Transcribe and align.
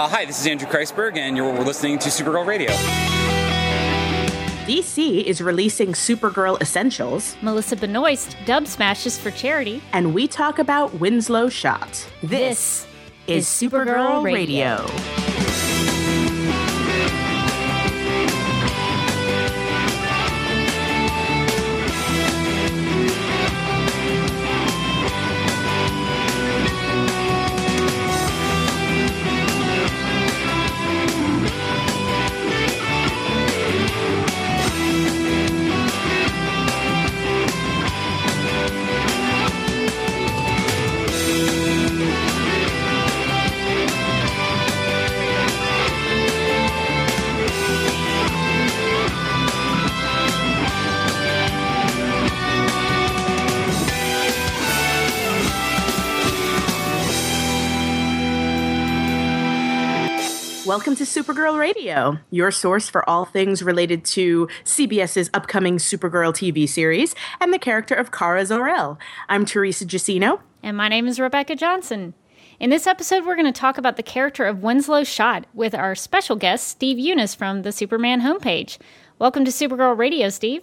Uh, 0.00 0.08
hi, 0.08 0.24
this 0.24 0.40
is 0.40 0.46
Andrew 0.46 0.66
Kreisberg, 0.66 1.18
and 1.18 1.36
you're 1.36 1.62
listening 1.62 1.98
to 1.98 2.08
Supergirl 2.08 2.46
Radio. 2.46 2.70
DC 4.64 5.24
is 5.24 5.42
releasing 5.42 5.92
Supergirl 5.92 6.58
Essentials, 6.62 7.36
Melissa 7.42 7.76
Benoist 7.76 8.34
dub 8.46 8.66
smashes 8.66 9.18
for 9.18 9.30
charity, 9.30 9.82
and 9.92 10.14
we 10.14 10.26
talk 10.26 10.58
about 10.58 10.94
Winslow 10.94 11.50
Schott. 11.50 12.08
This, 12.22 12.86
is 13.26 13.46
Supergirl, 13.46 14.24
Radio. 14.24 14.86
Welcome 60.70 60.94
to 60.94 61.02
Supergirl 61.02 61.58
Radio, 61.58 62.18
your 62.30 62.52
source 62.52 62.88
for 62.88 63.06
all 63.10 63.24
things 63.24 63.60
related 63.60 64.04
to 64.04 64.46
CBS's 64.62 65.28
upcoming 65.34 65.78
Supergirl 65.78 66.32
TV 66.32 66.68
series 66.68 67.12
and 67.40 67.52
the 67.52 67.58
character 67.58 67.92
of 67.96 68.12
Kara 68.12 68.46
Zor-El. 68.46 68.96
I'm 69.28 69.44
Teresa 69.44 69.84
Giacino. 69.84 70.38
And 70.62 70.76
my 70.76 70.86
name 70.86 71.08
is 71.08 71.18
Rebecca 71.18 71.56
Johnson. 71.56 72.14
In 72.60 72.70
this 72.70 72.86
episode, 72.86 73.26
we're 73.26 73.34
going 73.34 73.52
to 73.52 73.60
talk 73.60 73.78
about 73.78 73.96
the 73.96 74.04
character 74.04 74.44
of 74.44 74.62
Winslow 74.62 75.02
Schott 75.02 75.44
with 75.54 75.74
our 75.74 75.96
special 75.96 76.36
guest, 76.36 76.68
Steve 76.68 76.98
Younis 76.98 77.34
from 77.34 77.62
the 77.62 77.72
Superman 77.72 78.20
homepage. 78.20 78.78
Welcome 79.18 79.44
to 79.46 79.50
Supergirl 79.50 79.98
Radio, 79.98 80.28
Steve. 80.28 80.62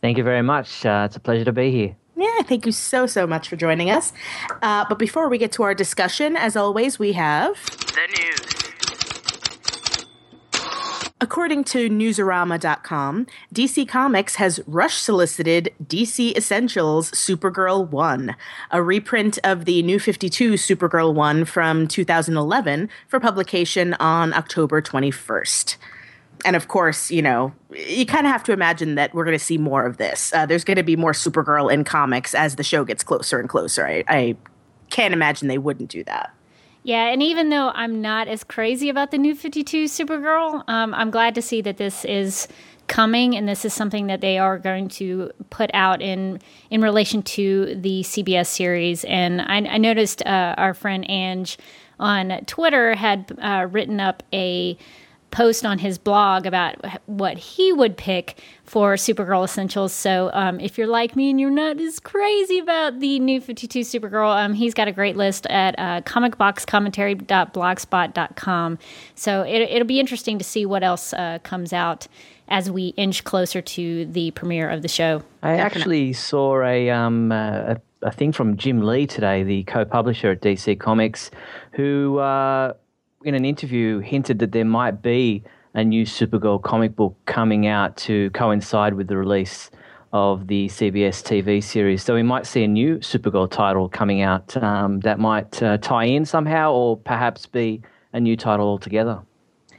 Thank 0.00 0.18
you 0.18 0.24
very 0.24 0.42
much. 0.42 0.84
Uh, 0.84 1.04
it's 1.06 1.14
a 1.14 1.20
pleasure 1.20 1.44
to 1.44 1.52
be 1.52 1.70
here. 1.70 1.96
Yeah, 2.16 2.42
thank 2.42 2.66
you 2.66 2.72
so, 2.72 3.06
so 3.06 3.28
much 3.28 3.48
for 3.48 3.54
joining 3.54 3.90
us. 3.90 4.12
Uh, 4.60 4.86
but 4.88 4.98
before 4.98 5.28
we 5.28 5.38
get 5.38 5.52
to 5.52 5.62
our 5.62 5.72
discussion, 5.72 6.34
as 6.34 6.56
always, 6.56 6.98
we 6.98 7.12
have 7.12 7.54
the 7.94 8.08
news. 8.18 8.65
According 11.18 11.64
to 11.64 11.88
Newsarama.com, 11.88 13.26
DC 13.54 13.88
Comics 13.88 14.34
has 14.34 14.60
rush 14.66 14.96
solicited 14.96 15.72
DC 15.82 16.36
Essentials 16.36 17.10
Supergirl 17.12 17.88
1, 17.88 18.36
a 18.70 18.82
reprint 18.82 19.38
of 19.42 19.64
the 19.64 19.82
New 19.82 19.98
52 19.98 20.52
Supergirl 20.52 21.14
1 21.14 21.46
from 21.46 21.88
2011 21.88 22.90
for 23.08 23.18
publication 23.18 23.94
on 23.94 24.34
October 24.34 24.82
21st. 24.82 25.78
And 26.44 26.54
of 26.54 26.68
course, 26.68 27.10
you 27.10 27.22
know, 27.22 27.54
you 27.70 28.04
kind 28.04 28.26
of 28.26 28.32
have 28.32 28.44
to 28.44 28.52
imagine 28.52 28.96
that 28.96 29.14
we're 29.14 29.24
going 29.24 29.38
to 29.38 29.42
see 29.42 29.56
more 29.56 29.86
of 29.86 29.96
this. 29.96 30.34
Uh, 30.34 30.44
there's 30.44 30.64
going 30.64 30.76
to 30.76 30.82
be 30.82 30.96
more 30.96 31.12
Supergirl 31.12 31.72
in 31.72 31.82
comics 31.82 32.34
as 32.34 32.56
the 32.56 32.62
show 32.62 32.84
gets 32.84 33.02
closer 33.02 33.40
and 33.40 33.48
closer. 33.48 33.86
I, 33.86 34.04
I 34.06 34.36
can't 34.90 35.14
imagine 35.14 35.48
they 35.48 35.56
wouldn't 35.56 35.88
do 35.88 36.04
that. 36.04 36.34
Yeah, 36.86 37.08
and 37.08 37.20
even 37.20 37.48
though 37.48 37.72
I'm 37.74 38.00
not 38.00 38.28
as 38.28 38.44
crazy 38.44 38.88
about 38.88 39.10
the 39.10 39.18
new 39.18 39.34
52 39.34 39.86
Supergirl, 39.86 40.62
um, 40.68 40.94
I'm 40.94 41.10
glad 41.10 41.34
to 41.34 41.42
see 41.42 41.60
that 41.62 41.78
this 41.78 42.04
is 42.04 42.46
coming 42.86 43.34
and 43.34 43.48
this 43.48 43.64
is 43.64 43.74
something 43.74 44.06
that 44.06 44.20
they 44.20 44.38
are 44.38 44.56
going 44.56 44.86
to 44.90 45.32
put 45.50 45.68
out 45.74 46.00
in 46.00 46.40
in 46.70 46.82
relation 46.82 47.22
to 47.22 47.74
the 47.74 48.04
CBS 48.04 48.46
series. 48.46 49.04
And 49.06 49.40
I, 49.40 49.56
I 49.68 49.78
noticed 49.78 50.24
uh, 50.24 50.54
our 50.56 50.74
friend 50.74 51.04
Ange 51.08 51.58
on 51.98 52.44
Twitter 52.46 52.94
had 52.94 53.36
uh, 53.42 53.66
written 53.68 53.98
up 53.98 54.22
a 54.32 54.78
post 55.30 55.64
on 55.66 55.78
his 55.78 55.98
blog 55.98 56.46
about 56.46 56.76
what 57.06 57.36
he 57.36 57.72
would 57.72 57.96
pick 57.96 58.40
for 58.64 58.94
Supergirl 58.94 59.44
Essentials. 59.44 59.92
So 59.92 60.30
um, 60.32 60.60
if 60.60 60.78
you're 60.78 60.86
like 60.86 61.16
me 61.16 61.30
and 61.30 61.40
you're 61.40 61.50
not 61.50 61.80
as 61.80 61.98
crazy 62.00 62.58
about 62.58 63.00
the 63.00 63.18
new 63.20 63.40
52 63.40 63.80
Supergirl, 63.80 64.34
um, 64.34 64.54
he's 64.54 64.72
got 64.74 64.88
a 64.88 64.92
great 64.92 65.16
list 65.16 65.46
at 65.46 65.78
uh, 65.78 66.00
comicboxcommentary.blogspot.com. 66.02 68.78
So 69.14 69.42
it, 69.42 69.78
will 69.78 69.84
be 69.84 70.00
interesting 70.00 70.38
to 70.38 70.44
see 70.44 70.66
what 70.66 70.82
else 70.82 71.12
uh, 71.12 71.38
comes 71.42 71.72
out 71.72 72.08
as 72.48 72.70
we 72.70 72.88
inch 72.96 73.24
closer 73.24 73.60
to 73.60 74.06
the 74.06 74.30
premiere 74.32 74.70
of 74.70 74.82
the 74.82 74.88
show. 74.88 75.22
I 75.42 75.56
actually 75.56 76.12
saw 76.12 76.62
a, 76.62 76.90
um, 76.90 77.32
uh, 77.32 77.74
a, 77.74 77.80
a 78.02 78.12
thing 78.12 78.32
from 78.32 78.56
Jim 78.56 78.82
Lee 78.82 79.06
today, 79.06 79.42
the 79.42 79.64
co-publisher 79.64 80.30
at 80.30 80.40
DC 80.40 80.78
Comics, 80.78 81.30
who 81.72 82.18
uh, 82.18 82.74
in 83.26 83.34
an 83.34 83.44
interview 83.44 83.98
hinted 83.98 84.38
that 84.38 84.52
there 84.52 84.64
might 84.64 85.02
be 85.02 85.42
a 85.74 85.84
new 85.84 86.06
Supergirl 86.06 86.62
comic 86.62 86.96
book 86.96 87.16
coming 87.26 87.66
out 87.66 87.96
to 87.98 88.30
coincide 88.30 88.94
with 88.94 89.08
the 89.08 89.16
release 89.16 89.70
of 90.12 90.46
the 90.46 90.68
CBS 90.68 91.22
TV 91.22 91.62
series. 91.62 92.02
So 92.02 92.14
we 92.14 92.22
might 92.22 92.46
see 92.46 92.64
a 92.64 92.68
new 92.68 92.96
Supergirl 92.98 93.50
title 93.50 93.88
coming 93.88 94.22
out 94.22 94.56
um, 94.56 95.00
that 95.00 95.18
might 95.18 95.62
uh, 95.62 95.76
tie 95.78 96.04
in 96.04 96.24
somehow, 96.24 96.72
or 96.72 96.96
perhaps 96.96 97.46
be 97.46 97.82
a 98.12 98.20
new 98.20 98.36
title 98.36 98.66
altogether. 98.66 99.20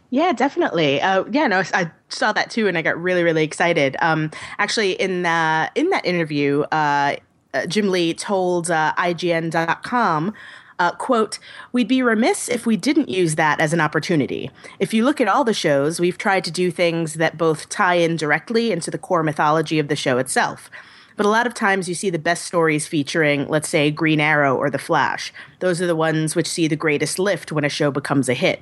Yeah, 0.10 0.34
definitely. 0.34 1.02
Uh, 1.02 1.26
yeah, 1.32 1.48
no, 1.48 1.64
I 1.74 1.92
saw 2.10 2.32
that 2.34 2.52
too, 2.52 2.68
and 2.68 2.78
I 2.78 2.82
got 2.82 3.02
really, 3.02 3.24
really 3.24 3.44
excited. 3.44 3.98
Um, 4.00 4.30
actually, 4.60 4.92
in 4.92 5.24
the, 5.24 5.72
in 5.76 5.90
that 5.90 6.06
interview, 6.06 6.62
uh, 6.72 7.16
uh 7.54 7.66
Jim 7.66 7.90
Lee 7.90 8.14
told 8.14 8.70
uh, 8.70 8.94
IGN.com 8.98 10.34
uh, 10.80 10.92
quote, 10.92 11.40
We'd 11.72 11.88
be 11.88 12.02
remiss 12.02 12.50
if 12.50 12.66
we 12.66 12.78
didn't 12.78 13.10
use 13.10 13.36
that 13.36 13.60
as 13.60 13.74
an 13.74 13.82
opportunity. 13.82 14.52
If 14.80 14.94
you 14.94 15.04
look 15.04 15.20
at 15.20 15.28
all 15.28 15.44
the 15.44 15.54
shows, 15.54 16.00
we've 16.00 16.18
tried 16.18 16.44
to 16.46 16.52
do 16.52 16.72
things 16.72 17.16
that 17.16 17.38
both 17.38 17.70
tie 17.70 17.96
in 17.96 18.16
directly 18.16 18.72
into 18.72 18.92
the 18.92 18.98
core 18.98 19.24
mythology 19.24 19.80
of 19.80 19.88
the 19.88 19.96
show 19.96 20.18
itself. 20.18 20.70
But 21.18 21.26
a 21.26 21.30
lot 21.30 21.48
of 21.48 21.56
times 21.56 21.90
you 21.90 21.96
see 21.96 22.12
the 22.12 22.20
best 22.20 22.46
stories 22.46 22.86
featuring, 22.86 23.48
let's 23.48 23.68
say, 23.68 23.90
Green 23.90 24.22
Arrow 24.22 24.56
or 24.56 24.70
The 24.70 24.78
Flash. 24.78 25.34
Those 25.60 25.82
are 25.82 25.88
the 25.88 25.96
ones 25.96 26.36
which 26.36 26.48
see 26.48 26.68
the 26.68 26.76
greatest 26.76 27.18
lift 27.18 27.52
when 27.52 27.66
a 27.66 27.70
show 27.70 27.90
becomes 27.90 28.30
a 28.30 28.36
hit. 28.36 28.62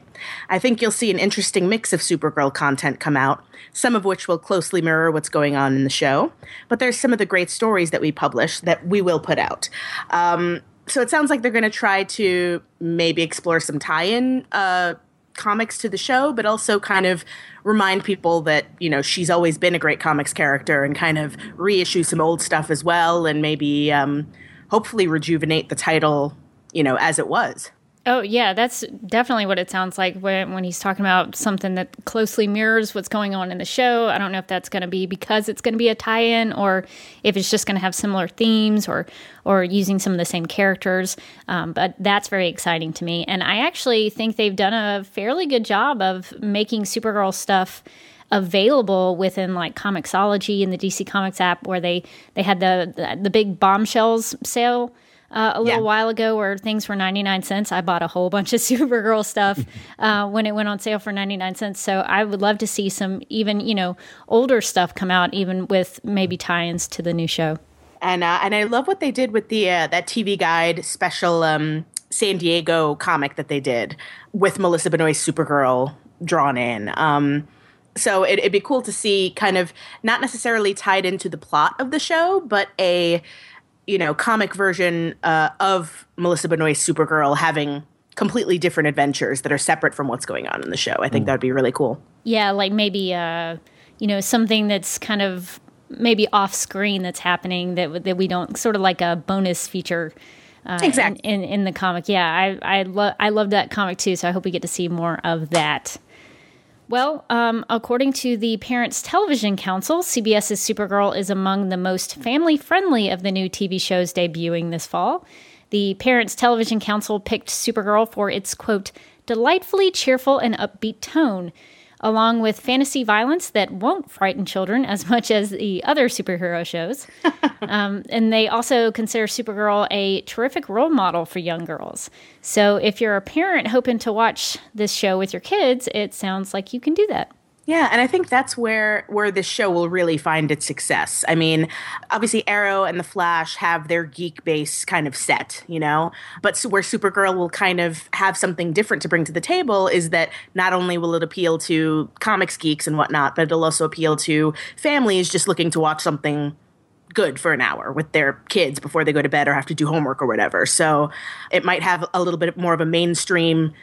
I 0.50 0.58
think 0.58 0.82
you'll 0.82 0.92
see 0.92 1.12
an 1.12 1.20
interesting 1.20 1.68
mix 1.68 1.92
of 1.92 2.00
Supergirl 2.00 2.54
content 2.54 3.02
come 3.02 3.18
out, 3.18 3.44
some 3.74 3.94
of 3.94 4.06
which 4.06 4.30
will 4.30 4.38
closely 4.38 4.82
mirror 4.82 5.12
what's 5.12 5.28
going 5.28 5.58
on 5.58 5.76
in 5.76 5.84
the 5.84 5.90
show. 5.90 6.32
But 6.70 6.80
there's 6.80 6.98
some 6.98 7.12
of 7.12 7.20
the 7.20 7.26
great 7.26 7.50
stories 7.50 7.92
that 7.92 8.00
we 8.00 8.14
publish 8.14 8.62
that 8.62 8.88
we 8.88 9.02
will 9.02 9.20
put 9.20 9.38
out. 9.38 9.68
Um, 10.12 10.62
so 10.88 11.02
it 11.02 11.10
sounds 11.10 11.30
like 11.30 11.42
they're 11.42 11.52
going 11.52 11.64
to 11.64 11.70
try 11.70 12.04
to 12.04 12.62
maybe 12.80 13.22
explore 13.22 13.60
some 13.60 13.80
tie-in 13.80 14.46
uh, 14.52 14.96
comics 15.34 15.78
to 15.80 15.90
the 15.90 15.98
show, 15.98 16.34
but 16.34 16.46
also 16.46 16.80
kind 16.80 17.06
of 17.06 17.26
remind 17.64 18.04
people 18.04 18.42
that 18.42 18.66
you 18.80 18.90
know 18.90 19.02
she's 19.02 19.30
always 19.30 19.58
been 19.58 19.76
a 19.76 19.80
great 19.80 20.00
comics 20.00 20.34
character, 20.34 20.84
and 20.84 20.96
kind 20.96 21.18
of 21.18 21.36
reissue 21.56 22.04
some 22.04 22.22
old 22.22 22.42
stuff 22.42 22.70
as 22.70 22.84
well, 22.84 23.26
and 23.26 23.42
maybe 23.42 23.92
um, 23.92 24.28
hopefully 24.70 25.08
rejuvenate 25.08 25.70
the 25.70 25.76
title, 25.76 26.36
you 26.72 26.84
know, 26.84 26.96
as 26.96 27.20
it 27.20 27.28
was. 27.28 27.72
Oh 28.08 28.22
yeah, 28.22 28.54
that's 28.54 28.82
definitely 29.08 29.48
what 29.48 29.58
it 29.58 29.72
sounds 29.72 29.98
like 29.98 30.16
when 30.20 30.54
when 30.54 30.64
he's 30.64 30.78
talking 30.78 31.04
about 31.04 31.36
something 31.36 31.74
that 31.74 31.90
closely 32.06 32.46
mirrors 32.46 32.94
what's 32.94 33.08
going 33.08 33.34
on 33.34 33.52
in 33.52 33.58
the 33.58 33.66
show. 33.66 34.10
I 34.10 34.20
don't 34.20 34.32
know 34.32 34.38
if 34.38 34.46
that's 34.46 34.70
going 34.70 34.82
to 34.82 34.88
be 34.88 35.08
because 35.08 35.50
it's 35.50 35.60
going 35.60 35.74
to 35.74 35.80
be 35.80 35.90
a 35.90 35.96
tie-in, 35.96 36.54
or 36.54 36.86
if 37.24 37.36
it's 37.36 37.50
just 37.50 37.66
going 37.66 37.78
to 37.78 37.82
have 37.82 37.96
similar 37.96 38.28
themes, 38.28 38.88
or 38.88 39.08
or 39.44 39.64
using 39.64 39.98
some 39.98 40.14
of 40.14 40.20
the 40.20 40.26
same 40.26 40.46
characters. 40.46 41.18
Um, 41.48 41.74
but 41.74 41.96
that's 41.98 42.28
very 42.28 42.48
exciting 42.48 42.94
to 42.94 43.06
me, 43.06 43.26
and 43.28 43.42
I 43.42 43.66
actually 43.66 44.12
think 44.12 44.36
they've 44.36 44.56
done 44.56 44.74
a 44.74 45.04
fairly 45.04 45.48
good 45.48 45.66
job 45.66 46.00
of 46.00 46.32
making 46.40 46.84
Supergirl 46.84 47.34
stuff 47.34 47.84
available 48.32 49.16
within 49.16 49.56
like 49.56 49.76
Comixology 49.76 50.62
and 50.62 50.72
the 50.72 50.78
DC 50.78 51.08
Comics 51.08 51.42
app, 51.42 51.66
where 51.66 51.80
they 51.80 52.04
they 52.36 52.44
had 52.44 52.60
the 52.60 52.94
the, 52.96 53.20
the 53.24 53.30
big 53.32 53.60
bombshells 53.60 54.36
sale 54.44 54.94
uh, 55.36 55.52
a 55.56 55.62
little 55.62 55.80
yeah. 55.80 55.84
while 55.84 56.10
ago 56.10 56.36
where 56.36 56.58
things 56.58 56.88
were 56.88 56.96
99 56.96 57.44
cents. 57.44 57.72
I 57.72 57.82
bought 57.82 58.02
a 58.02 58.08
whole 58.08 58.30
bunch 58.30 58.54
of 58.54 58.60
Supergirl 58.62 59.24
stuff 59.26 59.60
uh, 60.00 60.28
when 60.28 60.46
it 60.46 60.56
went 60.56 60.70
on 60.70 60.80
sale 60.80 60.98
for 60.98 61.12
99 61.12 61.56
cents. 61.56 61.80
So 61.80 62.00
I 62.00 62.24
would 62.24 62.42
love 62.42 62.58
to 62.60 62.68
see 62.68 62.90
some 62.90 63.22
even, 63.30 63.60
you 63.60 63.76
know, 63.76 63.98
older 64.28 64.62
stuff 64.62 64.96
come 64.96 65.12
out, 65.12 65.34
even 65.34 65.68
with 65.68 66.04
maybe 66.04 66.38
tie 66.38 66.66
ins 66.66 66.88
to 66.88 67.02
the 67.02 67.14
new 67.14 67.28
show. 67.28 67.58
And, 68.02 68.24
uh, 68.24 68.40
and 68.42 68.56
I 68.56 68.64
love 68.64 68.88
what 68.88 69.00
they 69.00 69.12
did 69.12 69.32
with 69.32 69.50
the 69.50 69.70
uh, 69.70 69.88
that 69.88 70.08
TV 70.08 70.38
Guide 70.38 70.86
special 70.86 71.44
um, 71.44 71.86
San 72.10 72.38
Diego 72.38 72.96
comic 72.96 73.36
that 73.36 73.48
they 73.48 73.60
did 73.60 73.96
with 74.32 74.60
Melissa 74.60 74.90
Benoist 74.90 75.28
Supergirl 75.28 75.96
drawn 76.24 76.58
in. 76.58 76.92
Um, 76.96 77.48
so 77.98 78.24
it, 78.24 78.42
would 78.44 78.52
be 78.52 78.60
cool 78.60 78.82
to 78.82 78.92
see 78.92 79.34
kind 79.36 79.58
of 79.58 79.74
not 80.04 80.22
necessarily 80.22 80.74
tied 80.74 81.06
into 81.06 81.30
the 81.30 81.38
plot 81.38 81.76
of 81.80 81.92
the 81.92 82.00
show, 82.00 82.42
but 82.46 82.70
a 82.80 83.22
you 83.88 83.98
know 83.98 84.14
comic 84.14 84.54
version 84.56 85.16
uh, 85.24 85.50
of 85.60 86.08
Melissa 86.18 86.48
Benoist 86.48 86.88
Supergirl 86.88 87.38
having 87.38 87.84
completely 88.16 88.58
different 88.58 88.88
adventures 88.88 89.42
that 89.42 89.52
are 89.52 89.58
separate 89.58 89.94
from 89.94 90.08
what's 90.08 90.26
going 90.26 90.48
on 90.48 90.64
in 90.64 90.70
the 90.70 90.78
show. 90.78 90.96
I 91.00 91.10
think 91.10 91.26
that 91.26 91.34
would 91.34 91.42
be 91.42 91.52
really 91.52 91.72
cool. 91.72 92.02
Yeah, 92.24 92.52
like 92.52 92.72
maybe 92.72 93.14
uh, 93.14 93.58
you 94.00 94.08
know 94.08 94.22
something 94.22 94.68
that's 94.68 94.98
kind 94.98 95.22
of 95.22 95.60
maybe 95.90 96.28
off 96.34 96.54
screen 96.54 97.04
that's 97.04 97.20
happening 97.20 97.76
that 97.76 98.04
that 98.06 98.18
we 98.18 98.28
don't 98.28 98.58
sort 98.58 98.76
of 98.76 98.82
like 98.82 99.02
a 99.02 99.16
bonus 99.16 99.68
feature. 99.68 100.14
Uh, 100.66 100.80
Exactly. 100.82 101.22
in, 101.24 101.44
in, 101.44 101.50
in 101.50 101.64
the 101.64 101.72
comic, 101.72 102.10
yeah, 102.10 102.58
I 102.64 102.80
I 102.80 102.84
love 102.84 103.14
I 103.20 103.30
love 103.30 103.52
that 103.52 103.70
comic 103.70 104.00
too. 104.00 104.16
So 104.16 104.28
I 104.28 104.32
hope 104.32 104.46
we 104.46 104.52
get 104.52 104.64
to 104.64 104.68
see 104.68 104.88
more 104.88 105.20
of 105.24 105.52
that. 105.52 105.98
Well, 106.88 107.26
um, 107.32 107.66
according 107.68 108.14
to 108.14 108.38
the 108.38 108.58
Parents 108.58 109.02
Television 109.02 109.58
Council, 109.58 110.04
CBS's 110.04 110.60
Supergirl 110.60 111.18
is 111.18 111.32
among 111.32 111.70
the 111.70 111.78
most 111.78 112.16
family 112.16 112.58
friendly 112.58 113.10
of 113.10 113.24
the 113.24 113.32
new 113.32 113.50
TV 113.50 113.82
shows 113.82 114.14
debuting 114.14 114.70
this 114.70 114.86
fall. 114.86 115.26
The 115.72 115.96
Parents 115.96 116.36
Television 116.36 116.80
Council 116.80 117.20
picked 117.20 117.48
Supergirl 117.48 118.12
for 118.12 118.30
its, 118.30 118.54
quote, 118.54 118.92
delightfully 119.26 119.90
cheerful 119.90 120.38
and 120.38 120.56
upbeat 120.60 121.02
tone, 121.02 121.52
along 122.02 122.40
with 122.40 122.60
fantasy 122.60 123.04
violence 123.04 123.50
that 123.52 123.72
won't 123.72 124.10
frighten 124.10 124.46
children 124.46 124.86
as 124.86 125.10
much 125.10 125.32
as 125.32 125.50
the 125.50 125.84
other 125.84 126.08
superhero 126.08 126.66
shows. 126.66 127.08
um, 127.62 128.04
and 128.10 128.32
they 128.32 128.48
also 128.48 128.92
consider 128.92 129.28
Supergirl 129.28 129.88
a 129.92 130.22
terrific 130.22 130.70
role 130.70 130.90
model 130.90 131.26
for 131.26 131.40
young 131.40 131.66
girls. 131.66 132.10
So 132.42 132.78
if 132.78 133.02
you're 133.02 133.16
a 133.16 133.22
parent 133.22 133.68
hoping 133.68 134.00
to 134.00 134.14
watch 134.14 134.58
this 134.74 134.92
show 134.92 135.18
with 135.18 135.34
your 135.34 135.42
kids, 135.42 135.90
it 135.94 136.14
sounds 136.14 136.54
like 136.54 136.74
you 136.74 136.80
can 136.80 136.94
do 136.94 137.08
that. 137.08 137.32
Yeah, 137.68 137.90
and 137.92 138.00
I 138.00 138.06
think 138.06 138.30
that's 138.30 138.56
where 138.56 139.06
where 139.08 139.32
this 139.32 139.48
show 139.48 139.72
will 139.72 139.90
really 139.90 140.18
find 140.18 140.52
its 140.52 140.68
success. 140.68 141.26
I 141.28 141.34
mean, 141.34 141.68
obviously 142.12 142.48
Arrow 142.48 142.84
and 142.84 143.00
the 143.00 143.04
Flash 143.04 143.56
have 143.56 143.88
their 143.88 144.04
geek 144.04 144.44
base 144.44 144.86
kind 144.86 145.08
of 145.08 145.16
set, 145.16 145.64
you 145.68 145.80
know, 145.80 146.12
but 146.44 146.60
where 146.62 146.84
Supergirl 146.84 147.36
will 147.36 147.50
kind 147.50 147.80
of 147.80 148.08
have 148.14 148.38
something 148.38 148.72
different 148.72 149.02
to 149.02 149.10
bring 149.10 149.24
to 149.24 149.32
the 149.32 149.42
table 149.42 149.88
is 149.88 150.12
that 150.12 150.30
not 150.54 150.74
only 150.74 151.00
will 151.00 151.16
it 151.16 151.24
appeal 151.24 151.58
to 151.60 152.08
comics 152.20 152.56
geeks 152.56 152.86
and 152.86 153.00
whatnot, 153.00 153.36
but 153.36 153.44
it'll 153.44 153.64
also 153.64 153.84
appeal 153.84 154.16
to 154.18 154.54
families 154.78 155.28
just 155.32 155.48
looking 155.48 155.72
to 155.72 155.80
watch 155.80 156.04
something 156.04 156.56
good 157.16 157.40
for 157.40 157.52
an 157.52 157.62
hour 157.62 157.92
with 157.92 158.12
their 158.12 158.34
kids 158.50 158.80
before 158.80 159.04
they 159.04 159.14
go 159.14 159.24
to 159.24 159.30
bed 159.30 159.48
or 159.48 159.56
have 159.56 159.66
to 159.66 159.74
do 159.74 159.88
homework 159.88 160.22
or 160.22 160.28
whatever. 160.28 160.68
So 160.68 161.10
it 161.50 161.64
might 161.64 161.82
have 161.82 162.06
a 162.14 162.22
little 162.22 162.38
bit 162.38 162.58
more 162.58 162.76
of 162.76 162.82
a 162.82 162.86
mainstream 162.86 163.74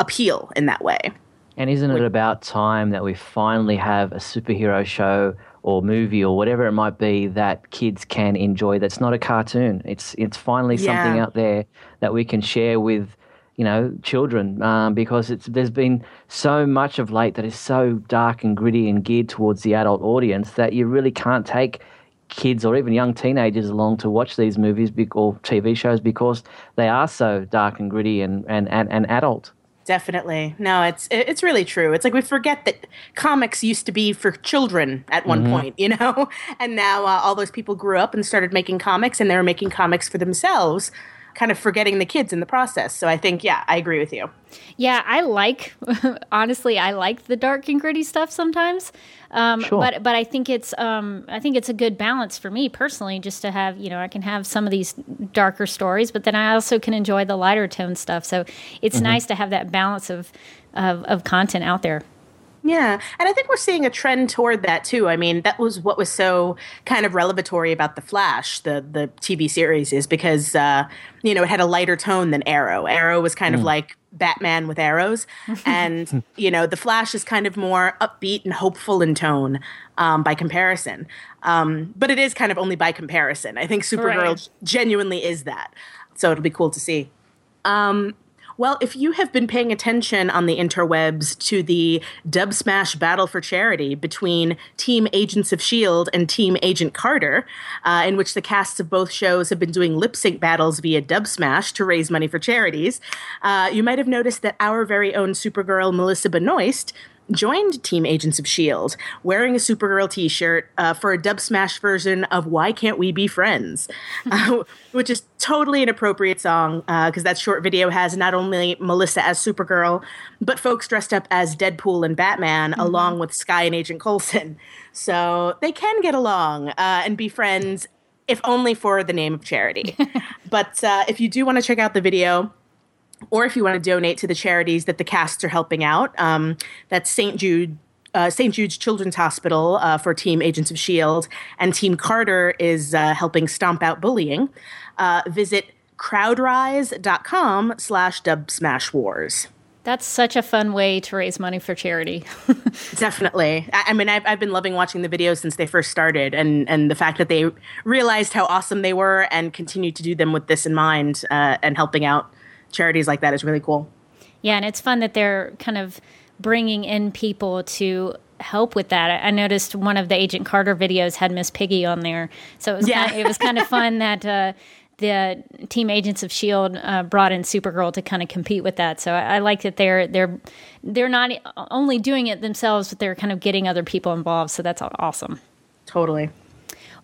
appeal 0.00 0.50
in 0.56 0.66
that 0.66 0.82
way. 0.82 1.12
And 1.56 1.70
isn't 1.70 1.90
it 1.90 2.02
about 2.02 2.42
time 2.42 2.90
that 2.90 3.02
we 3.02 3.14
finally 3.14 3.76
have 3.76 4.12
a 4.12 4.16
superhero 4.16 4.84
show 4.84 5.34
or 5.62 5.80
movie 5.80 6.22
or 6.22 6.36
whatever 6.36 6.66
it 6.66 6.72
might 6.72 6.98
be 6.98 7.28
that 7.28 7.70
kids 7.70 8.04
can 8.04 8.36
enjoy 8.36 8.78
that's 8.78 9.00
not 9.00 9.14
a 9.14 9.18
cartoon? 9.18 9.80
It's 9.84 10.14
it's 10.18 10.36
finally 10.36 10.76
something 10.76 11.18
out 11.18 11.34
there 11.34 11.64
that 12.00 12.12
we 12.12 12.24
can 12.24 12.42
share 12.42 12.78
with 12.78 13.16
you 13.56 13.64
know 13.64 13.90
children 14.02 14.60
um, 14.62 14.92
because 14.92 15.30
it's 15.30 15.46
there's 15.46 15.70
been 15.70 16.04
so 16.28 16.66
much 16.66 16.98
of 16.98 17.10
late 17.10 17.36
that 17.36 17.44
is 17.46 17.58
so 17.58 17.94
dark 18.06 18.44
and 18.44 18.54
gritty 18.54 18.90
and 18.90 19.02
geared 19.02 19.30
towards 19.30 19.62
the 19.62 19.74
adult 19.74 20.02
audience 20.02 20.52
that 20.52 20.74
you 20.74 20.86
really 20.86 21.10
can't 21.10 21.46
take 21.46 21.80
kids 22.28 22.64
or 22.64 22.76
even 22.76 22.92
young 22.92 23.14
teenagers 23.14 23.68
along 23.68 23.96
to 23.98 24.10
watch 24.10 24.36
these 24.36 24.58
movies 24.58 24.90
or 25.12 25.34
TV 25.36 25.76
shows 25.76 26.00
because 26.00 26.42
they 26.74 26.88
are 26.88 27.08
so 27.08 27.44
dark 27.46 27.78
and 27.78 27.90
gritty 27.90 28.20
and, 28.20 28.44
and, 28.48 28.68
and, 28.68 28.90
and 28.90 29.08
adult. 29.08 29.52
Definitely. 29.86 30.56
No, 30.58 30.82
it's 30.82 31.06
it's 31.12 31.44
really 31.44 31.64
true. 31.64 31.92
It's 31.92 32.02
like 32.02 32.12
we 32.12 32.20
forget 32.20 32.64
that 32.64 32.88
comics 33.14 33.62
used 33.62 33.86
to 33.86 33.92
be 33.92 34.12
for 34.12 34.32
children 34.32 35.04
at 35.08 35.26
one 35.26 35.46
point, 35.48 35.78
you 35.78 35.90
know? 35.90 36.28
And 36.58 36.74
now 36.74 37.04
uh, 37.04 37.20
all 37.22 37.34
those 37.34 37.52
people 37.52 37.76
grew 37.76 37.98
up 37.98 38.12
and 38.12 38.26
started 38.26 38.52
making 38.52 38.80
comics 38.80 39.20
and 39.20 39.30
they 39.30 39.36
were 39.36 39.44
making 39.44 39.70
comics 39.70 40.08
for 40.08 40.18
themselves, 40.18 40.90
kind 41.34 41.52
of 41.52 41.58
forgetting 41.58 41.98
the 41.98 42.04
kids 42.04 42.32
in 42.32 42.40
the 42.40 42.46
process. 42.46 42.96
So 42.96 43.06
I 43.06 43.16
think 43.16 43.44
yeah, 43.44 43.62
I 43.68 43.76
agree 43.76 44.00
with 44.00 44.12
you. 44.12 44.28
Yeah, 44.76 45.02
I 45.06 45.20
like 45.20 45.74
honestly, 46.32 46.78
I 46.78 46.90
like 46.90 47.26
the 47.26 47.36
dark 47.36 47.68
and 47.68 47.80
gritty 47.80 48.02
stuff 48.02 48.32
sometimes. 48.32 48.90
Um, 49.36 49.60
Sure. 49.60 49.78
But 49.78 50.02
but 50.02 50.14
I 50.14 50.24
think 50.24 50.48
it's 50.48 50.74
um, 50.78 51.24
I 51.28 51.38
think 51.40 51.56
it's 51.56 51.68
a 51.68 51.74
good 51.74 51.96
balance 51.98 52.38
for 52.38 52.50
me 52.50 52.68
personally, 52.70 53.20
just 53.20 53.42
to 53.42 53.50
have 53.50 53.76
you 53.76 53.90
know 53.90 54.00
I 54.00 54.08
can 54.08 54.22
have 54.22 54.46
some 54.46 54.64
of 54.64 54.70
these 54.70 54.94
darker 55.32 55.66
stories, 55.66 56.10
but 56.10 56.24
then 56.24 56.34
I 56.34 56.54
also 56.54 56.78
can 56.78 56.94
enjoy 56.94 57.24
the 57.26 57.36
lighter 57.36 57.68
tone 57.68 57.94
stuff. 57.94 58.24
So 58.24 58.44
it's 58.80 59.00
nice 59.00 59.26
to 59.26 59.34
have 59.34 59.50
that 59.50 59.70
balance 59.70 60.08
of, 60.10 60.32
of 60.74 61.04
of 61.04 61.22
content 61.24 61.64
out 61.64 61.82
there. 61.82 62.02
Yeah, 62.66 63.00
and 63.18 63.28
I 63.28 63.32
think 63.32 63.48
we're 63.48 63.56
seeing 63.56 63.86
a 63.86 63.90
trend 63.90 64.28
toward 64.28 64.62
that 64.62 64.82
too. 64.82 65.08
I 65.08 65.16
mean, 65.16 65.42
that 65.42 65.58
was 65.58 65.78
what 65.80 65.96
was 65.96 66.08
so 66.08 66.56
kind 66.84 67.06
of 67.06 67.14
revelatory 67.14 67.70
about 67.70 67.94
the 67.94 68.02
Flash, 68.02 68.60
the 68.60 68.84
the 68.90 69.08
TV 69.20 69.48
series, 69.48 69.92
is 69.92 70.06
because 70.06 70.54
uh, 70.54 70.88
you 71.22 71.32
know 71.34 71.42
it 71.44 71.48
had 71.48 71.60
a 71.60 71.66
lighter 71.66 71.96
tone 71.96 72.30
than 72.32 72.42
Arrow. 72.46 72.86
Arrow 72.86 73.20
was 73.20 73.34
kind 73.34 73.54
of 73.54 73.62
like 73.62 73.96
Batman 74.12 74.66
with 74.66 74.78
arrows, 74.78 75.26
and 75.64 76.22
you 76.36 76.50
know 76.50 76.66
the 76.66 76.76
Flash 76.76 77.14
is 77.14 77.22
kind 77.22 77.46
of 77.46 77.56
more 77.56 77.96
upbeat 78.00 78.44
and 78.44 78.52
hopeful 78.52 79.00
in 79.00 79.14
tone 79.14 79.60
um, 79.96 80.22
by 80.22 80.34
comparison. 80.34 81.06
Um, 81.44 81.94
but 81.96 82.10
it 82.10 82.18
is 82.18 82.34
kind 82.34 82.50
of 82.50 82.58
only 82.58 82.74
by 82.74 82.90
comparison. 82.90 83.58
I 83.58 83.66
think 83.68 83.84
Supergirl 83.84 84.16
Right. 84.16 84.48
genuinely 84.64 85.22
is 85.24 85.44
that. 85.44 85.72
So 86.16 86.32
it'll 86.32 86.42
be 86.42 86.50
cool 86.50 86.70
to 86.70 86.80
see. 86.80 87.10
Well, 88.58 88.78
if 88.80 88.96
you 88.96 89.12
have 89.12 89.32
been 89.32 89.46
paying 89.46 89.70
attention 89.70 90.30
on 90.30 90.46
the 90.46 90.56
interwebs 90.56 91.38
to 91.40 91.62
the 91.62 92.02
Dub 92.28 92.54
Smash 92.54 92.94
battle 92.94 93.26
for 93.26 93.40
charity 93.40 93.94
between 93.94 94.56
Team 94.78 95.06
Agents 95.12 95.52
of 95.52 95.60
S.H.I.E.L.D. 95.60 96.10
And 96.14 96.26
Team 96.26 96.56
Agent 96.62 96.94
Carter, 96.94 97.46
uh, 97.84 98.04
in 98.06 98.16
which 98.16 98.32
the 98.32 98.40
casts 98.40 98.80
of 98.80 98.88
both 98.88 99.10
shows 99.10 99.50
have 99.50 99.58
been 99.58 99.72
doing 99.72 99.96
lip 99.96 100.16
sync 100.16 100.40
battles 100.40 100.80
via 100.80 101.02
Dub 101.02 101.26
Smash 101.26 101.72
to 101.72 101.84
raise 101.84 102.10
money 102.10 102.28
for 102.28 102.38
charities, 102.38 102.98
uh, 103.42 103.68
you 103.70 103.82
might 103.82 103.98
have 103.98 104.08
noticed 104.08 104.40
that 104.40 104.56
our 104.58 104.86
very 104.86 105.14
own 105.14 105.32
Supergirl, 105.32 105.94
Melissa 105.94 106.30
Benoist, 106.30 106.94
joined 107.30 107.82
Team 107.82 108.06
Agents 108.06 108.38
of 108.38 108.46
S.H.I.E.L.D., 108.46 108.96
wearing 109.22 109.54
a 109.54 109.58
Supergirl 109.58 110.10
t 110.10 110.28
shirt 110.28 110.70
uh, 110.78 110.94
for 110.94 111.12
a 111.12 111.20
dub 111.20 111.40
smash 111.40 111.78
version 111.78 112.24
of 112.24 112.46
Why 112.46 112.72
Can't 112.72 112.98
We 112.98 113.12
Be 113.12 113.26
Friends, 113.26 113.88
uh, 114.30 114.64
which 114.92 115.10
is 115.10 115.24
totally 115.38 115.82
an 115.82 115.88
appropriate 115.88 116.40
song 116.40 116.80
because 116.80 117.22
that 117.22 117.38
short 117.38 117.62
video 117.62 117.90
has 117.90 118.16
not 118.16 118.34
only 118.34 118.76
Melissa 118.80 119.24
as 119.24 119.38
Supergirl, 119.38 120.02
but 120.40 120.58
folks 120.58 120.88
dressed 120.88 121.12
up 121.12 121.26
as 121.30 121.56
Deadpool 121.56 122.04
and 122.04 122.16
Batman, 122.16 122.74
along 122.74 123.18
with 123.18 123.32
Skye 123.32 123.64
and 123.64 123.74
Agent 123.74 124.00
Coulson. 124.00 124.56
So 124.92 125.56
they 125.60 125.72
can 125.72 126.00
get 126.00 126.14
along 126.14 126.70
uh, 126.70 126.74
and 126.78 127.16
be 127.16 127.28
friends. 127.28 127.86
If 128.28 128.40
only 128.42 128.74
for 128.74 129.04
the 129.04 129.12
name 129.12 129.34
of 129.34 129.44
charity. 129.44 129.96
but 130.50 130.82
uh, 130.82 131.04
if 131.06 131.20
you 131.20 131.28
do 131.28 131.46
want 131.46 131.58
to 131.58 131.62
check 131.62 131.78
out 131.78 131.94
the 131.94 132.00
video, 132.00 132.52
or 133.30 133.44
if 133.44 133.56
you 133.56 133.64
want 133.64 133.82
to 133.82 133.90
donate 133.90 134.18
to 134.18 134.26
the 134.26 134.34
charities 134.34 134.84
that 134.84 134.98
the 134.98 135.04
casts 135.04 135.42
are 135.44 135.48
helping 135.48 135.82
out, 135.82 136.14
um, 136.18 136.56
that's 136.88 137.10
St. 137.10 137.36
Jude. 137.36 137.78
Uh, 138.14 138.30
St. 138.30 138.54
Jude's 138.54 138.78
Children's 138.78 139.14
Hospital 139.14 139.76
uh, 139.82 139.98
for 139.98 140.14
Team 140.14 140.40
Agents 140.40 140.70
of 140.70 140.76
S.H.I.E.L.D., 140.76 141.28
and 141.58 141.74
Team 141.74 141.98
Carter 141.98 142.54
is 142.58 142.94
uh, 142.94 143.12
helping 143.12 143.46
stomp 143.46 143.82
out 143.82 144.00
bullying. 144.00 144.48
Uh, 144.96 145.20
visit 145.26 145.66
crowdrise.com 145.98 147.74
slash 147.76 148.22
dub 148.22 148.50
smash 148.50 148.94
wars. 148.94 149.48
That's 149.86 150.04
such 150.04 150.34
a 150.34 150.42
fun 150.42 150.72
way 150.72 150.98
to 151.00 151.14
raise 151.14 151.38
money 151.38 151.60
for 151.60 151.74
charity. 151.74 152.24
Definitely. 152.96 153.68
I, 153.72 153.84
I 153.88 153.92
mean, 153.92 154.08
I've, 154.08 154.24
I've 154.26 154.40
been 154.40 154.50
loving 154.50 154.74
watching 154.74 155.02
the 155.02 155.08
videos 155.08 155.38
since 155.38 155.56
they 155.56 155.66
first 155.66 155.92
started, 155.92 156.34
and, 156.34 156.68
and 156.68 156.90
the 156.90 156.96
fact 156.96 157.18
that 157.18 157.28
they 157.28 157.50
realized 157.84 158.32
how 158.32 158.46
awesome 158.46 158.82
they 158.82 158.92
were 158.92 159.28
and 159.30 159.52
continue 159.52 159.92
to 159.92 160.02
do 160.02 160.14
them 160.16 160.32
with 160.32 160.48
this 160.48 160.66
in 160.66 160.74
mind 160.74 161.22
uh, 161.30 161.58
and 161.62 161.76
helping 161.76 162.04
out 162.04 162.32
charities 162.72 163.06
like 163.08 163.20
that 163.20 163.34
is 163.34 163.44
really 163.44 163.60
cool. 163.60 163.88
Yeah, 164.42 164.56
and 164.56 164.64
it's 164.64 164.80
fun 164.80 165.00
that 165.00 165.14
they're 165.14 165.52
kind 165.58 165.78
of 165.78 166.00
bringing 166.40 166.84
in 166.84 167.10
people 167.12 167.62
to 167.64 168.14
help 168.40 168.74
with 168.76 168.90
that. 168.90 169.24
I 169.24 169.30
noticed 169.30 169.74
one 169.74 169.96
of 169.96 170.08
the 170.08 170.14
Agent 170.14 170.44
Carter 170.46 170.76
videos 170.76 171.14
had 171.16 171.32
Miss 171.32 171.50
Piggy 171.50 171.86
on 171.86 172.00
there, 172.00 172.28
so 172.58 172.74
it 172.74 172.76
was 172.76 172.88
Yeah. 172.88 173.06
kind 173.06 173.12
of, 173.12 173.18
it 173.18 173.26
was 173.26 173.38
kind 173.38 173.58
of 173.58 173.66
fun 173.66 173.98
that 174.00 174.26
uh, 174.26 174.52
the 174.98 175.42
Team 175.68 175.88
Agents 175.90 176.22
of 176.22 176.30
Shield 176.30 176.76
uh, 176.82 177.02
brought 177.02 177.32
in 177.32 177.42
Supergirl 177.42 177.92
to 177.94 178.02
kind 178.02 178.22
of 178.22 178.28
compete 178.28 178.62
with 178.62 178.76
that. 178.76 179.00
So 179.00 179.12
I, 179.12 179.36
I 179.36 179.38
like 179.40 179.62
that 179.62 179.76
they're 179.76 180.06
they're 180.06 180.38
they're 180.84 181.08
not 181.08 181.30
only 181.70 181.98
doing 181.98 182.26
it 182.28 182.40
themselves, 182.42 182.90
but 182.90 182.98
they're 182.98 183.14
kind 183.14 183.32
of 183.32 183.40
getting 183.40 183.66
other 183.68 183.82
people 183.82 184.12
involved. 184.12 184.50
So 184.50 184.62
that's 184.62 184.82
awesome. 184.98 185.40
Totally. 185.86 186.30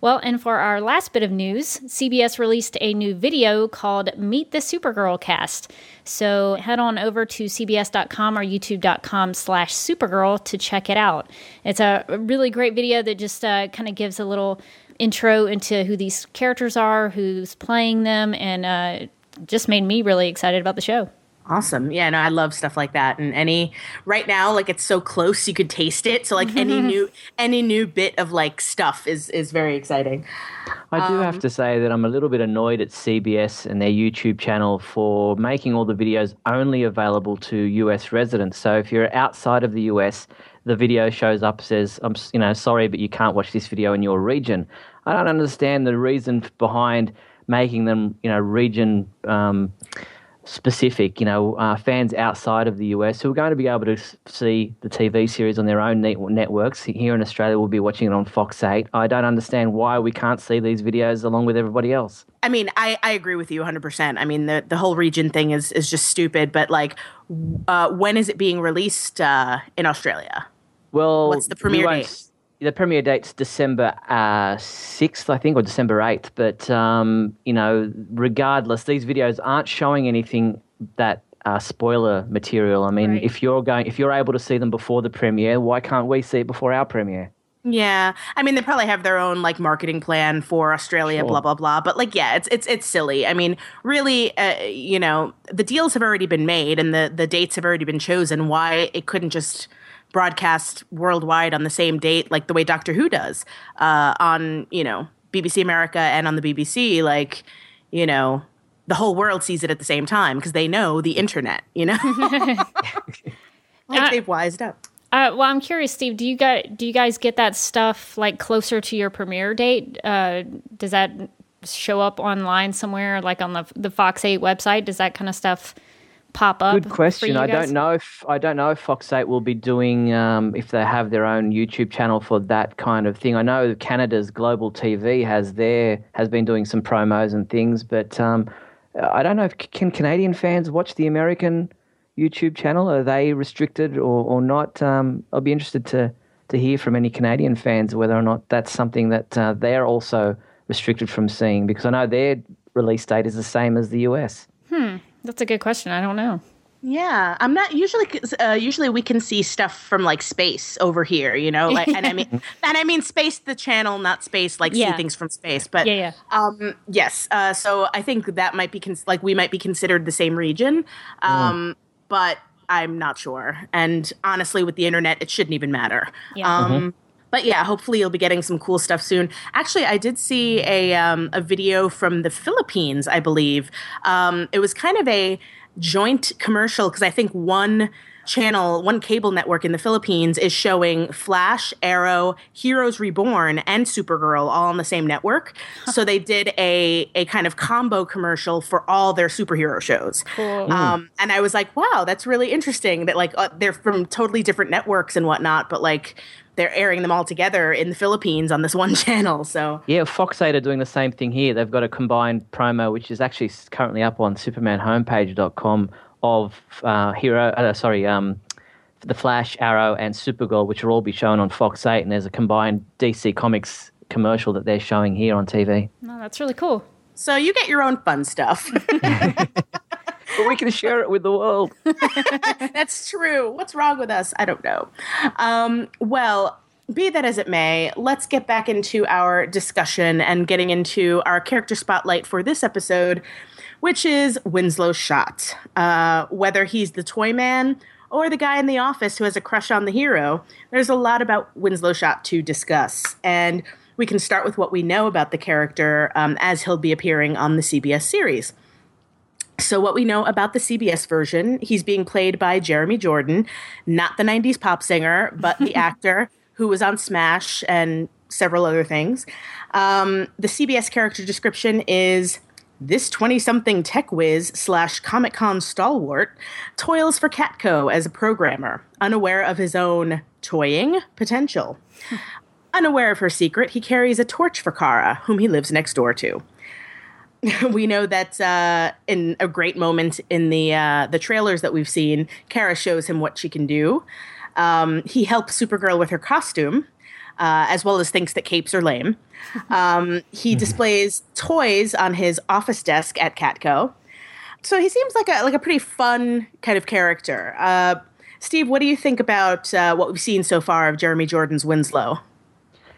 Well, 0.03 0.19
and 0.21 0.41
for 0.41 0.57
our 0.57 0.81
last 0.81 1.13
bit 1.13 1.23
of 1.23 1.31
news, 1.31 1.79
CBS 1.85 2.37
released 2.37 2.75
a 2.81 2.93
new 2.93 3.15
video 3.15 3.69
called 3.69 4.09
Meet 4.17 4.51
the 4.51 4.57
Supergirl 4.57 5.17
Cast. 5.17 5.71
So 6.03 6.55
head 6.55 6.77
on 6.77 6.99
over 6.99 7.25
to 7.25 7.45
cbs.com 7.45 8.37
or 8.37 8.43
youtube.com 8.43 9.33
slash 9.33 9.73
supergirl 9.73 10.43
to 10.43 10.57
check 10.57 10.89
it 10.89 10.97
out. 10.97 11.29
It's 11.63 11.79
a 11.79 12.03
really 12.09 12.49
great 12.49 12.75
video 12.75 13.01
that 13.01 13.15
just 13.15 13.45
uh, 13.45 13.69
kind 13.69 13.87
of 13.87 13.95
gives 13.95 14.19
a 14.19 14.25
little 14.25 14.59
intro 14.99 15.45
into 15.45 15.85
who 15.85 15.95
these 15.95 16.25
characters 16.33 16.75
are, 16.75 17.07
who's 17.07 17.55
playing 17.55 18.03
them, 18.03 18.33
and 18.33 18.65
uh, 18.65 19.07
just 19.45 19.69
made 19.69 19.85
me 19.85 20.01
really 20.01 20.27
excited 20.27 20.59
about 20.59 20.75
the 20.75 20.81
show. 20.81 21.09
Awesome. 21.45 21.91
Yeah, 21.91 22.09
no, 22.09 22.19
I 22.19 22.29
love 22.29 22.53
stuff 22.53 22.77
like 22.77 22.93
that. 22.93 23.19
And 23.19 23.33
any 23.33 23.73
right 24.05 24.25
now, 24.27 24.53
like 24.53 24.69
it's 24.69 24.83
so 24.83 25.01
close 25.01 25.45
you 25.47 25.53
could 25.53 25.69
taste 25.69 26.05
it. 26.05 26.25
So 26.25 26.35
like 26.35 26.55
any 26.55 26.79
new 26.91 27.09
any 27.37 27.61
new 27.61 27.85
bit 27.85 28.17
of 28.17 28.31
like 28.31 28.61
stuff 28.61 29.05
is 29.07 29.29
is 29.29 29.51
very 29.51 29.75
exciting. 29.75 30.25
I 30.91 31.07
do 31.07 31.15
Um, 31.15 31.23
have 31.23 31.39
to 31.39 31.49
say 31.49 31.79
that 31.79 31.91
I'm 31.91 32.05
a 32.05 32.07
little 32.07 32.29
bit 32.29 32.39
annoyed 32.39 32.79
at 32.79 32.89
CBS 32.89 33.65
and 33.65 33.81
their 33.81 33.89
YouTube 33.89 34.39
channel 34.39 34.79
for 34.79 35.35
making 35.35 35.73
all 35.73 35.83
the 35.83 35.95
videos 35.95 36.33
only 36.45 36.83
available 36.83 37.35
to 37.37 37.57
US 37.57 38.11
residents. 38.13 38.57
So 38.57 38.77
if 38.77 38.91
you're 38.91 39.13
outside 39.13 39.63
of 39.65 39.73
the 39.73 39.81
US, 39.83 40.27
the 40.65 40.77
video 40.77 41.09
shows 41.09 41.43
up 41.43 41.61
says, 41.61 41.99
"I'm 42.03 42.15
you 42.31 42.39
know 42.39 42.53
sorry, 42.53 42.87
but 42.87 42.99
you 42.99 43.09
can't 43.09 43.35
watch 43.35 43.51
this 43.51 43.67
video 43.67 43.91
in 43.91 44.01
your 44.01 44.21
region." 44.21 44.65
I 45.05 45.11
don't 45.11 45.27
understand 45.27 45.85
the 45.85 45.97
reason 45.97 46.45
behind 46.57 47.11
making 47.47 47.83
them 47.83 48.15
you 48.23 48.29
know 48.29 48.39
region. 48.39 49.09
Um, 49.27 49.73
specific, 50.45 51.19
you 51.19 51.25
know, 51.25 51.55
uh, 51.55 51.75
fans 51.75 52.13
outside 52.13 52.67
of 52.67 52.77
the 52.77 52.87
US 52.87 53.21
who 53.21 53.31
are 53.31 53.33
going 53.33 53.51
to 53.51 53.55
be 53.55 53.67
able 53.67 53.85
to 53.85 53.97
see 54.25 54.73
the 54.81 54.89
TV 54.89 55.29
series 55.29 55.57
on 55.57 55.65
their 55.65 55.79
own 55.79 56.01
net- 56.01 56.19
networks. 56.19 56.83
Here 56.83 57.15
in 57.15 57.21
Australia, 57.21 57.57
we'll 57.57 57.67
be 57.67 57.79
watching 57.79 58.07
it 58.07 58.13
on 58.13 58.25
Fox 58.25 58.63
8. 58.63 58.87
I 58.93 59.07
don't 59.07 59.25
understand 59.25 59.73
why 59.73 59.99
we 59.99 60.11
can't 60.11 60.41
see 60.41 60.59
these 60.59 60.81
videos 60.81 61.23
along 61.23 61.45
with 61.45 61.55
everybody 61.55 61.93
else. 61.93 62.25
I 62.41 62.49
mean, 62.49 62.69
I, 62.75 62.97
I 63.03 63.11
agree 63.11 63.35
with 63.35 63.51
you 63.51 63.61
100%. 63.61 64.17
I 64.17 64.25
mean, 64.25 64.47
the, 64.47 64.63
the 64.67 64.77
whole 64.77 64.95
region 64.95 65.29
thing 65.29 65.51
is, 65.51 65.71
is 65.71 65.89
just 65.89 66.07
stupid, 66.07 66.51
but 66.51 66.69
like, 66.69 66.97
uh, 67.67 67.89
when 67.91 68.17
is 68.17 68.27
it 68.27 68.37
being 68.37 68.59
released 68.59 69.21
uh, 69.21 69.59
in 69.77 69.85
Australia? 69.85 70.47
Well, 70.91 71.29
What's 71.29 71.47
the 71.47 71.55
premiere 71.55 71.87
date? 71.87 72.23
The 72.63 72.71
premiere 72.71 73.01
date's 73.01 73.33
December 73.33 73.93
uh, 74.09 74.55
6th, 74.55 75.29
I 75.29 75.37
think, 75.37 75.57
or 75.57 75.61
December 75.61 75.99
8th. 75.99 76.29
But, 76.35 76.69
um, 76.69 77.35
you 77.45 77.53
know, 77.53 77.91
regardless, 78.11 78.83
these 78.85 79.05
videos 79.05 79.39
aren't 79.43 79.67
showing 79.67 80.07
anything 80.07 80.61
that 80.95 81.23
uh, 81.45 81.59
spoiler 81.59 82.25
material. 82.29 82.85
I 82.85 82.91
mean, 82.91 83.11
Right. 83.11 83.23
if 83.23 83.43
you're 83.43 83.61
going, 83.61 83.85
if 83.85 83.99
you're 83.99 84.13
able 84.13 84.31
to 84.33 84.39
see 84.39 84.57
them 84.57 84.69
before 84.71 85.01
the 85.01 85.09
premiere, 85.09 85.59
why 85.59 85.79
can't 85.81 86.07
we 86.07 86.21
see 86.21 86.39
it 86.39 86.47
before 86.47 86.71
our 86.71 86.85
premiere? 86.85 87.31
Yeah, 87.65 88.13
I 88.35 88.43
mean 88.43 88.55
they 88.55 88.61
probably 88.61 88.87
have 88.87 89.03
their 89.03 89.17
own 89.17 89.41
like 89.41 89.57
marketing 89.57 90.01
plan 90.01 90.41
for 90.41 90.73
Australia, 90.73 91.19
Sure. 91.19 91.27
blah 91.29 91.39
blah 91.39 91.53
blah. 91.55 91.79
But 91.79 91.95
like, 91.97 92.13
yeah, 92.13 92.35
it's 92.35 92.49
it's 92.51 92.67
it's 92.67 92.85
silly. 92.85 93.25
I 93.25 93.33
mean, 93.33 93.55
really, 93.83 94.37
uh, 94.37 94.63
you 94.63 94.99
know, 94.99 95.33
the 95.49 95.63
deals 95.63 95.93
have 95.93 96.03
already 96.03 96.25
been 96.25 96.45
made 96.45 96.77
and 96.77 96.93
the 96.93 97.09
the 97.15 97.25
dates 97.25 97.55
have 97.55 97.63
already 97.63 97.85
been 97.85 97.99
chosen. 97.99 98.49
Why 98.49 98.89
it 98.93 99.05
couldn't 99.05 99.29
just 99.29 99.69
broadcast 100.13 100.85
worldwide 100.91 101.53
on 101.53 101.63
the 101.63 101.69
same 101.69 101.99
date, 101.99 102.31
like 102.31 102.47
the 102.47 102.53
way 102.53 102.63
Doctor 102.63 102.93
Who 102.93 103.09
does 103.09 103.43
uh, 103.79 104.13
on 104.21 104.65
you 104.71 104.85
know 104.85 105.07
BBC 105.33 105.61
America 105.61 105.99
and 105.99 106.27
on 106.27 106.37
the 106.37 106.41
BBC, 106.41 107.03
like 107.03 107.43
you 107.91 108.05
know. 108.05 108.41
The 108.85 108.95
whole 108.95 109.15
world 109.15 109.43
sees 109.43 109.63
it 109.63 109.71
at 109.71 109.79
the 109.79 109.85
same 109.85 110.05
time 110.05 110.37
because 110.37 110.51
they 110.51 110.67
know 110.67 110.99
the 110.99 111.11
internet, 111.11 111.63
you 111.73 111.85
know. 111.85 111.97
like 113.87 114.01
Uh, 114.01 114.09
they've 114.09 114.27
wised 114.27 114.61
up. 114.61 114.87
Uh, 115.13 115.31
well, 115.31 115.43
I'm 115.43 115.61
curious, 115.61 115.93
Steve. 115.93 116.17
Do 116.17 116.25
you 116.27 116.35
guys 116.35 116.65
do 116.75 116.85
you 116.85 116.91
guys 116.91 117.17
get 117.17 117.37
that 117.37 117.55
stuff 117.55 118.17
like 118.17 118.39
closer 118.39 118.81
to 118.81 118.97
your 118.97 119.09
premiere 119.09 119.53
date? 119.53 119.99
Uh, 120.03 120.43
does 120.75 120.91
that 120.91 121.11
show 121.63 122.01
up 122.01 122.19
online 122.19 122.73
somewhere, 122.73 123.21
like 123.21 123.41
on 123.41 123.53
the 123.53 123.65
the 123.75 123.89
Fox 123.89 124.25
Eight 124.25 124.41
website? 124.41 124.85
Does 124.85 124.97
that 124.97 125.13
kind 125.13 125.29
of 125.29 125.35
stuff 125.35 125.75
pop 126.33 126.61
up? 126.61 126.73
Good 126.73 126.89
question. 126.89 127.37
I 127.37 127.47
don't 127.47 127.71
know 127.71 127.91
if 127.91 128.23
I 128.27 128.37
don't 128.37 128.57
know 128.57 128.71
if 128.71 128.79
Fox 128.79 129.11
Eight 129.13 129.27
will 129.27 129.41
be 129.41 129.53
doing 129.53 130.13
um, 130.13 130.55
if 130.55 130.69
they 130.69 130.83
have 130.83 131.09
their 131.09 131.25
own 131.25 131.51
YouTube 131.51 131.91
channel 131.91 132.19
for 132.19 132.39
that 132.39 132.77
kind 132.77 133.07
of 133.07 133.17
thing. 133.17 133.35
I 133.35 133.41
know 133.41 133.75
Canada's 133.79 134.31
Global 134.31 134.71
TV 134.71 135.25
has 135.25 135.53
their 135.53 136.03
has 136.13 136.27
been 136.27 136.45
doing 136.45 136.65
some 136.65 136.81
promos 136.81 137.33
and 137.33 137.49
things, 137.49 137.83
but 137.83 138.19
um, 138.19 138.49
I 139.01 139.23
don't 139.23 139.37
know 139.37 139.45
if 139.45 139.57
can 139.57 139.91
Canadian 139.91 140.33
fans 140.33 140.69
watch 140.69 140.95
the 140.95 141.07
American 141.07 141.71
YouTube 142.17 142.55
channel. 142.55 142.89
Are 142.89 143.03
they 143.03 143.33
restricted 143.33 143.97
or, 143.97 144.25
or 144.25 144.41
not? 144.41 144.81
Um, 144.81 145.23
I'll 145.31 145.41
be 145.41 145.51
interested 145.51 145.85
to 145.87 146.13
to 146.49 146.59
hear 146.59 146.77
from 146.77 146.95
any 146.95 147.09
Canadian 147.09 147.55
fans 147.55 147.95
whether 147.95 148.15
or 148.15 148.21
not 148.21 148.47
that's 148.49 148.71
something 148.71 149.09
that 149.09 149.37
uh, 149.37 149.53
they're 149.53 149.85
also 149.85 150.35
restricted 150.67 151.09
from 151.09 151.29
seeing 151.29 151.67
because 151.67 151.85
I 151.85 151.89
know 151.91 152.07
their 152.07 152.41
release 152.73 153.05
date 153.05 153.25
is 153.25 153.35
the 153.35 153.43
same 153.43 153.77
as 153.77 153.89
the 153.89 154.01
US. 154.01 154.47
That's 155.23 155.41
a 155.41 155.45
good 155.45 155.59
question. 155.59 155.91
I 155.91 156.01
don't 156.01 156.15
know. 156.15 156.41
Yeah, 156.85 157.37
I'm 157.39 157.53
not 157.53 157.71
usually. 157.71 158.05
Uh, 158.41 158.53
usually, 158.59 158.89
we 158.89 159.01
can 159.01 159.21
see 159.21 159.41
stuff 159.41 159.79
from 159.79 160.03
like 160.03 160.21
space 160.21 160.77
over 160.81 161.05
here, 161.05 161.33
you 161.33 161.49
know. 161.49 161.69
Like, 161.69 161.87
and 161.87 162.05
I 162.05 162.11
mean, 162.11 162.27
and 162.63 162.77
I 162.77 162.83
mean 162.83 163.01
space, 163.01 163.39
the 163.39 163.55
channel, 163.55 163.99
not 163.99 164.21
space, 164.21 164.59
like 164.59 164.73
Yeah. 164.75 164.91
see 164.91 164.97
things 164.97 165.15
from 165.15 165.29
space. 165.29 165.65
But 165.65 165.87
Yeah, 165.87 165.93
yeah. 165.93 166.11
um, 166.31 166.75
yes. 166.89 167.29
Uh, 167.31 167.53
so 167.53 167.87
I 167.93 168.01
think 168.01 168.25
that 168.35 168.53
might 168.53 168.71
be 168.73 168.81
cons- 168.81 169.05
like 169.07 169.23
we 169.23 169.33
might 169.33 169.49
be 169.49 169.57
considered 169.59 170.05
the 170.05 170.11
same 170.11 170.35
region, 170.35 170.83
um, 171.21 171.77
but 172.09 172.37
I'm 172.67 172.97
not 172.99 173.17
sure. 173.17 173.57
And 173.71 174.11
honestly, 174.25 174.65
with 174.65 174.75
the 174.75 174.85
internet, 174.85 175.21
it 175.21 175.29
shouldn't 175.29 175.53
even 175.53 175.71
matter. 175.71 176.09
Yeah. 176.35 176.53
Um, 176.53 176.93
But 177.33 177.45
yeah, 177.45 177.63
hopefully 177.63 177.97
you'll 177.97 178.11
be 178.11 178.19
getting 178.19 178.43
some 178.43 178.59
cool 178.59 178.77
stuff 178.77 179.01
soon. 179.01 179.27
Actually, 179.55 179.85
I 179.85 179.97
did 179.97 180.19
see 180.19 180.59
a 180.59 180.93
um, 180.93 181.31
a 181.33 181.41
video 181.41 181.89
from 181.89 182.21
the 182.21 182.29
Philippines, 182.29 183.07
I 183.07 183.19
believe. 183.19 183.71
Um, 184.05 184.47
it 184.51 184.59
was 184.59 184.71
kind 184.71 184.99
of 184.99 185.07
a 185.07 185.39
joint 185.79 186.31
commercial 186.37 186.89
because 186.89 187.01
I 187.01 187.09
think 187.09 187.31
one 187.31 187.89
channel, 188.25 188.81
one 188.81 188.99
cable 188.99 189.31
network 189.31 189.65
in 189.65 189.71
the 189.71 189.77
Philippines 189.77 190.37
is 190.37 190.51
showing 190.51 191.11
Flash, 191.11 191.73
Arrow, 191.81 192.35
Heroes 192.51 192.99
Reborn, 192.99 193.59
and 193.59 193.85
Supergirl 193.85 194.47
all 194.49 194.65
on 194.65 194.77
the 194.77 194.83
same 194.83 195.05
network. 195.05 195.55
so 195.91 196.05
they 196.05 196.19
did 196.19 196.53
a 196.57 197.09
a 197.15 197.25
kind 197.25 197.47
of 197.47 197.55
combo 197.55 198.05
commercial 198.05 198.61
for 198.61 198.89
all 198.89 199.13
their 199.13 199.27
superhero 199.27 199.81
shows. 199.81 200.23
Cool. 200.35 200.71
Um, 200.71 201.09
and 201.19 201.31
I 201.31 201.41
was 201.41 201.53
like, 201.53 201.75
wow, 201.75 202.03
that's 202.05 202.25
really 202.25 202.51
interesting 202.51 203.05
that 203.05 203.15
like 203.15 203.33
uh, 203.37 203.49
they're 203.57 203.73
from 203.73 204.05
totally 204.05 204.43
different 204.43 204.71
networks 204.71 205.15
and 205.15 205.25
whatnot, 205.25 205.69
but 205.69 205.81
like 205.81 206.15
they're 206.55 206.73
airing 206.73 207.01
them 207.01 207.11
all 207.11 207.25
together 207.25 207.73
in 207.73 207.89
the 207.89 207.95
Philippines 207.95 208.51
on 208.51 208.61
this 208.61 208.75
one 208.83 208.95
channel. 208.95 209.43
So 209.43 209.81
Yeah, 209.87 210.03
Fox 210.03 210.41
8 210.41 210.55
are 210.55 210.61
doing 210.61 210.79
the 210.79 210.85
same 210.85 211.11
thing 211.11 211.31
here. 211.31 211.53
They've 211.53 211.69
got 211.69 211.83
a 211.83 211.89
combined 211.89 212.49
promo, 212.51 212.91
which 212.91 213.11
is 213.11 213.21
actually 213.21 213.51
currently 213.71 214.03
up 214.03 214.19
on 214.19 214.35
supermanhomepage.com 214.35 215.89
of 216.23 216.59
uh, 216.83 217.11
Hero, 217.13 217.49
uh, 217.49 217.73
sorry, 217.73 218.07
um, 218.07 218.39
The 219.01 219.13
Flash, 219.13 219.57
Arrow, 219.59 219.95
and 219.95 220.15
Supergirl, 220.15 220.65
which 220.65 220.83
will 220.83 220.91
all 220.91 221.01
be 221.01 221.11
shown 221.11 221.39
on 221.39 221.49
Fox 221.49 221.85
8. 221.85 222.01
And 222.01 222.11
there's 222.11 222.25
a 222.25 222.31
combined 222.31 222.85
DC 222.99 223.35
Comics 223.35 223.91
commercial 224.09 224.53
that 224.53 224.65
they're 224.65 224.79
showing 224.79 225.15
here 225.15 225.35
on 225.35 225.45
TV. 225.45 225.89
No, 226.01 226.19
that's 226.19 226.39
really 226.39 226.53
cool. 226.53 226.83
so 227.15 227.35
you 227.35 227.53
get 227.53 227.67
your 227.67 227.81
own 227.83 227.97
fun 227.97 228.23
stuff. 228.23 228.71
But 230.37 230.47
we 230.47 230.55
can 230.55 230.71
share 230.71 230.99
it 231.01 231.09
with 231.09 231.23
the 231.23 231.31
world. 231.31 231.73
That's 232.73 233.09
true. 233.09 233.51
What's 233.51 233.75
wrong 233.75 233.99
with 233.99 234.09
us? 234.09 234.33
I 234.37 234.45
don't 234.45 234.63
know. 234.63 234.87
Um, 235.35 235.89
well, 235.99 236.59
be 236.91 237.09
that 237.09 237.23
as 237.23 237.37
it 237.37 237.47
may, 237.47 237.91
let's 237.95 238.25
get 238.25 238.47
back 238.47 238.67
into 238.67 239.05
our 239.07 239.45
discussion 239.45 240.21
and 240.21 240.47
getting 240.47 240.69
into 240.69 241.21
our 241.25 241.39
character 241.39 241.75
spotlight 241.75 242.25
for 242.25 242.41
this 242.43 242.63
episode, 242.63 243.21
which 243.83 244.05
is 244.05 244.39
Winslow 244.45 244.93
Schott. 244.93 245.57
Uh, 245.75 246.25
whether 246.27 246.63
he's 246.63 246.93
the 246.93 247.03
toy 247.03 247.33
man 247.33 247.77
or 248.11 248.29
the 248.29 248.37
guy 248.37 248.57
in 248.57 248.65
the 248.65 248.77
office 248.77 249.17
who 249.17 249.25
has 249.25 249.35
a 249.35 249.41
crush 249.41 249.71
on 249.71 249.83
the 249.83 249.91
hero, 249.91 250.41
there's 250.71 250.87
a 250.87 250.95
lot 250.95 251.21
about 251.21 251.49
Winslow 251.57 251.91
Schott 251.91 252.23
to 252.23 252.41
discuss. 252.41 253.17
And 253.25 253.61
we 253.97 254.05
can 254.05 254.19
start 254.19 254.45
with 254.45 254.57
what 254.57 254.71
we 254.71 254.83
know 254.83 255.05
about 255.05 255.31
the 255.31 255.37
character 255.37 256.13
um, 256.15 256.37
as 256.39 256.61
he'll 256.61 256.77
be 256.77 256.93
appearing 256.93 257.35
on 257.35 257.57
the 257.57 257.61
CBS 257.61 258.03
series. 258.03 258.53
So, 259.59 259.81
what 259.81 259.95
we 259.95 260.05
know 260.05 260.23
about 260.23 260.53
the 260.53 260.59
CBS 260.59 261.05
version, 261.05 261.59
he's 261.61 261.83
being 261.83 262.05
played 262.05 262.39
by 262.39 262.61
Jeremy 262.61 262.97
Jordan, 262.97 263.45
not 263.85 264.15
the 264.15 264.23
90s 264.23 264.57
pop 264.57 264.81
singer, 264.81 265.35
but 265.37 265.59
the 265.59 265.75
actor 265.89 266.29
who 266.53 266.69
was 266.69 266.81
on 266.81 266.97
Smash 266.97 267.65
and 267.67 268.07
several 268.29 268.63
other 268.63 268.85
things. 268.85 269.25
Um, 269.73 270.29
the 270.39 270.47
CBS 270.47 270.89
character 270.89 271.25
description 271.25 271.81
is 271.81 272.39
this 272.87 273.09
20 273.09 273.39
something 273.39 273.83
tech 273.83 274.11
whiz 274.11 274.49
slash 274.49 274.99
Comic 274.99 275.33
Con 275.33 275.61
stalwart 275.61 276.37
toils 276.77 277.17
for 277.17 277.29
Catco 277.29 277.91
as 277.91 278.05
a 278.05 278.09
programmer, 278.09 278.83
unaware 279.01 279.41
of 279.41 279.57
his 279.57 279.75
own 279.75 280.21
toying 280.41 280.99
potential. 281.15 281.77
Unaware 282.75 283.11
of 283.11 283.19
her 283.19 283.29
secret, 283.29 283.69
he 283.69 283.79
carries 283.79 284.17
a 284.17 284.25
torch 284.25 284.59
for 284.59 284.71
Kara, 284.71 285.21
whom 285.25 285.37
he 285.37 285.47
lives 285.47 285.71
next 285.71 285.93
door 285.93 286.11
to 286.15 286.41
we 287.71 287.87
know 287.87 288.05
that 288.05 288.39
uh, 288.39 288.91
in 289.07 289.35
a 289.39 289.47
great 289.47 289.77
moment 289.77 290.19
in 290.29 290.49
the 290.49 290.73
uh, 290.73 291.07
the 291.07 291.19
trailers 291.19 291.61
that 291.61 291.73
we've 291.73 291.89
seen, 291.89 292.27
Kara 292.49 292.75
shows 292.75 293.07
him 293.07 293.19
what 293.19 293.37
she 293.37 293.49
can 293.49 293.67
do. 293.67 294.03
Um, 294.55 295.01
he 295.05 295.23
helps 295.23 295.59
Supergirl 295.59 295.97
with 295.97 296.09
her 296.11 296.19
costume, 296.19 296.87
uh, 297.39 297.65
as 297.69 297.83
well 297.83 297.99
as 297.99 298.09
thinks 298.09 298.33
that 298.33 298.45
capes 298.45 298.73
are 298.73 298.81
lame. 298.81 299.15
Um, 299.69 300.21
he 300.31 300.55
displays 300.63 301.23
toys 301.35 301.93
on 301.95 302.13
his 302.13 302.39
office 302.49 302.83
desk 302.83 303.21
at 303.21 303.35
Catco. 303.35 303.93
So 304.61 304.79
he 304.79 304.89
seems 304.89 305.13
like 305.15 305.27
a 305.27 305.43
like 305.43 305.53
a 305.53 305.59
pretty 305.59 305.79
fun 305.79 306.47
kind 306.61 306.77
of 306.77 306.85
character. 306.85 307.55
Uh, 307.57 307.95
Steve, 308.39 308.67
what 308.67 308.79
do 308.79 308.85
you 308.85 308.97
think 308.97 309.19
about 309.19 309.73
uh, 309.73 309.95
what 309.95 310.09
we've 310.09 310.19
seen 310.19 310.43
so 310.43 310.59
far 310.59 310.89
of 310.89 310.97
Jeremy 310.97 311.25
Jordan's 311.25 311.65
Winslow? 311.65 312.19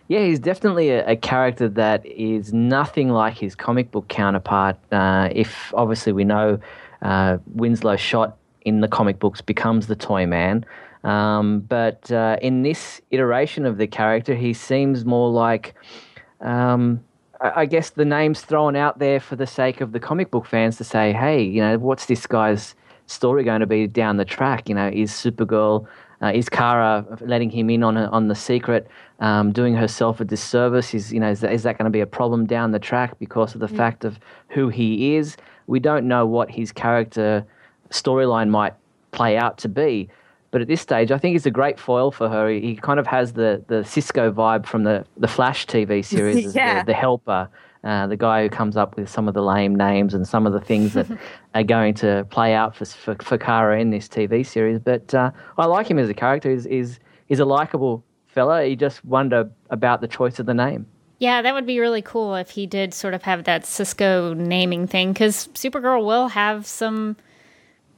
Yeah, 0.08 0.24
he's 0.24 0.39
definitely 0.39 0.92
a, 0.92 1.08
a 1.08 1.15
character 1.15 1.68
that 1.70 2.06
is 2.06 2.54
nothing 2.54 3.10
like 3.10 3.38
his 3.38 3.56
comic 3.56 3.92
book 3.92 4.08
counterpart. 4.08 4.77
Uh, 4.92 5.30
if 5.32 5.74
obviously 5.74 6.13
we 6.13 6.24
know 6.24 6.60
uh, 7.01 7.38
Winslow 7.54 7.96
Schott 7.96 8.38
in 8.62 8.82
the 8.82 8.88
comic 8.88 9.20
books 9.20 9.42
becomes 9.42 9.88
the 9.88 9.96
Toy 9.96 10.25
Man. 10.25 10.65
Um, 11.06 11.60
but 11.60 12.12
uh, 12.12 12.38
in 12.42 12.64
this 12.64 13.00
iteration 13.12 13.66
of 13.66 13.78
the 13.78 13.86
character, 13.86 14.34
he 14.34 14.54
seems 14.54 15.06
more 15.06 15.30
like, 15.30 15.76
um, 16.42 17.00
I, 17.40 17.68
guess, 17.68 17.92
the 17.92 18.06
name's 18.06 18.42
thrown 18.42 18.76
out 18.76 18.98
there 18.98 19.20
for 19.20 19.36
the 19.36 19.46
sake 19.46 19.82
of 19.82 19.92
the 19.92 20.00
comic 20.00 20.32
book 20.32 20.48
fans 20.48 20.78
to 20.78 20.84
say, 20.84 21.14
hey, 21.14 21.44
you 21.44 21.62
know, 21.62 21.78
what's 21.78 22.08
this 22.08 22.26
guy's 22.26 22.74
story 23.06 23.44
going 23.44 23.60
to 23.60 23.68
be 23.68 23.86
down 23.86 24.18
the 24.18 24.26
track? 24.26 24.68
You 24.68 24.74
know, 24.74 24.90
is 24.92 25.12
Supergirl, 25.12 25.86
uh, 26.24 26.32
is 26.34 26.50
Kara 26.50 27.06
letting 27.22 27.52
him 27.52 27.70
in 27.70 27.84
on 27.84 27.98
on 27.98 28.30
the 28.30 28.36
secret, 28.36 28.88
um, 29.20 29.52
doing 29.52 29.76
herself 29.76 30.20
a 30.20 30.26
disservice? 30.26 30.96
Is 30.96 31.14
you 31.14 31.20
know, 31.20 31.30
is 31.30 31.42
that, 31.42 31.54
is 31.54 31.62
that 31.64 31.78
going 31.78 31.86
to 31.86 31.92
be 31.92 32.02
a 32.02 32.08
problem 32.08 32.48
down 32.48 32.72
the 32.72 32.80
track 32.80 33.20
because 33.20 33.54
of 33.54 33.62
the 33.62 33.68
mm. 33.68 33.78
fact 33.78 34.06
of 34.06 34.18
who 34.50 34.70
he 34.70 35.16
is? 35.16 35.38
We 35.68 35.80
don't 35.80 36.08
know 36.08 36.26
what 36.26 36.50
his 36.50 36.72
character 36.72 37.46
storyline 37.92 38.50
might 38.50 38.74
play 39.12 39.38
out 39.38 39.60
to 39.60 39.70
be. 39.70 40.10
But 40.56 40.62
at 40.62 40.70
this 40.70 40.80
stage, 40.80 41.12
I 41.12 41.18
think 41.18 41.34
he's 41.34 41.46
a 41.46 41.52
great 41.52 41.78
foil 41.78 42.12
for 42.12 42.30
her. 42.30 42.48
He 42.48 42.78
kind 42.78 42.98
of 42.98 43.06
has 43.08 43.34
the, 43.34 43.62
the 43.68 43.84
Cisco 43.84 44.32
vibe 44.32 44.66
from 44.66 44.86
the, 44.86 45.06
the 45.18 45.28
Flash 45.28 45.68
TV 45.68 46.06
series, 46.16 46.56
yeah. 46.56 46.80
the, 46.80 46.86
the, 46.86 46.94
helper, 46.94 47.50
uh, 47.84 48.08
the 48.08 48.16
guy 48.16 48.44
who 48.44 48.50
comes 48.50 48.78
up 48.78 48.96
with 48.96 49.10
some 49.10 49.28
of 49.28 49.34
the 49.34 49.44
lame 49.44 49.76
names 49.76 50.14
and 50.14 50.26
some 50.26 50.48
of 50.48 50.54
the 50.54 50.62
things 50.62 50.94
that 50.94 51.08
are 51.56 51.64
going 51.64 51.94
to 51.96 52.26
play 52.30 52.54
out 52.54 52.74
for, 52.74 52.86
for, 52.86 53.16
for 53.16 53.38
Kara 53.38 53.82
in 53.82 53.90
this 53.90 54.08
TV 54.08 54.46
series. 54.46 54.80
But 54.80 55.14
uh, 55.14 55.32
I 55.58 55.66
like 55.66 55.92
him 55.92 56.00
as 56.00 56.08
a 56.08 56.14
character. 56.14 56.50
He's, 56.50 56.64
he's, 56.64 57.02
he's 57.26 57.42
a 57.42 57.46
likable 57.46 58.06
fella. 58.28 58.64
You 58.64 58.78
just 58.78 59.04
wonder 59.04 59.52
about 59.72 60.00
the 60.00 60.08
choice 60.08 60.40
of 60.40 60.46
the 60.46 60.54
name. 60.54 60.86
Yeah, 61.20 61.42
that 61.42 61.54
would 61.54 61.68
be 61.68 61.82
really 61.82 62.02
cool 62.02 62.34
if 62.36 62.52
he 62.52 62.66
did 62.66 62.94
sort 62.94 63.14
of 63.14 63.24
have 63.24 63.44
that 63.44 63.66
Cisco 63.66 64.34
naming 64.34 64.88
thing 64.88 65.12
because 65.12 65.50
Supergirl 65.50 66.06
will 66.06 66.30
have 66.30 66.66
some 66.66 67.18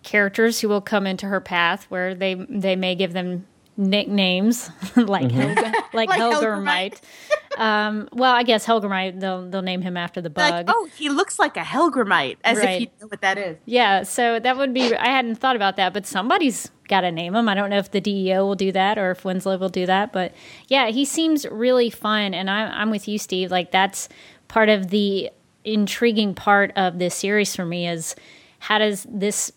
characters 0.07 0.61
who 0.61 0.69
will 0.69 0.79
come 0.79 1.05
into 1.05 1.25
her 1.25 1.41
path 1.41 1.83
where 1.89 2.15
they 2.15 2.33
they 2.33 2.77
may 2.77 2.95
give 2.95 3.11
them 3.11 3.45
nicknames 3.75 4.71
like 4.95 5.27
mm-hmm. 5.27 5.37
Helga, 5.37 5.73
like, 5.93 6.09
like 6.09 6.19
Hellgrammite. 6.19 7.01
um, 7.57 8.07
well, 8.13 8.33
I 8.33 8.43
guess 8.43 8.65
Hellgrammite. 8.65 9.19
They'll 9.19 9.49
they'll 9.49 9.61
name 9.61 9.81
him 9.81 9.97
after 9.97 10.21
the 10.21 10.29
bug. 10.29 10.49
Like, 10.49 10.65
oh, 10.69 10.87
he 10.95 11.09
looks 11.09 11.37
like 11.37 11.57
a 11.57 11.61
Hellgrammite, 11.61 12.37
as 12.45 12.57
right. 12.57 12.69
if 12.69 12.81
you 12.81 12.87
know 13.01 13.07
what 13.07 13.19
that 13.19 13.37
is. 13.37 13.57
Yeah, 13.65 14.03
so 14.03 14.39
that 14.39 14.57
would 14.57 14.73
be. 14.73 14.95
I 14.95 15.07
hadn't 15.07 15.35
thought 15.35 15.57
about 15.57 15.75
that, 15.75 15.93
but 15.93 16.07
somebody's 16.07 16.71
got 16.87 17.01
to 17.01 17.11
name 17.11 17.35
him. 17.35 17.49
I 17.49 17.53
don't 17.53 17.69
know 17.69 17.77
if 17.77 17.91
the 17.91 17.99
DEO 17.99 18.45
will 18.45 18.55
do 18.55 18.71
that 18.71 18.97
or 18.97 19.11
if 19.11 19.25
Winslow 19.25 19.57
will 19.57 19.67
do 19.67 19.85
that, 19.85 20.13
but 20.13 20.33
yeah, 20.69 20.87
he 20.87 21.03
seems 21.03 21.45
really 21.47 21.89
fun, 21.89 22.33
and 22.33 22.49
I'm 22.49 22.71
I'm 22.71 22.89
with 22.91 23.09
you, 23.09 23.19
Steve. 23.19 23.51
Like 23.51 23.71
that's 23.71 24.07
part 24.47 24.69
of 24.69 24.87
the 24.89 25.31
intriguing 25.65 26.33
part 26.33 26.71
of 26.77 26.97
this 26.97 27.13
series 27.13 27.53
for 27.53 27.65
me 27.65 27.89
is 27.89 28.15
how 28.59 28.77
does 28.77 29.05
this 29.09 29.51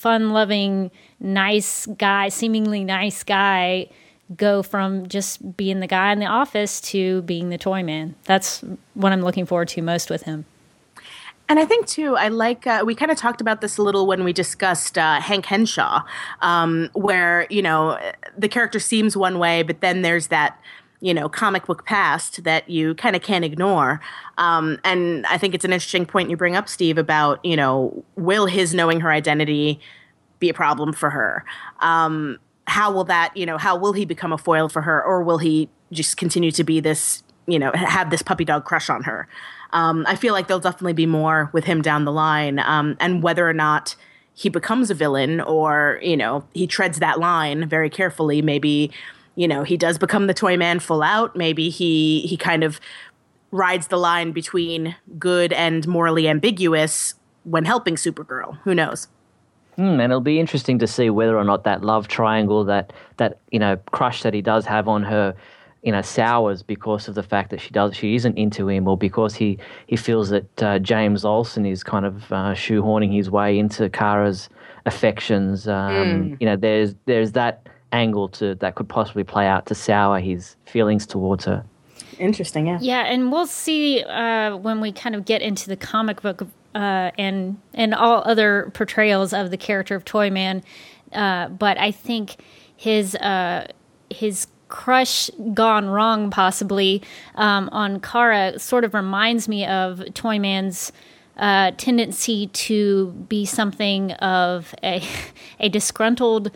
fun 0.00 0.30
loving, 0.30 0.90
nice 1.20 1.84
guy, 1.98 2.30
seemingly 2.30 2.82
nice 2.84 3.22
guy, 3.22 3.86
go 4.34 4.62
from 4.62 5.06
just 5.08 5.58
being 5.58 5.80
the 5.80 5.86
guy 5.86 6.10
in 6.10 6.20
the 6.20 6.26
office 6.26 6.80
to 6.80 7.20
being 7.22 7.50
the 7.50 7.58
toy 7.58 7.82
man. 7.82 8.14
That's 8.24 8.64
what 8.94 9.12
I'm 9.12 9.20
looking 9.20 9.44
forward 9.44 9.68
to 9.68 9.82
most 9.82 10.08
with 10.08 10.22
him. 10.22 10.46
And 11.50 11.58
I 11.58 11.66
think 11.66 11.86
too, 11.86 12.16
I 12.16 12.28
like 12.28 12.66
uh, 12.66 12.82
we 12.86 12.94
kind 12.94 13.10
of 13.10 13.18
talked 13.18 13.42
about 13.42 13.60
this 13.60 13.76
a 13.76 13.82
little 13.82 14.06
when 14.06 14.24
we 14.24 14.32
discussed 14.32 14.96
uh, 14.96 15.20
Hank 15.20 15.44
Henshaw, 15.44 16.02
um, 16.40 16.88
where 16.94 17.46
you 17.50 17.60
know 17.60 17.98
the 18.38 18.48
character 18.48 18.78
seems 18.78 19.18
one 19.18 19.38
way, 19.38 19.62
but 19.62 19.82
then 19.82 20.00
there's 20.00 20.28
that 20.28 20.58
you 21.00 21.14
know 21.14 21.28
comic 21.28 21.66
book 21.66 21.84
past 21.84 22.44
that 22.44 22.68
you 22.68 22.94
kind 22.94 23.16
of 23.16 23.22
can't 23.22 23.44
ignore. 23.44 24.00
Um, 24.38 24.78
and 24.84 25.26
I 25.26 25.38
think 25.38 25.54
it's 25.54 25.64
an 25.64 25.72
interesting 25.72 26.06
point 26.06 26.30
you 26.30 26.36
bring 26.36 26.56
up, 26.56 26.68
Steve, 26.68 26.98
about 26.98 27.44
you 27.44 27.56
know 27.56 28.04
will 28.16 28.46
his 28.46 28.74
knowing 28.74 29.00
her 29.00 29.10
identity 29.10 29.80
be 30.38 30.48
a 30.48 30.54
problem 30.54 30.92
for 30.92 31.10
her? 31.10 31.44
Um, 31.80 32.38
how 32.66 32.92
will 32.92 33.04
that 33.04 33.36
you 33.36 33.46
know 33.46 33.58
how 33.58 33.76
will 33.76 33.92
he 33.92 34.04
become 34.04 34.32
a 34.32 34.38
foil 34.38 34.68
for 34.68 34.82
her, 34.82 35.02
or 35.02 35.22
will 35.22 35.38
he 35.38 35.68
just 35.92 36.16
continue 36.16 36.50
to 36.52 36.64
be 36.64 36.80
this 36.80 37.22
you 37.46 37.58
know 37.58 37.72
have 37.74 38.10
this 38.10 38.22
puppy 38.22 38.44
dog 38.44 38.64
crush 38.64 38.90
on 38.90 39.02
her? 39.04 39.26
Um, 39.72 40.04
I 40.06 40.16
feel 40.16 40.34
like 40.34 40.48
there'll 40.48 40.60
definitely 40.60 40.94
be 40.94 41.06
more 41.06 41.48
with 41.52 41.64
him 41.64 41.80
down 41.80 42.04
the 42.04 42.12
line, 42.12 42.58
um, 42.58 42.96
and 43.00 43.22
whether 43.22 43.48
or 43.48 43.54
not 43.54 43.96
he 44.34 44.48
becomes 44.48 44.90
a 44.90 44.94
villain 44.94 45.40
or 45.40 45.98
you 46.02 46.16
know 46.16 46.46
he 46.52 46.66
treads 46.66 46.98
that 46.98 47.18
line 47.18 47.68
very 47.68 47.90
carefully, 47.90 48.42
maybe 48.42 48.90
you 49.40 49.48
know 49.48 49.62
he 49.62 49.76
does 49.76 49.96
become 49.96 50.26
the 50.26 50.34
toy 50.34 50.56
man 50.56 50.78
full 50.78 51.02
out 51.02 51.34
maybe 51.34 51.70
he 51.70 52.20
he 52.22 52.36
kind 52.36 52.62
of 52.62 52.78
rides 53.50 53.88
the 53.88 53.96
line 53.96 54.32
between 54.32 54.94
good 55.18 55.52
and 55.54 55.88
morally 55.88 56.28
ambiguous 56.28 57.14
when 57.44 57.64
helping 57.64 57.96
supergirl 57.96 58.58
who 58.64 58.74
knows 58.74 59.08
Mm, 59.78 59.94
and 59.94 60.12
it'll 60.12 60.20
be 60.20 60.38
interesting 60.38 60.78
to 60.80 60.86
see 60.86 61.08
whether 61.08 61.38
or 61.38 61.44
not 61.44 61.64
that 61.64 61.82
love 61.82 62.06
triangle, 62.06 62.64
that 62.64 62.92
that 63.16 63.38
you 63.50 63.58
know 63.58 63.78
crush 63.92 64.22
that 64.22 64.34
he 64.34 64.42
does 64.42 64.66
have 64.66 64.88
on 64.88 65.02
her, 65.04 65.34
you 65.82 65.90
know, 65.90 66.02
sours 66.02 66.62
because 66.62 67.08
of 67.08 67.14
the 67.14 67.22
fact 67.22 67.48
that 67.50 67.62
she 67.62 67.70
does 67.70 67.96
she 67.96 68.14
isn't 68.14 68.36
into 68.36 68.68
him, 68.68 68.86
or 68.86 68.98
because 68.98 69.34
he 69.34 69.58
he 69.86 69.96
feels 69.96 70.28
that 70.28 70.62
uh, 70.62 70.78
James 70.80 71.24
Olsen 71.24 71.64
is 71.64 71.82
kind 71.82 72.04
of 72.04 72.30
uh, 72.30 72.52
shoehorning 72.52 73.14
his 73.14 73.30
way 73.30 73.58
into 73.58 73.88
Kara's 73.88 74.50
affections. 74.84 75.66
Um, 75.66 75.94
mm. 75.94 76.36
You 76.40 76.46
know, 76.46 76.56
there's 76.56 76.94
there's 77.06 77.32
that 77.32 77.66
angle 77.92 78.28
to 78.28 78.54
that 78.56 78.74
could 78.74 78.88
possibly 78.88 79.24
play 79.24 79.46
out 79.46 79.66
to 79.66 79.74
sour 79.74 80.20
his 80.20 80.56
feelings 80.66 81.06
towards 81.06 81.44
her. 81.44 81.64
Interesting, 82.18 82.66
yeah. 82.66 82.78
Yeah, 82.80 83.00
and 83.02 83.32
we'll 83.32 83.46
see 83.46 84.02
uh, 84.02 84.56
when 84.56 84.80
we 84.80 84.92
kind 84.92 85.14
of 85.14 85.24
get 85.24 85.42
into 85.42 85.68
the 85.68 85.76
comic 85.76 86.22
book 86.22 86.46
uh, 86.74 87.10
and 87.18 87.58
and 87.74 87.94
all 87.94 88.22
other 88.24 88.70
portrayals 88.74 89.32
of 89.32 89.50
the 89.50 89.56
character 89.56 89.94
of 89.94 90.04
Toyman. 90.04 90.62
Uh, 91.12 91.48
but 91.48 91.78
I 91.78 91.90
think 91.90 92.36
his 92.76 93.14
uh, 93.16 93.66
his 94.10 94.46
crush 94.68 95.30
gone 95.52 95.88
wrong, 95.88 96.30
possibly 96.30 97.02
um, 97.34 97.68
on 97.72 98.00
Kara, 98.00 98.58
sort 98.58 98.84
of 98.84 98.94
reminds 98.94 99.48
me 99.48 99.66
of 99.66 99.98
Toyman's 100.14 100.92
uh, 101.36 101.72
tendency 101.76 102.48
to 102.48 103.12
be 103.28 103.44
something 103.44 104.12
of 104.12 104.74
a 104.82 105.02
a 105.60 105.68
disgruntled 105.68 106.50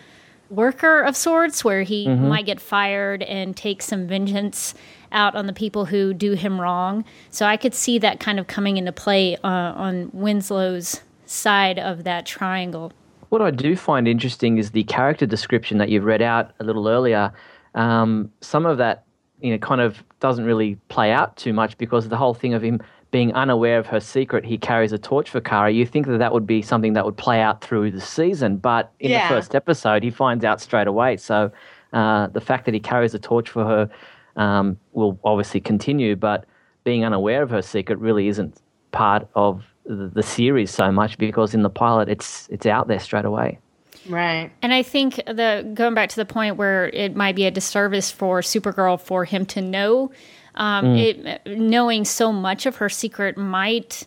worker 0.55 1.01
of 1.01 1.17
sorts, 1.17 1.65
where 1.65 1.83
he 1.83 2.07
mm-hmm. 2.07 2.29
might 2.29 2.47
get 2.47 2.61
fired 2.61 3.23
and 3.23 3.57
take 3.57 3.83
some 3.83 4.07
vengeance 4.07 4.75
out 5.13 5.35
on 5.35 5.47
the 5.47 5.53
people 5.53 5.85
who 5.85 6.13
do 6.13 6.33
him 6.33 6.61
wrong. 6.61 7.05
So 7.31 7.47
I 7.47 7.57
could 7.57 7.75
see 7.75 7.99
that 8.01 8.21
kind 8.21 8.39
of 8.41 8.47
coming 8.47 8.77
into 8.77 8.93
play 8.93 9.37
uh, 9.37 9.49
on 9.49 10.11
Winslow's 10.13 11.01
side 11.27 11.79
of 11.79 12.05
that 12.05 12.27
triangle. 12.27 12.93
What 13.29 13.43
I 13.43 13.51
do 13.51 13.77
find 13.77 14.07
interesting 14.07 14.59
is 14.59 14.71
the 14.71 14.85
character 14.85 15.27
description 15.27 15.79
that 15.79 15.89
you've 15.89 16.05
read 16.05 16.23
out 16.23 16.53
a 16.61 16.65
little 16.65 16.89
earlier. 16.89 17.33
Um, 17.75 18.31
some 18.41 18.67
of 18.67 18.79
that, 18.79 19.05
you 19.41 19.51
know, 19.51 19.59
kind 19.59 19.81
of 19.81 20.03
doesn't 20.21 20.45
really 20.45 20.77
play 20.89 21.11
out 21.11 21.37
too 21.37 21.53
much 21.53 21.77
because 21.79 22.09
the 22.09 22.17
whole 22.17 22.35
thing 22.35 22.55
of 22.55 22.63
him 22.63 22.81
being 23.15 23.33
unaware 23.35 23.79
of 23.79 23.87
her 23.87 24.01
secret, 24.01 24.45
he 24.45 24.59
carries 24.59 24.91
a 24.91 24.99
torch 24.99 25.31
for 25.31 25.41
Kara. 25.41 25.71
You 25.71 25.87
think 25.87 26.09
that 26.09 26.19
that 26.19 26.33
would 26.33 26.49
be 26.49 26.61
something 26.63 26.95
that 26.95 27.05
would 27.05 27.17
play 27.17 27.41
out 27.41 27.61
through 27.61 27.93
the 27.93 28.01
season, 28.01 28.57
but 28.57 28.93
in 28.99 29.13
yeah. 29.13 29.29
the 29.29 29.37
first 29.37 29.55
episode, 29.55 30.03
he 30.03 30.11
finds 30.11 30.45
out 30.45 30.61
straight 30.61 30.89
away. 30.89 31.17
So 31.17 31.53
uh, 31.93 32.27
the 32.27 32.41
fact 32.41 32.65
that 32.65 32.75
he 32.75 32.81
carries 32.81 33.15
a 33.15 33.21
torch 33.21 33.51
for 33.51 33.65
her 33.65 33.91
um, 34.35 34.77
will 34.95 35.17
obviously 35.23 35.61
continue, 35.61 36.17
but 36.17 36.45
being 36.83 37.05
unaware 37.05 37.45
of 37.45 37.51
her 37.51 37.63
secret 37.63 38.01
really 38.01 38.27
isn't 38.27 38.61
part 38.91 39.29
of 39.37 39.63
the, 39.87 40.11
the 40.13 40.25
series 40.25 40.73
so 40.73 40.91
much 40.91 41.17
because 41.17 41.55
in 41.55 41.63
the 41.63 41.71
pilot, 41.71 42.09
it's 42.09 42.49
it's 42.51 42.67
out 42.67 42.89
there 42.89 42.99
straight 42.99 43.27
away. 43.27 43.61
Right. 44.09 44.51
And 44.61 44.75
I 44.75 44.83
think 44.83 45.17
the 45.27 45.71
going 45.73 45.95
back 45.95 46.09
to 46.09 46.17
the 46.17 46.27
point 46.27 46.57
where 46.57 46.89
it 46.89 47.15
might 47.15 47.37
be 47.37 47.47
a 47.47 47.53
disservice 47.53 48.11
for 48.11 48.41
Supergirl 48.41 49.01
for 49.01 49.25
him 49.25 49.47
to 49.47 49.61
know 49.61 50.11
um, 50.57 50.87
mm. 50.87 50.99
it, 51.47 51.59
knowing 51.59 52.05
so 52.05 52.33
much 52.33 52.67
of 52.67 52.77
her 52.77 52.89
secret 52.89 53.37
might 53.37 54.07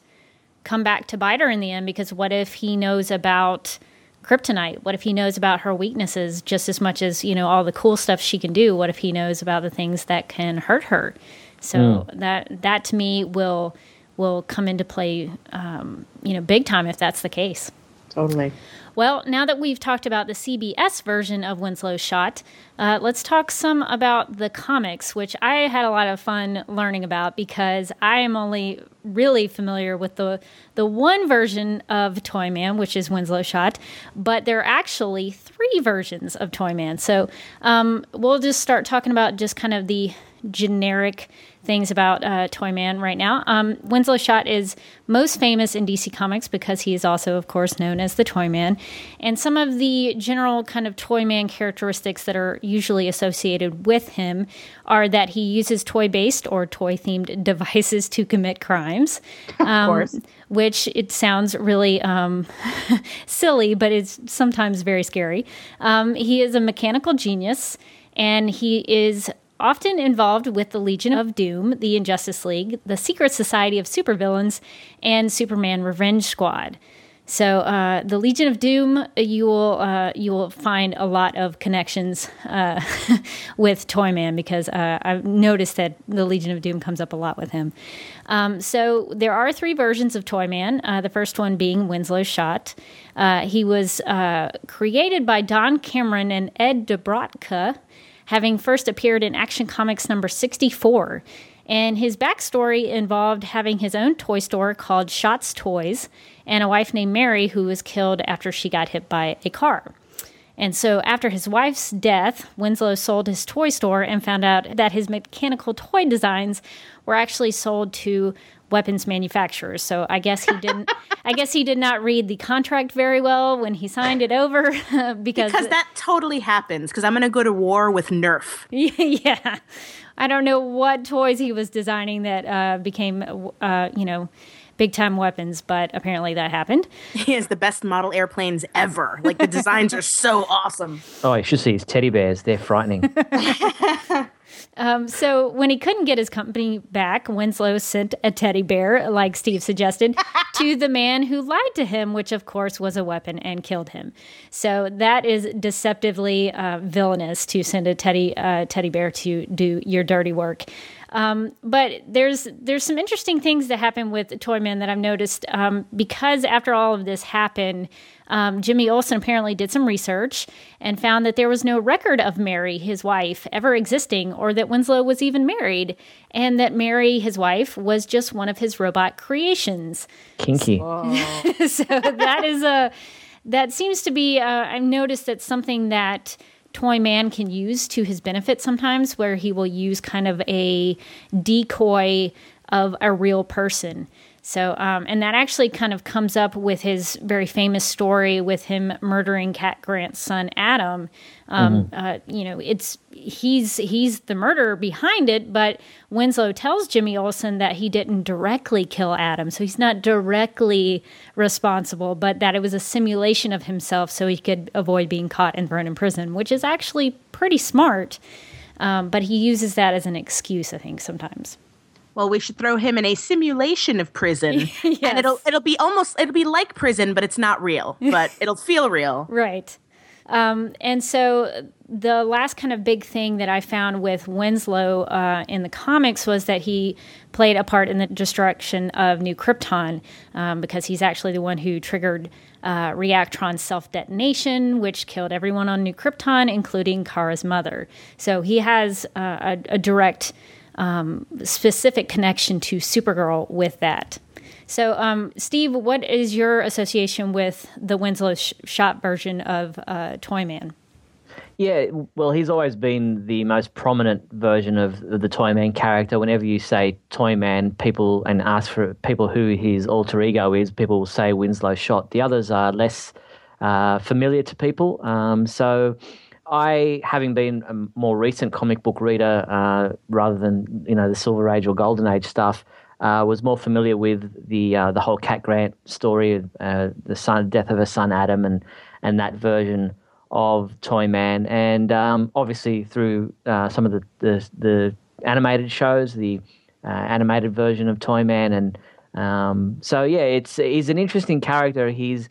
come 0.64 0.84
back 0.84 1.08
to 1.08 1.18
bite 1.18 1.40
her 1.40 1.50
in 1.50 1.60
the 1.60 1.72
end 1.72 1.86
because 1.86 2.12
what 2.12 2.32
if 2.32 2.56
he 2.56 2.76
knows 2.76 3.10
about 3.12 3.78
kryptonite? 4.24 4.84
What 4.84 4.96
if 4.96 5.04
he 5.04 5.14
knows 5.14 5.38
about 5.38 5.62
her 5.62 5.74
weaknesses 5.74 6.42
just 6.42 6.68
as 6.68 6.82
much 6.82 7.02
as 7.02 7.24
you 7.24 7.34
know 7.34 7.48
all 7.48 7.64
the 7.64 7.72
cool 7.72 7.98
stuff 7.98 8.20
she 8.20 8.38
can 8.38 8.54
do? 8.54 8.76
What 8.76 8.90
if 8.90 8.98
he 8.98 9.12
knows 9.12 9.42
about 9.42 9.64
the 9.64 9.70
things 9.70 10.06
that 10.06 10.28
can 10.28 10.58
hurt 10.58 10.84
her? 10.86 11.14
So 11.62 11.80
mm. 11.80 12.20
that 12.20 12.62
that 12.62 12.86
to 12.86 12.96
me 12.96 13.24
will 13.24 13.76
will 14.18 14.42
come 14.44 14.68
into 14.68 14.84
play 14.84 15.32
um, 15.52 16.06
you 16.24 16.34
know 16.34 16.42
big 16.42 16.66
time 16.66 16.88
if 16.88 16.98
that's 16.98 17.22
the 17.22 17.30
case. 17.30 17.72
Totally 18.10 18.52
well, 18.98 19.22
now 19.28 19.46
that 19.46 19.60
we've 19.60 19.80
talked 19.80 20.08
about 20.08 20.26
the 20.26 20.34
CBS 20.34 21.04
version 21.04 21.44
of 21.44 21.60
Winslow's 21.60 22.02
Schott, 22.02 22.42
uh, 22.80 22.98
let's 23.00 23.22
talk 23.22 23.52
some 23.52 23.84
about 23.84 24.38
the 24.38 24.50
comics, 24.50 25.14
which 25.14 25.36
I 25.40 25.68
had 25.68 25.86
a 25.86 25.92
lot 25.92 26.08
of 26.08 26.20
fun 26.20 26.66
learning 26.68 27.04
about 27.04 27.36
because 27.36 27.92
I 28.02 28.22
am 28.22 28.36
only 28.36 28.82
really 29.04 29.48
familiar 29.48 29.96
with 29.96 30.16
the 30.16 30.40
the 30.74 30.88
one 30.88 31.28
version 31.28 31.84
of 31.90 32.24
Toyman, 32.24 32.78
which 32.78 32.98
is 32.98 33.08
Winslow 33.08 33.44
Schott, 33.44 33.78
but 34.16 34.46
there 34.46 34.62
are 34.62 34.66
actually 34.66 35.30
three 35.30 35.80
versions 35.82 36.36
of 36.36 36.50
Toyman. 36.50 36.98
So 36.98 37.30
um, 37.62 38.04
we'll 38.14 38.40
just 38.40 38.62
start 38.62 38.84
talking 38.84 39.12
about 39.12 39.36
just 39.36 39.56
kind 39.56 39.76
of 39.76 39.86
the 39.86 40.12
generic 40.50 41.30
things 41.68 41.92
about 41.92 42.24
uh, 42.24 42.48
Toyman 42.48 43.00
right 43.00 43.18
now. 43.18 43.44
Um, 43.46 43.78
Winslow 43.84 44.18
Schott 44.18 44.48
is 44.48 44.76
most 45.06 45.40
famous 45.40 45.76
in 45.76 45.86
DC 45.86 46.12
Comics 46.12 46.48
because 46.48 46.82
he 46.82 46.96
is 46.96 47.06
also, 47.06 47.36
of 47.36 47.48
course, 47.48 47.78
known 47.78 48.00
as 48.00 48.16
the 48.16 48.24
Toyman. 48.24 48.80
And 49.20 49.38
some 49.38 49.58
of 49.58 49.78
the 49.78 50.16
general 50.18 50.64
kind 50.64 50.88
of 50.88 50.96
Toyman 50.96 51.50
characteristics 51.50 52.24
that 52.24 52.36
are 52.36 52.60
usually 52.64 53.08
associated 53.08 53.86
with 53.86 54.10
him 54.10 54.48
are 54.86 55.08
that 55.10 55.30
he 55.30 55.42
uses 55.42 55.84
toy 55.84 56.08
based 56.08 56.52
or 56.52 56.66
toy 56.66 56.96
themed 56.96 57.44
devices 57.52 58.10
to 58.10 58.26
commit 58.26 58.62
crimes. 58.62 59.22
Um, 59.60 59.68
of 59.68 59.88
course. 59.88 60.20
Which 60.48 60.88
it 60.96 61.12
sounds 61.12 61.54
really 61.56 62.02
um, 62.02 62.48
silly, 63.28 63.76
but 63.76 63.92
it's 63.92 64.20
sometimes 64.26 64.82
very 64.82 65.04
scary. 65.04 65.46
Um, 65.82 66.16
he 66.16 66.42
is 66.42 66.56
a 66.56 66.62
mechanical 66.62 67.14
genius 67.14 67.78
and 68.16 68.50
he 68.50 68.80
is 68.88 69.30
often 69.60 70.00
involved 70.00 70.48
with 70.48 70.72
the 70.72 70.80
Legion 70.80 71.14
of 71.14 71.36
Doom, 71.36 71.76
the 71.80 71.96
Injustice 71.96 72.46
League, 72.46 72.80
the 72.86 72.98
Secret 72.98 73.32
Society 73.32 73.80
of 73.80 73.86
Supervillains, 73.86 74.60
and 75.02 75.32
Superman 75.32 75.84
Revenge 75.84 76.26
Squad. 76.26 76.78
So 77.30 77.60
uh, 77.60 78.04
the 78.04 78.18
Legion 78.18 78.48
of 78.48 78.58
Doom, 78.58 79.06
you 79.18 79.48
will 79.48 79.82
uh, 79.82 80.14
you 80.16 80.32
will 80.32 80.50
find 80.50 80.94
a 80.96 81.06
lot 81.06 81.36
of 81.36 81.60
connections 81.60 82.30
uh, 82.46 82.82
with 83.58 83.86
Toyman 83.86 84.38
because 84.38 84.70
uh, 84.70 84.98
I've 85.02 85.26
noticed 85.26 85.76
that 85.76 85.98
the 86.08 86.24
Legion 86.24 86.52
of 86.52 86.62
Doom 86.62 86.80
comes 86.80 87.02
up 87.02 87.12
a 87.12 87.18
lot 87.18 87.38
with 87.38 87.52
him. 87.52 87.74
Um, 88.28 88.62
so 88.62 89.12
there 89.14 89.34
are 89.34 89.52
three 89.52 89.74
versions 89.74 90.16
of 90.16 90.24
Toyman. 90.24 90.80
Uh, 90.86 91.02
the 91.02 91.10
first 91.10 91.38
one 91.38 91.58
being 91.58 91.90
Winslow 91.90 92.24
Schott. 92.24 92.74
Uh, 93.18 93.42
he 93.42 93.66
was 93.66 94.00
created 94.68 95.26
by 95.26 95.42
Don 95.42 95.80
Cameron 95.80 96.32
and 96.32 96.50
Ed 96.56 96.88
Dobrotka 96.88 97.78
having 98.28 98.58
first 98.58 98.88
appeared 98.88 99.24
in 99.24 99.36
Action 99.36 99.68
Comics 99.68 100.10
number 100.10 100.28
64. 100.28 101.24
And 101.66 101.98
his 101.98 102.16
backstory 102.16 102.88
involved 102.88 103.44
having 103.46 103.80
his 103.80 103.96
own 103.96 104.16
toy 104.16 104.40
store 104.40 104.74
called 104.74 105.10
Schott's 105.10 105.54
Toys 105.54 106.08
and 106.46 106.64
a 106.64 106.68
wife 106.68 106.94
named 106.94 107.12
Mary 107.12 107.48
who 107.48 107.66
was 107.66 107.82
killed 107.82 108.22
after 108.26 108.52
she 108.52 108.70
got 108.70 108.90
hit 108.90 109.10
by 109.10 109.38
a 109.44 109.50
car. 109.50 109.94
And 110.58 110.76
so, 110.76 111.02
after 111.02 111.30
his 111.30 111.48
wife's 111.48 111.92
death, 111.92 112.50
Winslow 112.58 112.96
sold 112.96 113.28
his 113.28 113.46
toy 113.46 113.70
store 113.70 114.02
and 114.02 114.24
found 114.24 114.44
out 114.44 114.76
that 114.76 114.92
his 114.92 115.08
mechanical 115.08 115.74
toy 115.74 116.06
designs 116.06 116.62
were 117.06 117.14
actually 117.14 117.52
sold 117.52 117.94
to 117.94 118.34
weapons 118.70 119.08
manufacturers. 119.08 119.82
So 119.82 120.06
I 120.10 120.20
guess 120.20 120.46
he 120.46 120.56
didn't. 120.58 120.92
I 121.26 121.34
guess 121.34 121.52
he 121.52 121.64
did 121.64 121.78
not 121.78 122.02
read 122.04 122.28
the 122.28 122.38
contract 122.38 122.94
very 122.94 123.20
well 123.20 123.60
when 123.60 123.74
he 123.74 123.88
signed 123.88 124.22
it 124.22 124.32
over 124.32 124.72
because 125.22 125.52
because 125.52 125.68
that 125.68 125.90
totally 125.96 126.40
happens. 126.40 126.90
Because 126.90 127.04
I'm 127.04 127.14
going 127.14 127.22
to 127.22 127.30
go 127.30 127.44
to 127.44 127.54
war 127.54 127.92
with 127.92 128.08
Nerf. 128.08 128.66
yeah, 128.72 129.60
I 130.18 130.28
don't 130.28 130.44
know 130.46 130.60
what 130.60 131.06
toys 131.06 131.40
he 131.40 131.52
was 131.52 131.70
designing 131.70 132.24
that 132.24 132.46
uh, 132.46 132.78
became, 132.82 133.52
uh, 133.62 133.90
you 133.96 134.06
know. 134.06 134.30
Big 134.78 134.92
time 134.92 135.18
weapons, 135.18 135.64
but 135.64 135.90
apparently 135.96 136.36
that 136.36 136.52
happened. 136.52 136.88
He 137.14 137.34
has 137.34 137.48
the 137.48 137.56
best 137.56 137.84
model 137.84 138.14
airplanes 138.14 138.64
ever. 138.76 139.20
Like 139.24 139.40
the 139.40 139.48
designs 139.48 139.92
are 139.92 140.04
so 140.04 140.44
awesome. 140.44 141.02
Oh, 141.24 141.34
you 141.34 141.42
should 141.42 141.60
see 141.60 141.74
his 141.74 141.84
teddy 141.84 142.12
bears. 142.12 142.44
They're 142.44 142.60
frightening. 142.60 143.12
Um, 144.78 145.08
so 145.08 145.50
when 145.50 145.70
he 145.70 145.78
couldn't 145.78 146.06
get 146.06 146.18
his 146.18 146.30
company 146.30 146.80
back, 146.80 147.28
Winslow 147.28 147.78
sent 147.80 148.16
a 148.24 148.32
teddy 148.32 148.62
bear, 148.62 149.10
like 149.10 149.36
Steve 149.36 149.64
suggested, 149.64 150.18
to 150.56 150.76
the 150.76 150.88
man 150.88 151.24
who 151.24 151.42
lied 151.42 151.76
to 151.76 151.86
him, 151.86 152.14
which 152.14 152.32
of 152.32 152.46
course 152.46 152.80
was 152.80 152.96
a 152.96 153.04
weapon 153.04 153.40
and 153.40 153.64
killed 153.64 153.90
him. 153.90 154.14
So 154.50 154.90
that 154.94 155.26
is 155.26 155.48
deceptively 155.60 156.54
uh, 156.54 156.80
villainous 156.84 157.46
to 157.48 157.64
send 157.64 157.88
a 157.88 157.96
teddy 157.96 158.38
uh, 158.38 158.66
teddy 158.70 158.90
bear 158.90 159.12
to 159.12 159.46
do 159.48 159.82
your 159.86 160.04
dirty 160.04 160.32
work. 160.32 160.66
Um, 161.10 161.54
but 161.64 162.02
there's 162.08 162.48
there's 162.60 162.84
some 162.84 162.98
interesting 162.98 163.40
things 163.40 163.68
that 163.68 163.80
happen 163.80 164.12
with 164.12 164.28
Toyman 164.40 164.80
that 164.80 164.90
I've 164.90 164.98
noticed 164.98 165.46
um, 165.50 165.86
because 165.96 166.44
after 166.44 166.74
all 166.74 166.94
of 166.94 167.06
this 167.06 167.24
happened, 167.24 167.88
um, 168.28 168.62
Jimmy 168.62 168.90
Olsen 168.90 169.18
apparently 169.18 169.56
did 169.56 169.72
some 169.72 169.88
research 169.88 170.48
and 170.82 171.00
found 171.00 171.26
that 171.26 171.38
there 171.38 171.48
was 171.48 171.64
no 171.64 171.80
record 171.80 172.20
of 172.20 172.38
Mary, 172.38 172.78
his 172.78 173.04
wife, 173.04 173.48
ever 173.52 173.74
existing, 173.74 174.34
or 174.34 174.54
that 174.54 174.68
Winslow 174.68 175.02
was 175.02 175.22
even 175.22 175.46
married, 175.46 175.96
and 176.32 176.60
that 176.60 176.74
Mary, 176.74 177.20
his 177.20 177.38
wife, 177.38 177.78
was 177.78 178.06
just 178.06 178.34
one 178.34 178.50
of 178.50 178.58
his 178.58 178.80
robot 178.80 179.18
creations. 179.18 180.08
Kinky. 180.38 180.78
so 181.68 181.84
that 181.86 182.42
is 182.44 182.64
a 182.64 182.92
that 183.46 183.72
seems 183.72 184.02
to 184.02 184.12
be. 184.12 184.40
Uh, 184.40 184.66
I've 184.66 184.84
noticed 184.84 185.26
that 185.28 185.42
something 185.42 185.90
that 185.90 186.36
Toyman 186.78 187.32
can 187.32 187.50
use 187.50 187.88
to 187.88 188.04
his 188.04 188.22
benefit 188.22 188.62
sometimes, 188.62 189.18
where 189.18 189.36
he 189.36 189.52
will 189.52 189.66
use 189.66 190.00
kind 190.00 190.28
of 190.28 190.40
a 190.48 190.96
decoy 191.42 192.32
of 192.70 192.96
a 193.02 193.12
real 193.12 193.44
person. 193.44 194.08
So, 194.48 194.76
um, 194.78 195.06
and 195.10 195.22
that 195.24 195.36
actually 195.36 195.68
kind 195.68 195.92
of 195.94 196.06
comes 196.06 196.38
up 196.38 196.56
with 196.56 196.80
his 196.80 197.20
very 197.22 197.46
famous 197.46 197.84
story 197.84 198.40
with 198.40 198.64
him 198.64 198.94
murdering 199.02 199.52
Cat 199.52 199.82
Grant's 199.82 200.22
son 200.22 200.50
Adam. 200.56 201.10
Um, 201.50 201.88
mm-hmm. 201.88 201.94
uh, 201.94 202.20
you 202.28 202.46
know, 202.46 202.58
it's 202.58 202.98
he's 203.12 203.76
he's 203.76 204.22
the 204.22 204.36
murderer 204.36 204.78
behind 204.78 205.28
it, 205.28 205.52
but 205.52 205.82
Winslow 206.10 206.54
tells 206.54 206.88
Jimmy 206.88 207.18
Olsen 207.18 207.58
that 207.58 207.76
he 207.76 207.90
didn't 207.90 208.24
directly 208.24 208.86
kill 208.86 209.16
Adam, 209.16 209.52
so 209.52 209.66
he's 209.66 209.78
not 209.78 210.02
directly 210.02 211.04
responsible, 211.36 212.16
but 212.16 212.40
that 212.40 212.56
it 212.56 212.62
was 212.62 212.74
a 212.74 212.80
simulation 212.80 213.52
of 213.52 213.64
himself 213.64 214.10
so 214.10 214.28
he 214.28 214.38
could 214.38 214.72
avoid 214.74 215.10
being 215.10 215.28
caught 215.28 215.56
and 215.58 215.68
thrown 215.68 215.88
in 215.88 215.94
prison, 215.94 216.34
which 216.34 216.54
is 216.54 216.64
actually 216.64 217.12
pretty 217.34 217.58
smart. 217.58 218.18
Um, 218.80 219.10
but 219.10 219.24
he 219.24 219.36
uses 219.36 219.76
that 219.76 219.94
as 219.94 220.06
an 220.06 220.16
excuse, 220.16 220.72
I 220.74 220.78
think, 220.78 221.02
sometimes 221.02 221.58
well, 222.18 222.30
we 222.30 222.40
should 222.40 222.58
throw 222.58 222.78
him 222.78 222.98
in 222.98 223.06
a 223.06 223.14
simulation 223.14 224.00
of 224.00 224.12
prison, 224.12 224.68
yes. 224.84 224.84
and 225.04 225.20
it'll 225.20 225.40
it'll 225.46 225.62
be 225.62 225.78
almost 225.78 226.20
it'll 226.20 226.34
be 226.34 226.46
like 226.46 226.74
prison, 226.74 227.14
but 227.14 227.24
it's 227.24 227.38
not 227.38 227.62
real, 227.62 227.96
but 228.02 228.32
it'll 228.42 228.56
feel 228.56 228.90
real. 228.90 229.28
Right. 229.30 229.78
Um, 230.26 230.74
and 230.82 231.04
so 231.04 231.70
the 231.88 232.24
last 232.24 232.58
kind 232.58 232.74
of 232.74 232.84
big 232.84 233.06
thing 233.06 233.38
that 233.38 233.50
I 233.50 233.62
found 233.62 234.02
with 234.02 234.28
Winslow 234.28 235.04
uh, 235.04 235.46
in 235.48 235.62
the 235.62 235.70
comics 235.70 236.26
was 236.26 236.46
that 236.46 236.62
he 236.62 236.98
played 237.34 237.56
a 237.56 237.64
part 237.64 237.88
in 237.88 238.00
the 238.00 238.08
destruction 238.08 238.90
of 238.90 239.22
New 239.22 239.36
Krypton 239.36 240.02
um, 240.34 240.60
because 240.60 240.86
he's 240.86 241.04
actually 241.04 241.34
the 241.34 241.42
one 241.42 241.60
who 241.60 241.80
triggered 241.80 242.30
uh, 242.64 242.94
Reactron's 242.94 243.62
self 243.62 243.92
detonation, 243.92 244.80
which 244.80 245.06
killed 245.06 245.32
everyone 245.32 245.70
on 245.70 245.84
New 245.84 245.94
Krypton, 245.94 246.52
including 246.52 247.04
Kara's 247.04 247.44
mother. 247.44 247.88
So 248.18 248.42
he 248.42 248.58
has 248.58 249.06
uh, 249.16 249.56
a, 249.70 249.76
a 249.76 249.78
direct 249.78 250.34
um, 250.78 251.26
specific 251.44 252.10
connection 252.10 252.60
to 252.62 252.78
Supergirl 252.78 253.50
with 253.50 253.80
that. 253.80 254.20
So, 254.68 254.94
um, 254.94 255.32
Steve, 255.38 255.74
what 255.74 256.04
is 256.04 256.36
your 256.36 256.60
association 256.62 257.32
with 257.32 257.70
the 257.82 257.96
Winslow 257.98 258.36
sh- 258.36 258.54
Schott 258.66 259.02
version 259.02 259.42
of 259.42 259.80
uh, 259.88 260.18
Toyman? 260.18 260.74
Yeah, 261.58 261.88
well, 262.16 262.32
he's 262.32 262.50
always 262.50 262.76
been 262.76 263.26
the 263.26 263.44
most 263.44 263.74
prominent 263.74 264.32
version 264.34 264.78
of 264.78 265.00
the 265.00 265.28
Toyman 265.28 265.74
character. 265.74 266.20
Whenever 266.20 266.46
you 266.46 266.60
say 266.60 266.98
Toyman, 267.10 267.72
people 267.80 268.24
and 268.26 268.42
ask 268.42 268.72
for 268.72 268.94
people 268.96 269.28
who 269.28 269.56
his 269.56 269.88
alter 269.88 270.22
ego 270.22 270.54
is, 270.54 270.70
people 270.70 271.00
will 271.00 271.08
say 271.08 271.34
Winslow 271.34 271.74
Schott. 271.74 272.12
The 272.12 272.22
others 272.22 272.52
are 272.52 272.72
less 272.72 273.12
uh, 273.62 273.98
familiar 274.00 274.44
to 274.44 274.56
people. 274.56 275.00
Um, 275.04 275.48
so 275.48 275.98
I, 276.50 277.02
having 277.04 277.34
been 277.34 277.64
a 277.68 278.00
more 278.00 278.18
recent 278.18 278.54
comic 278.54 278.84
book 278.84 279.02
reader 279.02 279.46
uh, 279.50 279.96
rather 280.10 280.38
than 280.38 280.86
you 280.88 280.96
know 280.96 281.10
the 281.10 281.16
Silver 281.16 281.50
Age 281.50 281.68
or 281.68 281.76
Golden 281.76 282.08
Age 282.08 282.26
stuff, 282.26 282.64
uh, 283.00 283.24
was 283.28 283.44
more 283.44 283.58
familiar 283.58 283.98
with 283.98 284.48
the 284.48 284.76
uh, 284.76 284.92
the 284.92 285.02
whole 285.02 285.18
Cat 285.18 285.44
Grant 285.44 285.76
story, 285.86 286.44
uh, 286.60 286.90
the 287.06 287.16
son, 287.16 287.50
death 287.50 287.70
of 287.70 287.78
her 287.78 287.86
son 287.86 288.12
Adam, 288.12 288.46
and 288.46 288.64
and 289.04 289.20
that 289.20 289.36
version 289.36 289.94
of 290.32 290.74
Toyman, 290.82 291.46
and 291.48 291.92
um, 291.92 292.32
obviously 292.36 292.84
through 292.84 293.34
uh, 293.46 293.70
some 293.70 293.86
of 293.86 293.92
the, 293.92 294.02
the, 294.20 294.50
the 294.58 294.96
animated 295.24 295.72
shows, 295.72 296.14
the 296.14 296.42
uh, 296.84 296.88
animated 296.88 297.54
version 297.54 297.88
of 297.88 298.00
Toyman, 298.00 298.54
and 298.54 298.78
um, 299.14 299.78
so 299.82 300.04
yeah, 300.04 300.20
it's 300.20 300.56
he's 300.58 300.90
an 300.90 300.98
interesting 300.98 301.42
character. 301.42 301.90
He's 301.90 302.30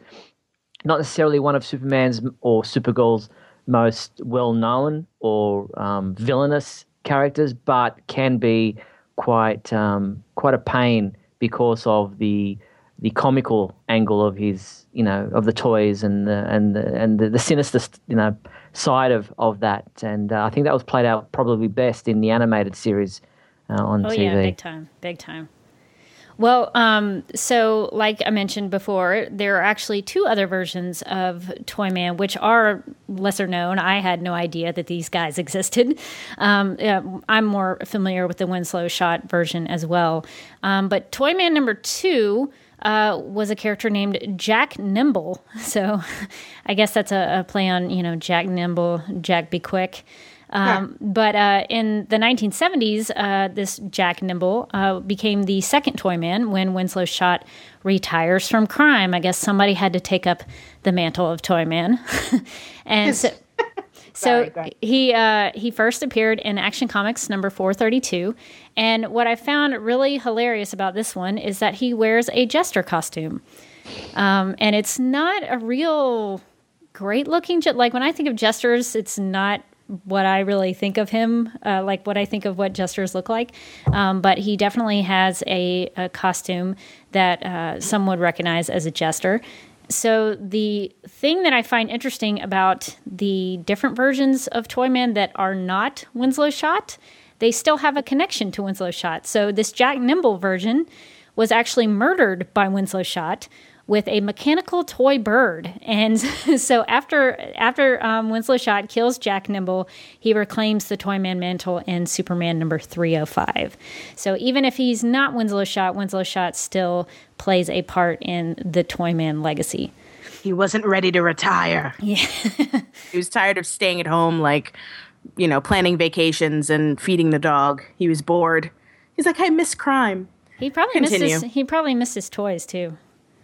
not 0.84 0.98
necessarily 0.98 1.38
one 1.38 1.56
of 1.56 1.64
Superman's 1.64 2.20
or 2.40 2.62
Supergirl's 2.62 3.28
most 3.66 4.20
well 4.24 4.52
known 4.52 5.06
or 5.20 5.68
um, 5.80 6.14
villainous 6.14 6.84
characters, 7.04 7.52
but 7.52 7.98
can 8.06 8.38
be 8.38 8.76
quite 9.16 9.72
um, 9.72 10.22
quite 10.34 10.54
a 10.54 10.58
pain 10.58 11.16
because 11.38 11.86
of 11.86 12.18
the 12.18 12.56
the 12.98 13.10
comical 13.10 13.74
angle 13.88 14.24
of 14.24 14.36
his 14.36 14.86
you 14.92 15.02
know 15.02 15.28
of 15.32 15.44
the 15.44 15.52
toys 15.52 16.02
and 16.02 16.26
the 16.26 16.46
and 16.48 16.74
the 16.74 16.94
and 16.94 17.18
the, 17.18 17.28
the 17.28 17.38
sinister 17.38 17.80
you 18.08 18.16
know 18.16 18.34
side 18.72 19.12
of 19.12 19.32
of 19.38 19.60
that 19.60 19.84
and 20.02 20.32
uh, 20.32 20.44
I 20.44 20.50
think 20.50 20.64
that 20.64 20.72
was 20.72 20.82
played 20.82 21.06
out 21.06 21.32
probably 21.32 21.68
best 21.68 22.08
in 22.08 22.20
the 22.20 22.30
animated 22.30 22.74
series 22.74 23.20
uh, 23.68 23.82
on 23.82 24.06
oh, 24.06 24.08
TV. 24.08 24.24
yeah, 24.24 24.34
big 24.34 24.56
time, 24.56 24.88
big 25.00 25.18
time. 25.18 25.48
Well, 26.38 26.70
um, 26.74 27.24
so 27.34 27.88
like 27.92 28.22
I 28.26 28.30
mentioned 28.30 28.70
before, 28.70 29.26
there 29.30 29.56
are 29.56 29.62
actually 29.62 30.02
two 30.02 30.26
other 30.26 30.46
versions 30.46 31.02
of 31.02 31.50
Toyman, 31.64 32.18
which 32.18 32.36
are 32.36 32.84
lesser 33.08 33.46
known. 33.46 33.78
I 33.78 34.00
had 34.00 34.20
no 34.20 34.34
idea 34.34 34.72
that 34.72 34.86
these 34.86 35.08
guys 35.08 35.38
existed. 35.46 35.98
Um, 36.38 36.76
yeah, 36.78 37.02
I'm 37.28 37.44
more 37.44 37.78
familiar 37.84 38.26
with 38.26 38.36
the 38.36 38.46
Winslow 38.46 38.88
Schott 38.88 39.28
version 39.30 39.66
as 39.66 39.86
well. 39.86 40.26
Um, 40.62 40.88
but 40.88 41.10
Toyman 41.10 41.54
number 41.54 41.74
two 41.74 42.52
uh, 42.82 43.18
was 43.22 43.50
a 43.50 43.56
character 43.56 43.88
named 43.88 44.18
Jack 44.36 44.78
Nimble. 44.78 45.42
So 45.66 46.00
I 46.66 46.74
guess 46.74 46.92
that's 46.92 47.12
a, 47.12 47.40
a 47.40 47.44
play 47.44 47.68
on, 47.68 47.90
you 47.90 48.02
know, 48.02 48.14
Jack 48.14 48.46
Nimble, 48.46 49.02
Jack 49.20 49.50
Be 49.50 49.58
Quick. 49.58 50.04
Um, 50.50 50.96
yeah. 51.00 51.06
But 51.08 51.34
uh, 51.34 51.66
in 51.68 52.06
the 52.08 52.16
1970s, 52.16 53.10
uh, 53.16 53.48
this 53.52 53.78
Jack 53.90 54.22
Nimble 54.22 54.70
uh, 54.72 55.00
became 55.00 55.44
the 55.44 55.60
second 55.60 55.96
Toyman 55.98 56.50
when 56.50 56.74
Winslow 56.74 57.04
Schott 57.04 57.44
retires 57.82 58.48
from 58.48 58.66
crime. 58.66 59.14
I 59.14 59.20
guess 59.20 59.38
somebody 59.38 59.74
had 59.74 59.92
to 59.92 60.00
take 60.00 60.26
up 60.26 60.42
the 60.82 60.92
mantle 60.92 61.30
of 61.30 61.42
Toyman. 61.42 61.98
and 62.86 63.16
so, 63.16 63.30
so 64.12 64.50
he 64.80 65.12
uh, 65.12 65.50
he 65.54 65.70
first 65.70 66.02
appeared 66.02 66.38
in 66.40 66.58
Action 66.58 66.88
Comics 66.88 67.28
number 67.28 67.50
432. 67.50 68.34
And 68.76 69.08
what 69.08 69.26
I 69.26 69.34
found 69.34 69.74
really 69.74 70.18
hilarious 70.18 70.72
about 70.72 70.94
this 70.94 71.16
one 71.16 71.38
is 71.38 71.58
that 71.58 71.74
he 71.74 71.92
wears 71.92 72.28
a 72.32 72.46
jester 72.46 72.82
costume. 72.82 73.42
Um, 74.14 74.56
and 74.58 74.74
it's 74.74 74.98
not 74.98 75.42
a 75.48 75.58
real 75.58 76.40
great 76.92 77.28
looking 77.28 77.62
like 77.74 77.92
when 77.92 78.02
I 78.02 78.10
think 78.10 78.28
of 78.28 78.34
jesters, 78.36 78.96
it's 78.96 79.18
not 79.18 79.62
what 80.04 80.26
I 80.26 80.40
really 80.40 80.74
think 80.74 80.98
of 80.98 81.10
him, 81.10 81.50
uh, 81.64 81.82
like 81.84 82.06
what 82.06 82.16
I 82.16 82.24
think 82.24 82.44
of 82.44 82.58
what 82.58 82.72
jesters 82.72 83.14
look 83.14 83.28
like. 83.28 83.52
Um, 83.92 84.20
but 84.20 84.38
he 84.38 84.56
definitely 84.56 85.02
has 85.02 85.42
a, 85.46 85.90
a 85.96 86.08
costume 86.08 86.76
that 87.12 87.44
uh, 87.44 87.80
some 87.80 88.06
would 88.06 88.18
recognize 88.18 88.68
as 88.68 88.86
a 88.86 88.90
jester. 88.90 89.40
So 89.88 90.34
the 90.34 90.92
thing 91.06 91.44
that 91.44 91.52
I 91.52 91.62
find 91.62 91.88
interesting 91.88 92.42
about 92.42 92.96
the 93.06 93.58
different 93.64 93.96
versions 93.96 94.48
of 94.48 94.66
Toyman 94.66 95.14
that 95.14 95.30
are 95.36 95.54
not 95.54 96.04
Winslow 96.12 96.50
Schott, 96.50 96.98
they 97.38 97.52
still 97.52 97.76
have 97.76 97.96
a 97.96 98.02
connection 98.02 98.50
to 98.52 98.62
Winslow 98.64 98.90
Schott. 98.90 99.26
So 99.26 99.52
this 99.52 99.70
Jack 99.70 99.98
Nimble 99.98 100.38
version 100.38 100.86
was 101.36 101.52
actually 101.52 101.86
murdered 101.86 102.52
by 102.54 102.66
Winslow 102.66 103.04
Schott 103.04 103.46
with 103.86 104.08
a 104.08 104.20
mechanical 104.20 104.84
toy 104.84 105.18
bird. 105.18 105.72
And 105.82 106.18
so 106.60 106.84
after 106.84 107.52
after 107.56 108.04
um, 108.04 108.30
Winslow 108.30 108.56
Schott 108.56 108.88
kills 108.88 109.18
Jack 109.18 109.48
Nimble, 109.48 109.88
he 110.18 110.34
reclaims 110.34 110.86
the 110.86 110.96
Toyman 110.96 111.38
mantle 111.38 111.78
in 111.86 112.06
Superman 112.06 112.58
number 112.58 112.78
305. 112.78 113.76
So 114.16 114.36
even 114.38 114.64
if 114.64 114.76
he's 114.76 115.04
not 115.04 115.34
Winslow 115.34 115.64
Schott, 115.64 115.94
Winslow 115.94 116.24
Schott 116.24 116.56
still 116.56 117.08
plays 117.38 117.70
a 117.70 117.82
part 117.82 118.18
in 118.20 118.60
the 118.64 118.82
Toyman 118.82 119.42
legacy. 119.42 119.92
He 120.42 120.52
wasn't 120.52 120.86
ready 120.86 121.10
to 121.12 121.22
retire. 121.22 121.94
Yeah. 122.00 122.16
he 123.10 123.16
was 123.16 123.28
tired 123.28 123.58
of 123.58 123.66
staying 123.66 124.00
at 124.00 124.06
home, 124.06 124.38
like, 124.38 124.76
you 125.36 125.48
know, 125.48 125.60
planning 125.60 125.96
vacations 125.96 126.70
and 126.70 127.00
feeding 127.00 127.30
the 127.30 127.38
dog. 127.38 127.82
He 127.96 128.08
was 128.08 128.22
bored. 128.22 128.70
He's 129.14 129.26
like, 129.26 129.40
I 129.40 129.48
miss 129.48 129.74
crime. 129.74 130.28
He 130.58 130.70
probably 130.70 130.92
Continue. 131.00 131.26
missed 131.26 131.42
his, 131.42 131.52
he 131.52 131.64
probably 131.64 131.94
missed 131.94 132.14
his 132.14 132.30
toys 132.30 132.64
too. 132.64 132.96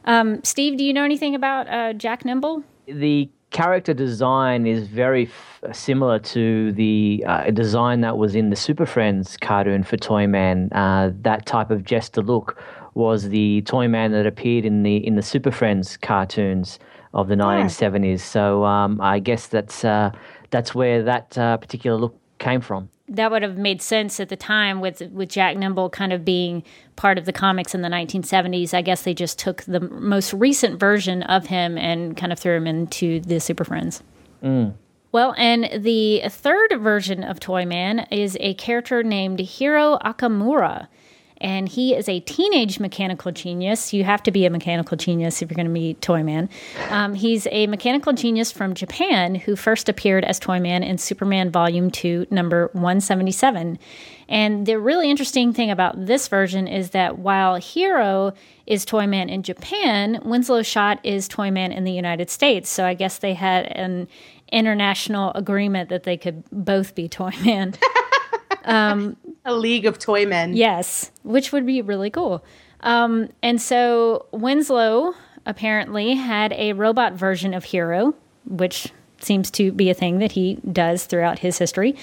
Um, 0.05 0.43
Steve, 0.43 0.77
do 0.79 0.85
you 0.85 0.93
know 0.93 1.05
anything 1.05 1.35
about 1.35 1.69
uh, 1.69 1.93
Jack 1.93 2.25
Nimble? 2.25 2.63
The 2.87 3.31
character 3.51 3.95
design 3.95 4.67
is 4.67 4.89
very 4.89 5.27
f- 5.27 5.77
similar 5.77 6.19
to 6.19 6.73
the 6.73 7.23
uh, 7.27 7.51
design 7.51 8.01
that 8.01 8.17
was 8.17 8.35
in 8.35 8.51
the 8.51 8.57
Super 8.57 8.87
Friends 8.87 9.37
cartoon 9.37 9.85
for 9.85 9.97
Toyman. 9.97 10.71
Uh, 10.73 11.11
that 11.21 11.47
type 11.47 11.71
of 11.71 11.85
jester 11.85 12.23
look 12.23 12.61
was 12.95 13.29
the 13.29 13.63
Toyman 13.63 14.13
that 14.13 14.27
appeared 14.27 14.65
in 14.65 14.83
the 14.83 14.97
in 15.07 15.15
the 15.15 15.23
Super 15.23 15.51
Friends 15.51 15.97
cartoons 15.97 16.79
of 17.15 17.29
the 17.29 17.35
1970s. 17.35 18.21
So 18.21 18.65
um, 18.65 19.01
I 19.01 19.19
guess 19.19 19.47
that's 19.47 19.85
uh, 19.85 20.11
that's 20.51 20.75
where 20.75 21.03
that 21.03 21.37
uh, 21.39 21.59
particular 21.59 21.97
look 21.99 22.19
came 22.39 22.61
from 22.61 22.89
that 23.09 23.31
would 23.31 23.43
have 23.43 23.59
made 23.59 23.83
sense 23.83 24.21
at 24.21 24.29
the 24.29 24.37
time 24.37 24.81
with 24.81 25.01
with 25.13 25.29
Jack 25.29 25.57
Nimble 25.57 25.91
kind 25.91 26.13
of 26.13 26.25
being 26.25 26.63
part 26.97 27.19
of 27.19 27.25
the 27.25 27.33
comics 27.33 27.75
in 27.75 27.83
the 27.83 27.89
1970s. 27.89 28.75
I 28.75 28.83
guess 28.83 29.03
they 29.03 29.15
just 29.15 29.39
took 29.39 29.63
the 29.63 29.81
most 29.81 30.33
recent 30.33 30.79
version 30.79 31.23
of 31.25 31.47
him 31.47 31.77
and 31.77 32.17
kind 32.17 32.33
of 32.33 32.39
threw 32.39 32.57
him 32.57 32.67
into 32.67 33.21
the 33.21 33.41
Super 33.41 33.65
Friends. 33.65 34.03
Mm. 34.43 34.75
Well, 35.13 35.35
and 35.37 35.69
the 35.85 36.23
third 36.29 36.81
version 36.81 37.23
of 37.23 37.39
Toyman 37.39 38.07
is 38.11 38.37
a 38.41 38.55
character 38.55 39.03
named 39.03 39.41
Hiro 39.41 39.99
Okamura 39.99 40.89
and 41.43 41.69
he 41.69 41.95
is 41.95 42.09
a 42.09 42.21
teenage 42.21 42.79
mechanical 42.79 43.33
genius. 43.33 43.93
You 43.93 44.05
have 44.05 44.23
to 44.23 44.31
be 44.31 44.47
a 44.47 44.51
mechanical 44.51 44.97
genius 44.97 45.43
if 45.43 45.51
you're 45.51 45.57
going 45.57 45.67
to 45.67 45.73
meet 45.73 46.01
Toyman. 46.01 46.49
Um, 46.89 47.15
he's 47.15 47.49
a 47.51 47.67
mechanical 47.67 48.13
genius 48.13 48.53
from 48.53 48.75
Japan 48.75 49.35
who 49.35 49.57
first 49.57 49.89
appeared 49.89 50.25
as 50.25 50.39
Toyman 50.39 50.85
in 50.85 50.99
Superman 50.99 51.51
Volume 51.51 51.91
2, 51.91 52.29
number 52.31 52.71
177. 52.73 53.79
And 54.29 54.67
the 54.67 54.79
really 54.79 55.11
interesting 55.11 55.53
thing 55.53 55.71
about 55.71 56.07
this 56.07 56.29
version 56.29 56.69
is 56.69 56.91
that 56.91 57.19
while 57.19 57.57
Hiro 57.57 58.33
is 58.67 58.87
Toyman 58.87 59.29
in 59.29 59.43
Japan, 59.43 60.21
Winslow 60.25 60.63
Schott 60.63 61.01
is 61.03 61.29
Toyman 61.29 61.73
in 61.73 61.83
the 61.85 61.93
United 61.93 62.31
States. 62.31 62.71
So 62.71 62.87
I 62.87 62.95
guess 62.95 63.19
they 63.19 63.35
had 63.35 63.67
an 63.67 64.07
international 64.53 65.33
agreement 65.35 65.89
that 65.89 66.05
they 66.05 66.17
could 66.17 66.45
both 66.51 66.95
be 66.95 67.09
Toyman. 67.09 67.75
Um, 68.65 69.17
a 69.45 69.55
league 69.55 69.87
of 69.87 69.99
toy 69.99 70.27
men. 70.27 70.55
Yes, 70.55 71.11
which 71.23 71.53
would 71.53 71.67
be 71.67 71.83
really 71.83 72.11
cool. 72.11 72.45
Um, 72.81 73.29
and 73.43 73.61
so 73.61 74.27
Winslow 74.33 75.15
apparently 75.47 76.15
had 76.15 76.53
a 76.53 76.73
robot 76.73 77.15
version 77.15 77.55
of 77.55 77.65
Hiro, 77.65 78.15
which 78.45 78.93
seems 79.25 79.51
to 79.53 79.73
be 79.73 79.89
a 79.89 79.95
thing 79.95 80.19
that 80.19 80.33
he 80.33 80.57
does 80.73 81.05
throughout 81.05 81.39
his 81.39 81.59
history. 81.59 81.95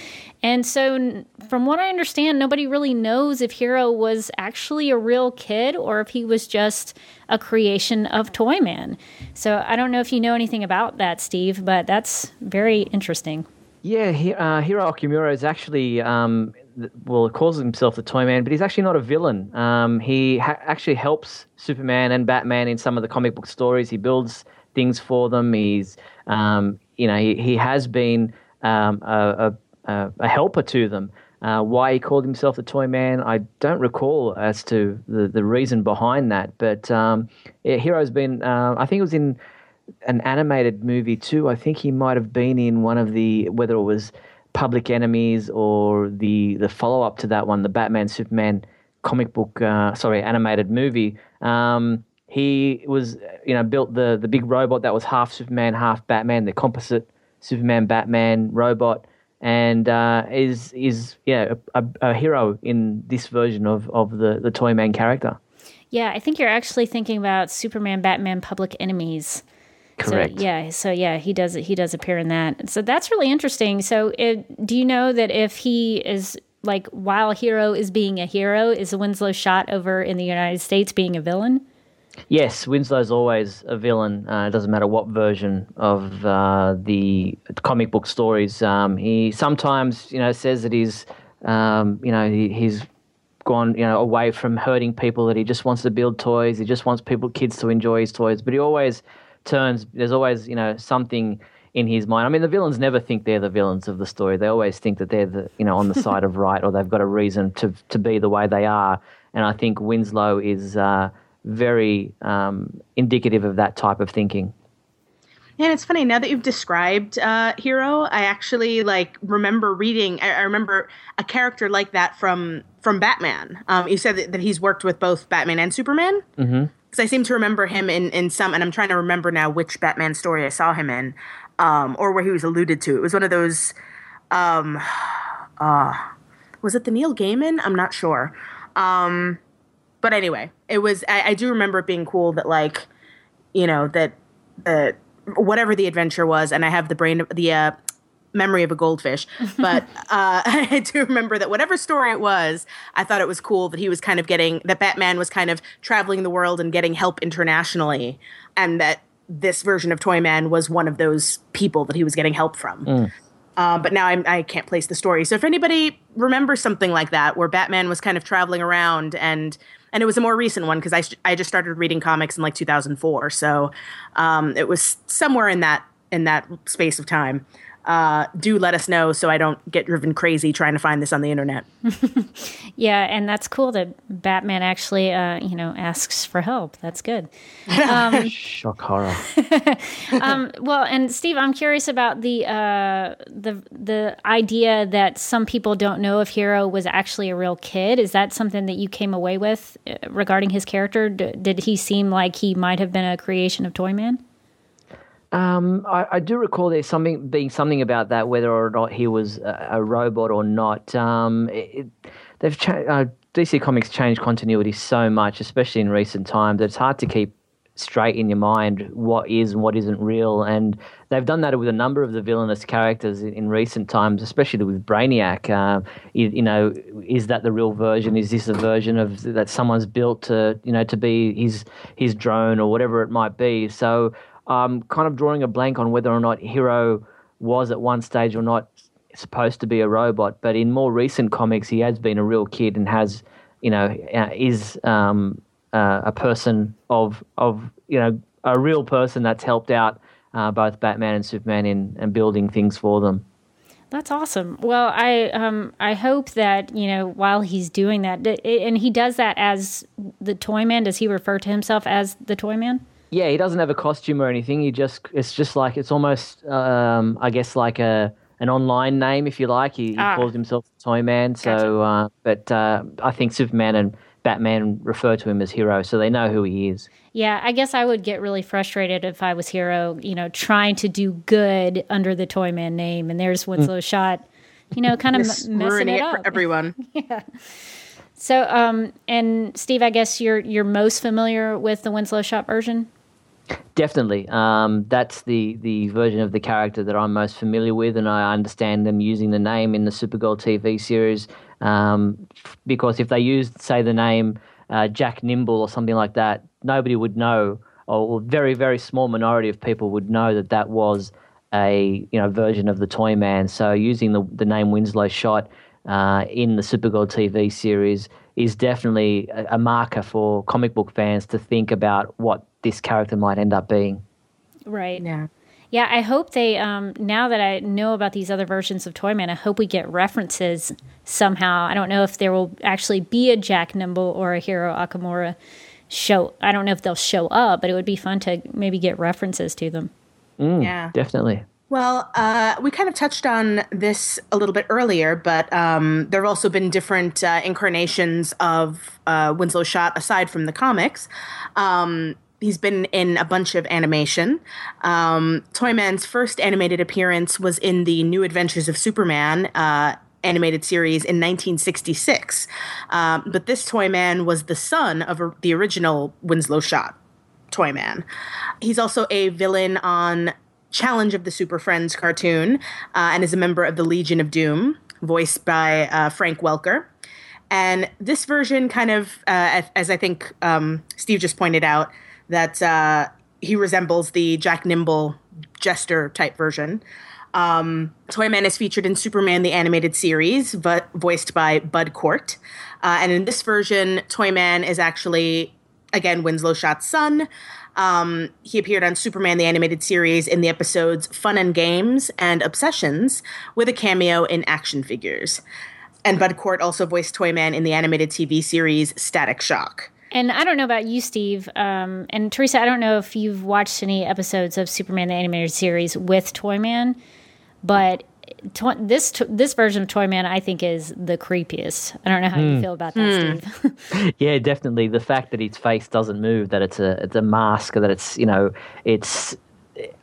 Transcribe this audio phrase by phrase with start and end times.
[0.42, 5.32] And so, from what I understand, nobody really knows if Hiro was actually a real
[5.32, 6.98] kid or if he was just
[7.28, 8.98] a creation of Toyman.
[9.34, 13.46] So, I don't know if you know anything about that, Steve, but that's very interesting.
[13.82, 16.54] Yeah, he, uh, Hiro Okamura is actually, um,
[17.06, 19.54] well, calls himself the Toyman, but he's actually not a villain.
[19.56, 23.90] Um, he ha- actually helps Superman and Batman in some of the comic book stories.
[23.90, 25.54] He builds things for them.
[25.54, 29.54] He's, um, you know, he, he has been um, a,
[29.86, 31.12] a, a, helper to them.
[31.42, 35.84] Uh, why he called himself the Toyman, I don't recall as to the, the reason
[35.84, 36.58] behind that.
[36.58, 37.30] But um,
[37.64, 39.40] yeah, Hiro's been, uh, I think it was in
[40.08, 41.48] an animated movie too.
[41.50, 44.12] I think he might have been in one of the whether it was
[44.60, 48.66] Public Enemies or the the follow up to that one, the Batman Superman
[49.04, 51.18] comic book, uh, sorry, animated movie.
[51.40, 56.06] Um, he was you know built the the big robot that was half Superman, half
[56.08, 59.06] Batman, the composite Superman Batman robot,
[59.40, 64.52] and uh, is is yeah a, a, hero in this version of of the the
[64.52, 65.40] Toyman character.
[65.90, 69.42] Yeah, I think you're actually thinking about Superman, Batman, Public Enemies.
[70.00, 70.38] Correct.
[70.38, 70.70] So, yeah.
[70.70, 71.54] So yeah, he does.
[71.54, 72.70] He does appear in that.
[72.70, 73.82] So that's really interesting.
[73.82, 78.26] So it, do you know that if he is like while Hiro is being a
[78.26, 81.66] hero, is Winslow Schott over in the United States being a villain?
[82.28, 84.28] Yes, Winslow's always a villain.
[84.28, 88.62] Uh, it doesn't matter what version of uh, the comic book stories.
[88.62, 91.06] Um, he sometimes, you know, says that he's,
[91.46, 92.84] um, you know, he, he's
[93.46, 95.28] gone, you know, away from hurting people.
[95.28, 96.58] That he just wants to build toys.
[96.58, 98.42] He just wants people, kids, to enjoy his toys.
[98.42, 99.02] But he always
[99.46, 99.86] turns.
[99.94, 101.40] There's always you know something
[101.74, 102.26] in his mind.
[102.26, 104.38] I mean, the villains never think they're the villains of the story.
[104.38, 106.90] They always think that they're the you know on the side of right or they've
[106.90, 109.02] got a reason to to be the way they are.
[109.34, 111.10] and I think Winslow is uh,
[111.46, 114.54] very um, indicative of that type of thinking.
[115.60, 120.22] And it's funny now that you've described uh, Hiro, I actually like remember reading.
[120.22, 123.62] I, I, remember a character like that from from Batman.
[123.68, 126.22] Um, you said that, that, he's worked with both Batman and Superman.
[126.90, 127.04] Because.
[127.04, 129.80] I seem to remember him in in some, and I'm trying to remember now which
[129.80, 131.14] Batman story I saw him in,
[131.58, 132.98] um, or where he was alluded to.
[132.98, 133.74] It was one of those.
[134.32, 134.80] Um,
[135.60, 135.94] uh,
[136.62, 137.60] was it the Neil Gaiman?
[137.64, 138.36] I'm not sure.
[138.76, 139.40] Um,
[140.02, 141.04] but anyway, it was.
[141.08, 142.88] I, I do remember it being cool that like,
[143.54, 144.14] you know that
[144.64, 144.98] that
[145.36, 147.72] whatever the adventure was, and I have the brain, the uh,
[148.34, 149.28] memory of a goldfish.
[149.58, 152.66] But uh, I do remember that whatever story it was,
[152.96, 155.50] I thought it was cool that he was kind of getting that Batman was kind
[155.50, 158.20] of traveling the world and getting help internationally,
[158.56, 162.34] and that this version of Toyman was one of those people that he was getting
[162.34, 162.86] help from.
[162.86, 163.12] Mm.
[163.58, 165.26] Uh, but now I'm, I can not place the story.
[165.26, 169.58] So if anybody remembers something like that, where Batman was kind of traveling around and
[169.92, 172.44] and it was a more recent one because I, I just started reading comics in
[172.44, 173.72] like 2004 so
[174.16, 177.46] um, it was somewhere in that in that space of time
[177.86, 181.14] uh, do let us know so I don't get driven crazy trying to find this
[181.14, 181.66] on the internet.
[182.76, 186.78] yeah, and that's cool that Batman actually, uh, you know, asks for help.
[186.78, 187.30] That's good.
[187.90, 189.16] Um, Shock horror.
[190.22, 195.76] um, well, and Steve, I'm curious about the uh, the the idea that some people
[195.76, 197.98] don't know if Hiro was actually a real kid.
[197.98, 201.10] Is that something that you came away with uh, regarding his character?
[201.10, 204.24] D- did he seem like he might have been a creation of Toyman?
[205.32, 209.06] Um, I, I, do recall there's something being something about that, whether or not he
[209.06, 210.96] was a, a robot or not.
[210.96, 211.88] Um, it,
[212.40, 216.76] they've cha- uh, DC Comics changed continuity so much, especially in recent times, that it's
[216.76, 217.36] hard to keep
[217.76, 220.44] straight in your mind what is and what isn't real.
[220.44, 220.78] And
[221.10, 224.64] they've done that with a number of the villainous characters in, in recent times, especially
[224.66, 225.50] with Brainiac.
[225.50, 225.82] Uh,
[226.14, 226.74] you, you, know,
[227.08, 228.18] is that the real version?
[228.18, 231.66] Is this a version of that someone's built to, you know, to be his
[231.96, 233.70] his drone or whatever it might be?
[233.70, 234.14] So
[234.50, 237.06] um, kind of drawing a blank on whether or not Hiro
[237.40, 238.68] was at one stage or not
[239.16, 240.42] supposed to be a robot.
[240.42, 243.24] But in more recent comics, he has been a real kid and has,
[243.62, 245.42] you know, uh, is um,
[245.74, 250.02] uh, a person of of you know a real person that's helped out
[250.34, 253.26] uh, both Batman and Superman in and building things for them.
[253.92, 254.58] That's awesome.
[254.62, 259.16] Well, I um I hope that you know while he's doing that, and he does
[259.16, 259.86] that as
[260.22, 260.84] the Toyman.
[260.84, 262.86] Does he refer to himself as the Toyman?
[263.12, 264.62] Yeah, he doesn't have a costume or anything.
[264.62, 269.28] He just it's just like it's almost um, I guess like a an online name
[269.28, 269.76] if you like.
[269.76, 270.16] He, he ah.
[270.16, 271.36] calls himself Toyman.
[271.36, 271.80] So, gotcha.
[271.80, 276.10] uh, but uh, I think Superman and Batman refer to him as Hiro, so they
[276.10, 276.90] know who he is.
[277.14, 280.76] Yeah, I guess I would get really frustrated if I was Hiro, you know, trying
[280.78, 283.84] to do good under the Toyman name, and there's Winslow mm.
[283.84, 284.28] Schott,
[284.76, 286.76] you know, kind of messing it, it up for everyone.
[286.94, 287.24] yeah.
[288.14, 292.88] So, um, and Steve, I guess you're you're most familiar with the Winslow Schott version.
[293.76, 294.28] Definitely.
[294.30, 298.34] Um, that's the, the version of the character that I'm most familiar with, and I
[298.34, 301.28] understand them using the name in the Supergirl TV series.
[301.62, 302.28] Um,
[302.68, 304.38] because if they used, say, the name
[304.70, 309.08] uh, Jack Nimble or something like that, nobody would know, or a very, very small
[309.08, 311.12] minority of people would know that that was
[311.54, 313.48] a you know version of the Toyman.
[313.50, 315.50] So using the, the name Winslow Schott
[315.88, 318.10] uh, in the Supergirl TV series
[318.40, 323.18] is definitely a, a marker for comic book fans to think about what this character
[323.18, 324.02] might end up being.
[324.66, 325.02] Right.
[325.02, 325.28] Yeah.
[325.72, 326.58] Yeah, I hope they.
[326.58, 329.88] Um, now that I know about these other versions of Toyman, I hope we get
[329.88, 330.72] references
[331.04, 331.66] somehow.
[331.66, 335.36] I don't know if there will actually be a Jack Nimble or a Hiro Okamura
[335.88, 336.34] show.
[336.42, 338.98] I don't know if they'll show up, but it would be fun to maybe get
[338.98, 339.92] references to them.
[340.40, 341.44] Mm, yeah, definitely.
[341.70, 346.24] Well, uh, we kind of touched on this a little bit earlier, but um, there
[346.24, 351.08] have also been different uh, incarnations of uh, Winslow Schott aside from the comics.
[351.56, 354.40] Um, he's been in a bunch of animation.
[354.82, 361.04] Um, Toyman's first animated appearance was in the New Adventures of Superman uh, animated series
[361.04, 362.48] in 1966.
[362.90, 366.98] Um, but this Toyman was the son of a, the original Winslow Schott
[367.52, 368.04] Toyman.
[368.60, 370.34] He's also a villain on
[370.72, 372.56] Challenge of the Super Friends cartoon
[372.96, 376.86] uh, and is a member of the Legion of Doom, voiced by uh, Frank Welker.
[377.52, 381.90] And this version, kind of, uh, as I think um, Steve just pointed out,
[382.30, 383.10] that uh,
[383.42, 385.16] he resembles the Jack Nimble
[385.60, 386.84] jester type version.
[387.34, 392.38] Um, Toyman is featured in Superman the Animated Series, but voiced by Bud Cort.
[392.84, 395.54] Uh, and in this version, Toyman is actually,
[395.94, 397.28] again, Winslow Schott's son.
[397.76, 402.42] Um, he appeared on Superman the Animated Series in the episodes Fun and Games and
[402.42, 403.24] Obsessions
[403.56, 405.42] with a cameo in action figures.
[406.06, 409.92] and Bud Cort also voiced Toyman in the animated TV series Static Shock.
[410.12, 411.48] And I don't know about you, Steve.
[411.56, 415.52] Um, and Teresa, I don't know if you've watched any episodes of Superman the Animated
[415.52, 416.96] Series with Toyman,
[417.64, 418.04] but
[418.56, 421.98] to- this this version of Toyman, I think, is the creepiest.
[422.06, 424.14] I don't know how you feel about that, Steve.
[424.20, 424.88] Yeah, definitely.
[424.88, 428.18] The fact that his face doesn't move, that it's a it's a mask, that it's
[428.18, 428.52] you know
[428.86, 429.36] it's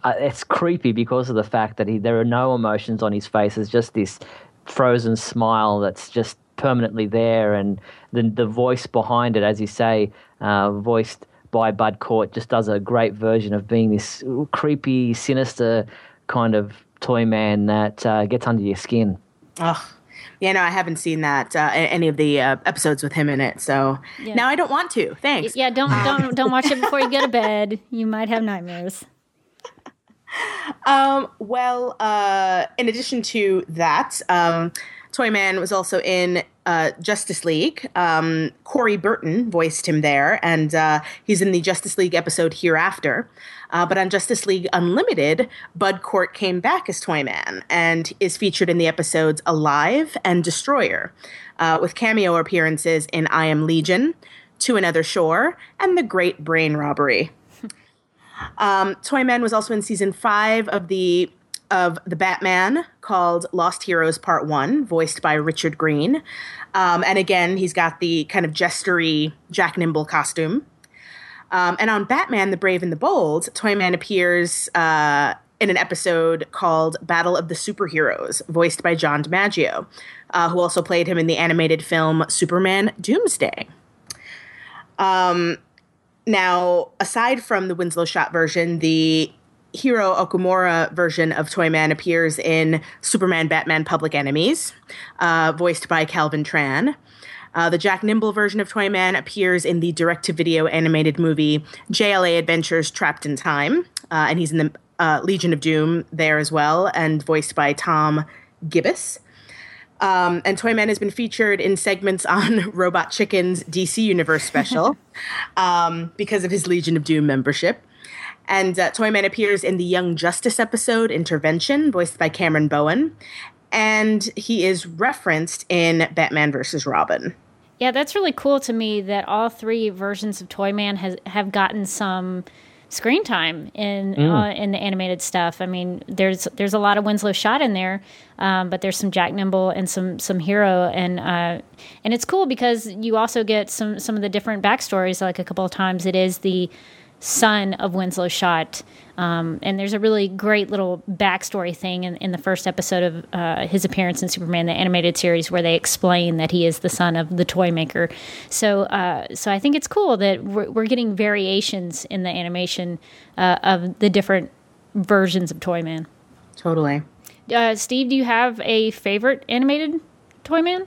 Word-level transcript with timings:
uh, 0.05 0.15
it's 0.19 0.45
creepy 0.45 0.93
because 0.93 1.29
of 1.29 1.37
the 1.37 1.45
fact 1.45 1.77
that 1.77 1.89
he 1.89 1.99
there 1.99 2.19
are 2.21 2.25
no 2.25 2.55
emotions 2.55 3.03
on 3.03 3.13
his 3.13 3.27
face. 3.27 3.59
It's 3.59 3.71
just 3.71 3.95
this 3.95 4.19
frozen 4.65 5.17
smile 5.17 5.81
that's 5.81 6.09
just 6.09 6.39
permanently 6.57 7.07
there, 7.07 7.55
and 7.55 7.81
the 8.13 8.23
the 8.23 8.47
voice 8.47 8.87
behind 8.87 9.37
it, 9.37 9.43
as 9.43 9.61
you 9.61 9.67
say, 9.67 10.11
uh, 10.41 10.71
voiced 10.73 11.27
by 11.51 11.71
Bud 11.71 12.01
Cort, 12.01 12.33
just 12.33 12.49
does 12.49 12.69
a 12.69 12.81
great 12.81 13.13
version 13.15 13.55
of 13.55 13.69
being 13.69 13.91
this 13.91 14.23
creepy, 14.53 15.15
sinister 15.15 15.87
kind 16.27 16.55
of 16.55 16.73
toy 17.01 17.25
man 17.27 17.67
that 17.67 18.05
uh, 18.07 18.27
gets 18.27 18.47
under 18.47 18.63
your 18.63 18.77
skin. 18.77 19.19
Oh, 19.61 19.93
yeah, 20.41 20.53
no, 20.53 20.61
I 20.61 20.71
haven't 20.71 20.97
seen 20.97 21.23
that 21.23 21.57
uh, 21.57 21.71
any 21.73 22.09
of 22.09 22.17
the 22.19 22.41
uh, 22.41 22.57
episodes 22.67 23.03
with 23.03 23.13
him 23.15 23.29
in 23.29 23.41
it. 23.41 23.61
So 23.61 23.99
Yeah. 24.23 24.35
now 24.35 24.49
I 24.49 24.55
don't 24.55 24.71
want 24.71 24.91
to. 24.93 25.15
Thanks. 25.23 25.57
yeah, 25.57 25.71
don't 25.71 25.91
don't 26.05 26.35
don't 26.35 26.51
watch 26.51 26.67
it 26.71 26.81
before 26.81 27.01
you 27.01 27.11
go 27.11 27.21
to 27.23 27.29
bed. 27.29 27.81
You 27.91 28.07
might 28.07 28.29
have 28.29 28.43
nightmares. 28.43 29.05
Um, 30.87 31.29
well, 31.39 31.97
uh, 31.99 32.67
in 32.79 32.89
addition 32.89 33.23
to 33.23 33.65
that, 33.69 34.21
um, 34.29 34.73
Toyman 35.13 35.59
was 35.61 35.73
also 35.73 36.01
in 36.01 36.43
uh, 36.67 36.91
Justice 37.01 37.45
League. 37.45 37.89
Um, 37.97 38.51
Corey 38.65 38.97
Burton 38.97 39.51
voiced 39.51 39.87
him 39.89 40.01
there, 40.03 40.39
and 40.45 40.75
uh, 40.75 41.01
he's 41.25 41.41
in 41.41 41.53
the 41.53 41.61
Justice 41.61 41.97
League 41.97 42.15
episode 42.15 42.55
Hereafter. 42.55 43.29
Uh, 43.71 43.87
but 43.87 43.99
on 43.99 44.11
Justice 44.11 44.47
League 44.47 44.69
Unlimited, 44.73 45.49
Bud 45.75 46.03
Cort 46.03 46.35
came 46.35 46.61
back 46.61 46.89
as 46.89 47.01
Toyman 47.01 47.63
and 47.69 48.13
is 48.21 48.37
featured 48.37 48.71
in 48.71 48.79
the 48.79 48.87
episodes 48.87 49.43
Alive 49.47 50.17
and 50.25 50.45
Destroyer, 50.45 51.13
uh, 51.59 51.79
with 51.81 51.95
cameo 51.95 52.37
appearances 52.37 53.07
in 53.13 53.27
I 53.29 53.47
Am 53.47 53.67
Legion, 53.67 54.15
To 54.61 54.77
Another 54.77 55.03
Shore, 55.03 55.57
and 55.81 55.97
The 55.97 56.03
Great 56.03 56.45
Brain 56.45 56.77
Robbery. 56.77 57.31
Um, 58.59 58.97
Toyman 58.97 59.41
was 59.41 59.55
also 59.55 59.73
in 59.73 59.81
season 59.81 60.13
five 60.13 60.69
of 60.69 60.89
the 60.89 61.31
of 61.71 61.99
the 62.07 62.17
Batman 62.17 62.85
called 63.01 63.47
Lost 63.53 63.85
Heroes 63.85 64.19
Part 64.19 64.47
One, 64.47 64.85
voiced 64.85 65.23
by 65.23 65.35
Richard 65.35 65.77
Green. 65.77 66.23
Um, 66.75 67.03
and 67.05 67.19
again, 67.19 67.57
he's 67.57 67.73
got 67.73 68.01
the 68.01 68.25
kind 68.25 68.45
of 68.45 68.53
jestery 68.53 69.33
Jack 69.51 69.77
Nimble 69.77 70.05
costume. 70.05 70.67
Um, 71.53 71.77
and 71.79 71.91
on 71.91 72.05
Batman: 72.05 72.51
The 72.51 72.57
Brave 72.57 72.83
and 72.83 72.93
the 72.93 72.97
Bold, 72.97 73.49
Toyman 73.55 73.95
appears 73.95 74.69
uh, 74.75 75.35
in 75.61 75.71
an 75.71 75.77
episode 75.77 76.47
called 76.53 76.97
Battle 77.03 77.37
of 77.37 77.49
the 77.49 77.55
Superheroes, 77.55 78.43
voiced 78.49 78.83
by 78.83 78.95
John 78.95 79.23
DiMaggio, 79.23 79.87
uh, 80.31 80.49
who 80.49 80.61
also 80.61 80.83
played 80.83 81.07
him 81.07 81.19
in 81.19 81.27
the 81.27 81.37
animated 81.37 81.85
film 81.85 82.25
Superman: 82.29 82.93
Doomsday. 83.01 83.69
Now, 86.27 86.89
aside 86.99 87.41
from 87.43 87.69
the 87.69 87.75
Winslow 87.77 88.05
Schott 88.05 88.33
version, 88.33 88.81
the 88.81 89.31
Hiro 89.73 90.13
Okamura 90.15 90.93
version 90.93 91.31
of 91.31 91.51
Toyman 91.51 91.93
appears 91.93 92.39
in 92.39 92.81
Superman 93.01 93.47
Batman 93.47 93.85
Public 93.85 94.15
Enemies, 94.15 94.73
uh, 95.21 95.53
voiced 95.57 95.89
by 95.89 96.05
Calvin 96.05 96.43
Tran. 96.43 96.97
Uh, 97.57 97.71
the 97.71 97.79
Jack 97.79 98.05
Nimble 98.05 98.33
version 98.33 98.61
of 98.61 98.69
Toyman 98.69 99.19
appears 99.19 99.65
in 99.65 99.81
the 99.81 99.91
direct 99.93 100.27
to 100.27 100.33
video 100.33 100.67
animated 100.67 101.19
movie 101.19 101.65
JLA 101.91 102.39
Adventures 102.39 102.91
Trapped 102.91 103.27
in 103.27 103.35
Time, 103.35 103.87
uh, 104.11 104.27
and 104.29 104.39
he's 104.39 104.53
in 104.53 104.59
the 104.59 104.73
uh, 104.99 105.21
Legion 105.25 105.53
of 105.53 105.61
Doom 105.61 106.05
there 106.13 106.39
as 106.39 106.53
well, 106.53 106.91
and 106.95 107.25
voiced 107.25 107.55
by 107.55 107.73
Tom 107.73 108.25
Gibbous. 108.69 109.19
Um, 110.01 110.43
and 110.45 110.59
Toyman 110.59 110.89
has 110.89 110.99
been 110.99 111.11
featured 111.11 111.61
in 111.61 111.77
segments 111.77 112.27
on 112.27 112.71
Robot 112.71 113.11
Chicken's 113.11 113.65
DC 113.65 114.03
Universe 114.03 114.45
special 114.45 114.97
um, 115.57 116.13
because 116.17 116.45
of 116.45 116.51
his 116.51 116.67
Legion 116.67 116.97
of 116.97 117.05
Doom 117.05 117.27
membership. 117.27 117.83
And 118.49 118.79
uh, 118.79 118.91
Toyman 118.91 119.25
appears 119.25 119.65
in 119.65 119.77
the 119.77 119.85
Young 119.85 120.15
Justice 120.15 120.61
episode 120.61 121.11
Intervention, 121.11 121.91
voiced 121.91 122.19
by 122.19 122.29
Cameron 122.29 122.69
Bowen. 122.69 123.17
And 123.73 124.31
he 124.37 124.65
is 124.65 124.87
referenced 124.87 125.67
in 125.69 126.09
Batman 126.15 126.53
vs. 126.53 126.87
Robin. 126.87 127.35
Yeah, 127.79 127.91
that's 127.91 128.15
really 128.15 128.33
cool 128.33 128.59
to 128.61 128.73
me 128.73 129.03
that 129.03 129.29
all 129.29 129.49
three 129.49 129.91
versions 129.91 130.41
of 130.41 130.49
Toyman 130.49 130.97
has 130.97 131.17
have 131.27 131.53
gotten 131.53 131.85
some 131.85 132.45
screen 132.89 133.25
time 133.25 133.71
in 133.75 134.15
uh, 134.19 134.51
in 134.57 134.71
the 134.71 134.79
animated 134.79 135.21
stuff. 135.21 135.61
I 135.61 135.67
mean, 135.67 136.03
there's 136.09 136.49
there's 136.55 136.73
a 136.73 136.79
lot 136.79 136.97
of 136.97 137.05
Winslow 137.05 137.33
Schott 137.33 137.61
in 137.61 137.75
there, 137.75 138.03
um, 138.39 138.71
but 138.71 138.81
there's 138.81 138.97
some 138.97 139.11
Jack 139.11 139.35
Nimble 139.35 139.71
and 139.71 139.91
some 139.91 140.19
some 140.19 140.39
Hiro, 140.39 140.91
and 140.95 141.21
uh, 141.21 141.61
and 142.05 142.15
it's 142.15 142.25
cool 142.25 142.47
because 142.47 142.87
you 142.87 143.17
also 143.17 143.45
get 143.45 143.69
some 143.69 143.99
some 143.99 144.17
of 144.17 144.23
the 144.23 144.29
different 144.29 144.63
backstories. 144.63 145.21
Like 145.21 145.39
a 145.39 145.45
couple 145.45 145.65
of 145.65 145.71
times, 145.71 146.07
it 146.07 146.17
is 146.17 146.39
the 146.39 146.71
son 147.21 147.75
of 147.75 147.95
Winslow 147.95 148.29
Schott. 148.29 148.83
Um, 149.19 149.59
and 149.63 149.79
there's 149.79 149.95
a 149.95 149.99
really 149.99 150.29
great 150.29 150.71
little 150.71 151.03
backstory 151.11 151.75
thing 151.75 152.05
in, 152.05 152.17
in 152.17 152.33
the 152.33 152.39
first 152.39 152.67
episode 152.67 153.03
of 153.03 153.27
uh, 153.33 153.67
his 153.67 153.85
appearance 153.85 154.23
in 154.23 154.29
Superman, 154.29 154.67
the 154.67 154.73
animated 154.73 155.17
series, 155.17 155.51
where 155.51 155.63
they 155.63 155.75
explain 155.75 156.37
that 156.37 156.51
he 156.51 156.67
is 156.67 156.81
the 156.81 156.91
son 156.91 157.17
of 157.17 157.37
the 157.37 157.45
toy 157.45 157.71
maker. 157.71 158.11
So, 158.51 158.83
uh, 158.83 159.27
so 159.35 159.51
I 159.51 159.59
think 159.59 159.75
it's 159.75 159.89
cool 159.89 160.19
that 160.19 160.45
we're, 160.45 160.71
we're 160.71 160.85
getting 160.85 161.17
variations 161.17 162.05
in 162.07 162.25
the 162.25 162.29
animation 162.29 162.99
uh, 163.39 163.59
of 163.63 163.99
the 164.01 164.11
different 164.11 164.51
versions 164.95 165.51
of 165.51 165.61
Toyman. 165.61 166.07
Totally. 166.57 167.03
Uh, 167.55 167.75
Steve, 167.75 168.11
do 168.11 168.17
you 168.17 168.25
have 168.25 168.61
a 168.61 168.91
favorite 168.91 169.45
animated 169.49 170.01
Toyman? 170.45 170.87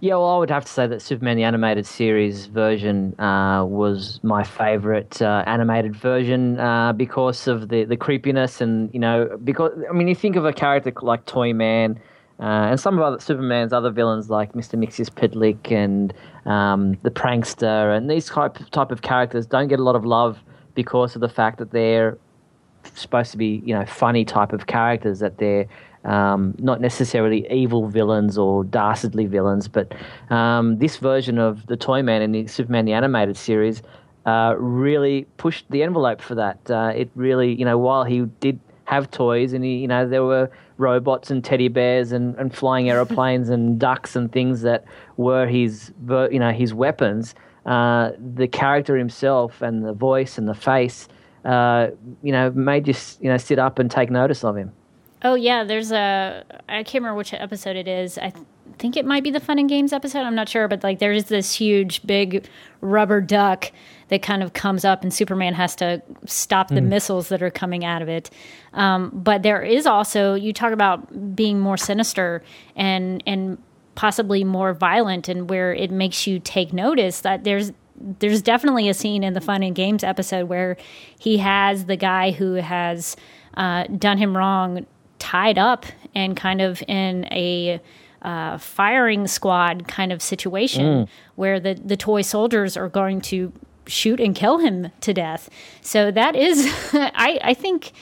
Yeah, 0.00 0.14
well, 0.14 0.36
I 0.36 0.38
would 0.38 0.50
have 0.50 0.64
to 0.64 0.70
say 0.70 0.86
that 0.86 1.02
Superman 1.02 1.36
the 1.38 1.42
Animated 1.42 1.84
Series 1.84 2.46
version 2.46 3.18
uh, 3.18 3.64
was 3.64 4.20
my 4.22 4.44
favorite 4.44 5.20
uh, 5.20 5.42
animated 5.44 5.96
version 5.96 6.60
uh, 6.60 6.92
because 6.92 7.48
of 7.48 7.68
the, 7.68 7.82
the 7.82 7.96
creepiness 7.96 8.60
and, 8.60 8.94
you 8.94 9.00
know, 9.00 9.36
because, 9.42 9.72
I 9.90 9.92
mean, 9.92 10.06
you 10.06 10.14
think 10.14 10.36
of 10.36 10.44
a 10.44 10.52
character 10.52 10.92
like 11.02 11.26
Toyman 11.26 11.98
uh, 12.38 12.42
and 12.70 12.78
some 12.78 12.96
of 12.96 13.02
other 13.02 13.18
Superman's 13.18 13.72
other 13.72 13.90
villains 13.90 14.30
like 14.30 14.52
Mr. 14.52 14.78
Mxyzptlk 14.78 15.72
and 15.72 16.14
um, 16.46 16.96
the 17.02 17.10
Prankster 17.10 17.96
and 17.96 18.08
these 18.08 18.26
type, 18.26 18.56
type 18.70 18.92
of 18.92 19.02
characters 19.02 19.46
don't 19.46 19.66
get 19.66 19.80
a 19.80 19.82
lot 19.82 19.96
of 19.96 20.04
love 20.04 20.38
because 20.76 21.16
of 21.16 21.22
the 21.22 21.28
fact 21.28 21.58
that 21.58 21.72
they're 21.72 22.16
supposed 22.94 23.32
to 23.32 23.36
be, 23.36 23.62
you 23.66 23.74
know, 23.74 23.84
funny 23.84 24.24
type 24.24 24.52
of 24.52 24.68
characters, 24.68 25.18
that 25.18 25.38
they're 25.38 25.66
um, 26.04 26.54
not 26.58 26.80
necessarily 26.80 27.46
evil 27.50 27.88
villains 27.88 28.38
or 28.38 28.64
dastardly 28.64 29.26
villains, 29.26 29.68
but 29.68 29.92
um, 30.30 30.78
this 30.78 30.96
version 30.96 31.38
of 31.38 31.66
the 31.66 31.76
Toyman 31.76 32.22
in 32.22 32.32
the 32.32 32.46
Superman 32.46 32.84
the 32.84 32.92
Animated 32.92 33.36
Series 33.36 33.82
uh, 34.26 34.54
really 34.58 35.26
pushed 35.36 35.70
the 35.70 35.82
envelope 35.82 36.20
for 36.20 36.34
that. 36.34 36.58
Uh, 36.70 36.92
it 36.94 37.10
really, 37.14 37.54
you 37.54 37.64
know, 37.64 37.78
while 37.78 38.04
he 38.04 38.22
did 38.40 38.60
have 38.84 39.10
toys 39.10 39.52
and 39.52 39.64
he, 39.64 39.76
you 39.76 39.88
know, 39.88 40.08
there 40.08 40.24
were 40.24 40.50
robots 40.78 41.30
and 41.30 41.44
teddy 41.44 41.68
bears 41.68 42.12
and, 42.12 42.34
and 42.36 42.54
flying 42.54 42.88
aeroplanes 42.88 43.48
and 43.50 43.78
ducks 43.78 44.16
and 44.16 44.32
things 44.32 44.62
that 44.62 44.84
were 45.16 45.46
his, 45.46 45.92
you 46.08 46.38
know, 46.38 46.52
his 46.52 46.72
weapons. 46.72 47.34
Uh, 47.66 48.12
the 48.34 48.48
character 48.48 48.96
himself 48.96 49.60
and 49.60 49.84
the 49.84 49.92
voice 49.92 50.38
and 50.38 50.48
the 50.48 50.54
face, 50.54 51.06
uh, 51.44 51.88
you 52.22 52.32
know, 52.32 52.50
made 52.52 52.88
you, 52.88 52.94
you 53.20 53.28
know, 53.28 53.36
sit 53.36 53.58
up 53.58 53.78
and 53.78 53.90
take 53.90 54.10
notice 54.10 54.42
of 54.42 54.56
him. 54.56 54.72
Oh 55.22 55.34
yeah, 55.34 55.64
there's 55.64 55.90
a 55.92 56.44
I 56.68 56.82
can't 56.82 57.02
remember 57.02 57.16
which 57.16 57.34
episode 57.34 57.76
it 57.76 57.88
is. 57.88 58.18
I 58.18 58.30
th- 58.30 58.46
think 58.78 58.96
it 58.96 59.04
might 59.04 59.24
be 59.24 59.30
the 59.30 59.40
Fun 59.40 59.58
and 59.58 59.68
Games 59.68 59.92
episode. 59.92 60.20
I'm 60.20 60.34
not 60.34 60.48
sure, 60.48 60.68
but 60.68 60.84
like 60.84 61.00
there's 61.00 61.24
this 61.24 61.54
huge 61.54 62.06
big 62.06 62.46
rubber 62.80 63.20
duck 63.20 63.72
that 64.08 64.22
kind 64.22 64.42
of 64.42 64.52
comes 64.52 64.84
up, 64.84 65.02
and 65.02 65.12
Superman 65.12 65.54
has 65.54 65.74
to 65.76 66.02
stop 66.26 66.68
the 66.68 66.80
missiles 66.80 67.28
that 67.28 67.42
are 67.42 67.50
coming 67.50 67.84
out 67.84 68.00
of 68.00 68.08
it. 68.08 68.30
Um, 68.72 69.10
but 69.12 69.42
there 69.42 69.62
is 69.62 69.86
also 69.86 70.34
you 70.34 70.52
talk 70.52 70.72
about 70.72 71.34
being 71.34 71.58
more 71.58 71.76
sinister 71.76 72.42
and 72.76 73.22
and 73.26 73.58
possibly 73.96 74.44
more 74.44 74.72
violent, 74.72 75.28
and 75.28 75.50
where 75.50 75.74
it 75.74 75.90
makes 75.90 76.26
you 76.26 76.38
take 76.38 76.72
notice 76.72 77.20
that 77.22 77.42
there's 77.42 77.72
there's 78.20 78.40
definitely 78.40 78.88
a 78.88 78.94
scene 78.94 79.24
in 79.24 79.34
the 79.34 79.40
Fun 79.40 79.64
and 79.64 79.74
Games 79.74 80.04
episode 80.04 80.48
where 80.48 80.76
he 81.18 81.38
has 81.38 81.86
the 81.86 81.96
guy 81.96 82.30
who 82.30 82.54
has 82.54 83.16
uh, 83.54 83.84
done 83.88 84.18
him 84.18 84.36
wrong 84.36 84.86
tied 85.18 85.58
up 85.58 85.86
and 86.14 86.36
kind 86.36 86.60
of 86.60 86.82
in 86.88 87.26
a 87.32 87.80
uh, 88.22 88.58
firing 88.58 89.26
squad 89.26 89.86
kind 89.86 90.12
of 90.12 90.20
situation 90.20 91.08
where 91.36 91.60
the, 91.60 91.74
the 91.74 91.96
toy 91.96 92.20
soldiers 92.20 92.76
are 92.76 92.88
going 92.88 93.20
to 93.20 93.52
shoot 93.86 94.20
and 94.20 94.34
kill 94.34 94.58
him 94.58 94.90
to 95.00 95.14
death. 95.14 95.48
So 95.82 96.10
that 96.10 96.36
is, 96.36 96.66
I, 96.92 97.38
I 97.42 97.54
think 97.54 97.92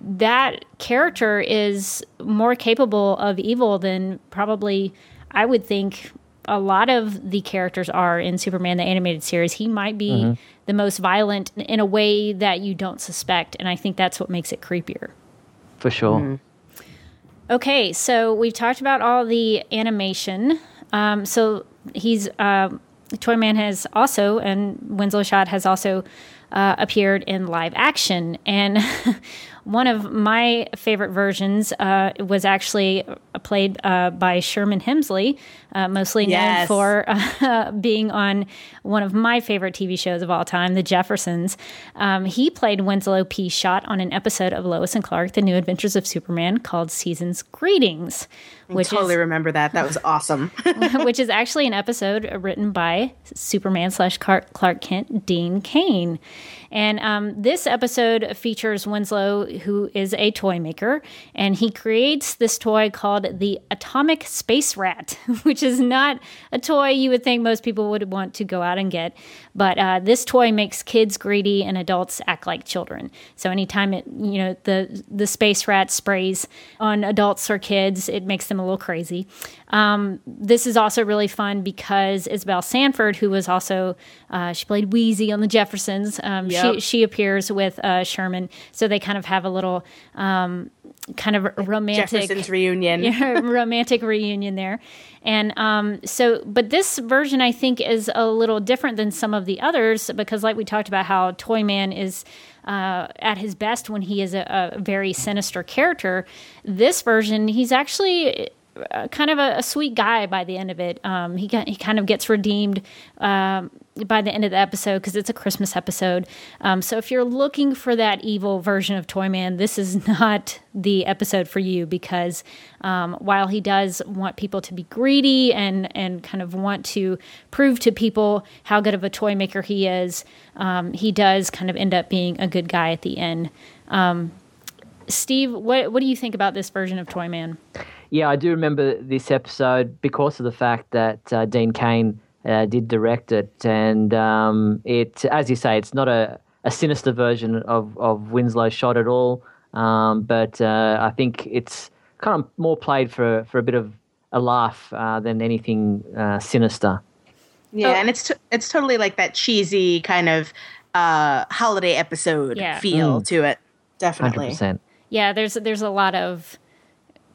that 0.00 0.64
character 0.78 1.40
is 1.40 2.04
more 2.20 2.54
capable 2.54 3.16
of 3.16 3.38
evil 3.38 3.78
than 3.78 4.20
probably 4.30 4.92
I 5.30 5.46
would 5.46 5.64
think 5.64 6.12
a 6.46 6.58
lot 6.58 6.90
of 6.90 7.30
the 7.30 7.40
characters 7.40 7.88
are 7.88 8.20
in 8.20 8.36
Superman 8.38 8.76
the 8.76 8.82
animated 8.82 9.22
series. 9.22 9.52
He 9.54 9.68
might 9.68 9.96
be 9.96 10.10
mm-hmm. 10.10 10.32
the 10.66 10.72
most 10.72 10.98
violent 10.98 11.52
in 11.56 11.80
a 11.80 11.86
way 11.86 12.32
that 12.32 12.60
you 12.60 12.74
don't 12.74 13.00
suspect, 13.00 13.56
and 13.58 13.68
I 13.68 13.76
think 13.76 13.96
that's 13.96 14.18
what 14.18 14.28
makes 14.28 14.52
it 14.52 14.60
creepier. 14.60 15.10
For 15.82 15.90
sure. 15.90 16.20
Mm-hmm. 16.20 16.82
Okay, 17.50 17.92
so 17.92 18.32
we've 18.32 18.52
talked 18.52 18.80
about 18.80 19.02
all 19.02 19.26
the 19.26 19.64
animation. 19.72 20.60
Um, 20.92 21.26
so 21.26 21.66
he's 21.92 22.28
uh, 22.38 22.68
Toyman 23.16 23.56
has 23.56 23.84
also, 23.94 24.38
and 24.38 24.78
Winslow 24.88 25.24
Schott 25.24 25.48
has 25.48 25.66
also 25.66 26.04
uh, 26.52 26.76
appeared 26.78 27.24
in 27.24 27.48
live 27.48 27.72
action. 27.74 28.38
And 28.46 28.78
one 29.64 29.86
of 29.86 30.10
my 30.12 30.66
favorite 30.74 31.10
versions 31.10 31.72
uh, 31.78 32.12
was 32.18 32.44
actually 32.44 33.04
played 33.42 33.78
uh, 33.84 34.10
by 34.10 34.40
Sherman 34.40 34.80
Hemsley, 34.80 35.38
uh, 35.72 35.88
mostly 35.88 36.26
yes. 36.26 36.60
known 36.60 36.66
for 36.66 37.04
uh, 37.40 37.70
being 37.72 38.10
on 38.10 38.46
one 38.82 39.02
of 39.02 39.14
my 39.14 39.40
favorite 39.40 39.74
TV 39.74 39.98
shows 39.98 40.22
of 40.22 40.30
all 40.30 40.44
time, 40.44 40.74
The 40.74 40.82
Jeffersons. 40.82 41.56
Um, 41.94 42.24
he 42.24 42.50
played 42.50 42.80
Winslow 42.80 43.24
P. 43.24 43.48
Schott 43.48 43.84
on 43.86 44.00
an 44.00 44.12
episode 44.12 44.52
of 44.52 44.64
Lois 44.64 44.94
and 44.94 45.04
Clark: 45.04 45.32
The 45.32 45.42
New 45.42 45.56
Adventures 45.56 45.94
of 45.96 46.06
Superman 46.06 46.58
called 46.58 46.90
"Season's 46.90 47.42
Greetings." 47.42 48.26
Which 48.68 48.88
I 48.92 48.96
totally 48.96 49.14
is, 49.14 49.18
remember 49.18 49.52
that. 49.52 49.72
That 49.72 49.86
was 49.86 49.98
awesome. 50.04 50.50
which 51.04 51.18
is 51.18 51.28
actually 51.28 51.66
an 51.66 51.74
episode 51.74 52.30
written 52.42 52.72
by 52.72 53.12
Superman 53.34 53.90
slash 53.90 54.18
Clark 54.18 54.80
Kent 54.80 55.26
Dean 55.26 55.60
Cain. 55.60 56.18
And 56.72 56.98
um, 57.00 57.40
this 57.40 57.66
episode 57.66 58.34
features 58.34 58.86
Winslow, 58.86 59.58
who 59.58 59.90
is 59.94 60.14
a 60.14 60.30
toy 60.30 60.58
maker, 60.58 61.02
and 61.34 61.54
he 61.54 61.70
creates 61.70 62.34
this 62.34 62.56
toy 62.56 62.88
called 62.88 63.38
the 63.38 63.60
Atomic 63.70 64.24
Space 64.24 64.74
Rat, 64.76 65.18
which 65.42 65.62
is 65.62 65.78
not 65.78 66.18
a 66.50 66.58
toy 66.58 66.88
you 66.88 67.10
would 67.10 67.22
think 67.22 67.42
most 67.42 67.62
people 67.62 67.90
would 67.90 68.10
want 68.10 68.32
to 68.34 68.44
go 68.44 68.62
out 68.62 68.78
and 68.78 68.90
get. 68.90 69.14
But 69.54 69.78
uh, 69.78 70.00
this 70.02 70.24
toy 70.24 70.50
makes 70.50 70.82
kids 70.82 71.18
greedy 71.18 71.62
and 71.62 71.76
adults 71.76 72.22
act 72.26 72.46
like 72.46 72.64
children. 72.64 73.10
So 73.36 73.50
anytime 73.50 73.92
it, 73.92 74.06
you 74.06 74.38
know, 74.38 74.56
the 74.64 75.04
the 75.10 75.26
space 75.26 75.68
rat 75.68 75.90
sprays 75.90 76.48
on 76.80 77.04
adults 77.04 77.50
or 77.50 77.58
kids, 77.58 78.08
it 78.08 78.24
makes 78.24 78.46
them 78.46 78.58
a 78.58 78.62
little 78.62 78.78
crazy. 78.78 79.26
Um, 79.72 80.20
this 80.26 80.66
is 80.66 80.76
also 80.76 81.04
really 81.04 81.28
fun 81.28 81.62
because 81.62 82.26
Isabel 82.26 82.60
Sanford, 82.60 83.16
who 83.16 83.30
was 83.30 83.48
also 83.48 83.96
uh, 84.30 84.52
she 84.52 84.66
played 84.66 84.92
Wheezy 84.92 85.32
on 85.32 85.40
the 85.40 85.46
Jeffersons, 85.46 86.20
um, 86.22 86.50
yep. 86.50 86.74
she 86.74 86.80
she 86.80 87.02
appears 87.02 87.50
with 87.50 87.78
uh, 87.80 88.04
Sherman, 88.04 88.50
so 88.70 88.86
they 88.86 88.98
kind 88.98 89.18
of 89.18 89.24
have 89.24 89.44
a 89.44 89.50
little. 89.50 89.84
Um, 90.14 90.70
kind 91.16 91.34
of 91.34 91.48
romantic 91.66 92.10
Jefferson's 92.10 92.48
reunion, 92.48 93.02
yeah, 93.02 93.40
romantic 93.40 94.02
reunion 94.02 94.54
there, 94.54 94.78
and 95.22 95.52
um, 95.58 96.00
so, 96.04 96.42
but 96.44 96.70
this 96.70 96.98
version 96.98 97.40
I 97.40 97.50
think 97.50 97.80
is 97.80 98.08
a 98.14 98.28
little 98.28 98.60
different 98.60 98.96
than 98.96 99.10
some 99.10 99.34
of 99.34 99.44
the 99.44 99.60
others 99.60 100.10
because, 100.14 100.44
like 100.44 100.56
we 100.56 100.64
talked 100.64 100.86
about, 100.86 101.06
how 101.06 101.32
Toyman 101.32 101.92
is 101.92 102.24
uh, 102.66 103.08
at 103.18 103.38
his 103.38 103.54
best 103.54 103.90
when 103.90 104.02
he 104.02 104.22
is 104.22 104.34
a, 104.34 104.72
a 104.74 104.78
very 104.78 105.12
sinister 105.12 105.62
character. 105.62 106.24
This 106.64 107.02
version, 107.02 107.48
he's 107.48 107.72
actually 107.72 108.50
uh, 108.90 109.06
kind 109.08 109.30
of 109.30 109.38
a, 109.38 109.58
a, 109.58 109.62
sweet 109.62 109.94
guy 109.94 110.24
by 110.24 110.44
the 110.44 110.56
end 110.56 110.70
of 110.70 110.80
it. 110.80 110.98
Um, 111.04 111.36
he 111.36 111.46
he 111.66 111.76
kind 111.76 111.98
of 111.98 112.06
gets 112.06 112.30
redeemed 112.30 112.80
um, 113.18 113.70
by 114.06 114.22
the 114.22 114.32
end 114.32 114.46
of 114.46 114.50
the 114.50 114.56
episode 114.56 115.00
because 115.00 115.14
it's 115.14 115.28
a 115.28 115.34
Christmas 115.34 115.76
episode. 115.76 116.26
Um, 116.62 116.80
so 116.80 116.96
if 116.96 117.10
you're 117.10 117.24
looking 117.24 117.74
for 117.74 117.94
that 117.94 118.24
evil 118.24 118.60
version 118.60 118.96
of 118.96 119.06
Toyman, 119.06 119.58
this 119.58 119.78
is 119.78 120.06
not 120.08 120.58
the 120.74 121.04
episode 121.04 121.48
for 121.48 121.58
you 121.58 121.84
because 121.84 122.44
um, 122.80 123.12
while 123.20 123.46
he 123.46 123.60
does 123.60 124.00
want 124.06 124.36
people 124.36 124.62
to 124.62 124.72
be 124.72 124.84
greedy 124.84 125.52
and 125.52 125.94
and 125.94 126.22
kind 126.22 126.40
of 126.40 126.54
want 126.54 126.84
to 126.86 127.18
prove 127.50 127.78
to 127.80 127.92
people 127.92 128.46
how 128.62 128.80
good 128.80 128.94
of 128.94 129.04
a 129.04 129.10
toy 129.10 129.34
maker 129.34 129.60
he 129.60 129.86
is, 129.86 130.24
um, 130.56 130.94
he 130.94 131.12
does 131.12 131.50
kind 131.50 131.68
of 131.68 131.76
end 131.76 131.92
up 131.92 132.08
being 132.08 132.40
a 132.40 132.48
good 132.48 132.70
guy 132.70 132.90
at 132.92 133.02
the 133.02 133.18
end. 133.18 133.50
Steve, 135.08 135.52
what 135.52 135.92
what 135.92 136.00
do 136.00 136.06
you 136.06 136.16
think 136.16 136.34
about 136.34 136.54
this 136.54 136.70
version 136.70 136.98
of 136.98 137.06
Toyman? 137.06 137.58
Yeah, 138.12 138.28
I 138.28 138.36
do 138.36 138.50
remember 138.50 139.00
this 139.00 139.30
episode 139.30 139.98
because 140.02 140.38
of 140.38 140.44
the 140.44 140.52
fact 140.52 140.90
that 140.90 141.32
uh, 141.32 141.46
Dean 141.46 141.72
Cain 141.72 142.20
uh, 142.44 142.66
did 142.66 142.86
direct 142.86 143.32
it, 143.32 143.64
and 143.64 144.12
um, 144.12 144.82
it, 144.84 145.24
as 145.24 145.48
you 145.48 145.56
say, 145.56 145.78
it's 145.78 145.94
not 145.94 146.08
a, 146.08 146.38
a 146.62 146.70
sinister 146.70 147.10
version 147.12 147.62
of 147.62 147.96
of 147.96 148.30
Winslow 148.30 148.68
Schott 148.68 148.98
at 148.98 149.06
all, 149.06 149.42
um, 149.72 150.24
but 150.24 150.60
uh, 150.60 150.98
I 151.00 151.08
think 151.16 151.46
it's 151.50 151.90
kind 152.18 152.44
of 152.44 152.50
more 152.58 152.76
played 152.76 153.10
for 153.10 153.44
for 153.44 153.56
a 153.56 153.62
bit 153.62 153.74
of 153.74 153.94
a 154.30 154.40
laugh 154.40 154.92
uh, 154.92 155.18
than 155.18 155.40
anything 155.40 156.04
uh, 156.14 156.38
sinister. 156.38 157.00
Yeah, 157.72 157.92
oh. 157.92 157.94
and 157.94 158.10
it's 158.10 158.28
t- 158.28 158.34
it's 158.50 158.68
totally 158.68 158.98
like 158.98 159.16
that 159.16 159.32
cheesy 159.32 160.02
kind 160.02 160.28
of 160.28 160.52
uh, 160.92 161.46
holiday 161.50 161.94
episode 161.94 162.58
yeah. 162.58 162.78
feel 162.78 163.22
mm. 163.22 163.26
to 163.28 163.44
it. 163.44 163.58
Definitely. 163.96 164.50
100%. 164.50 164.80
Yeah, 165.08 165.32
there's 165.32 165.54
there's 165.54 165.80
a 165.80 165.88
lot 165.88 166.14
of 166.14 166.58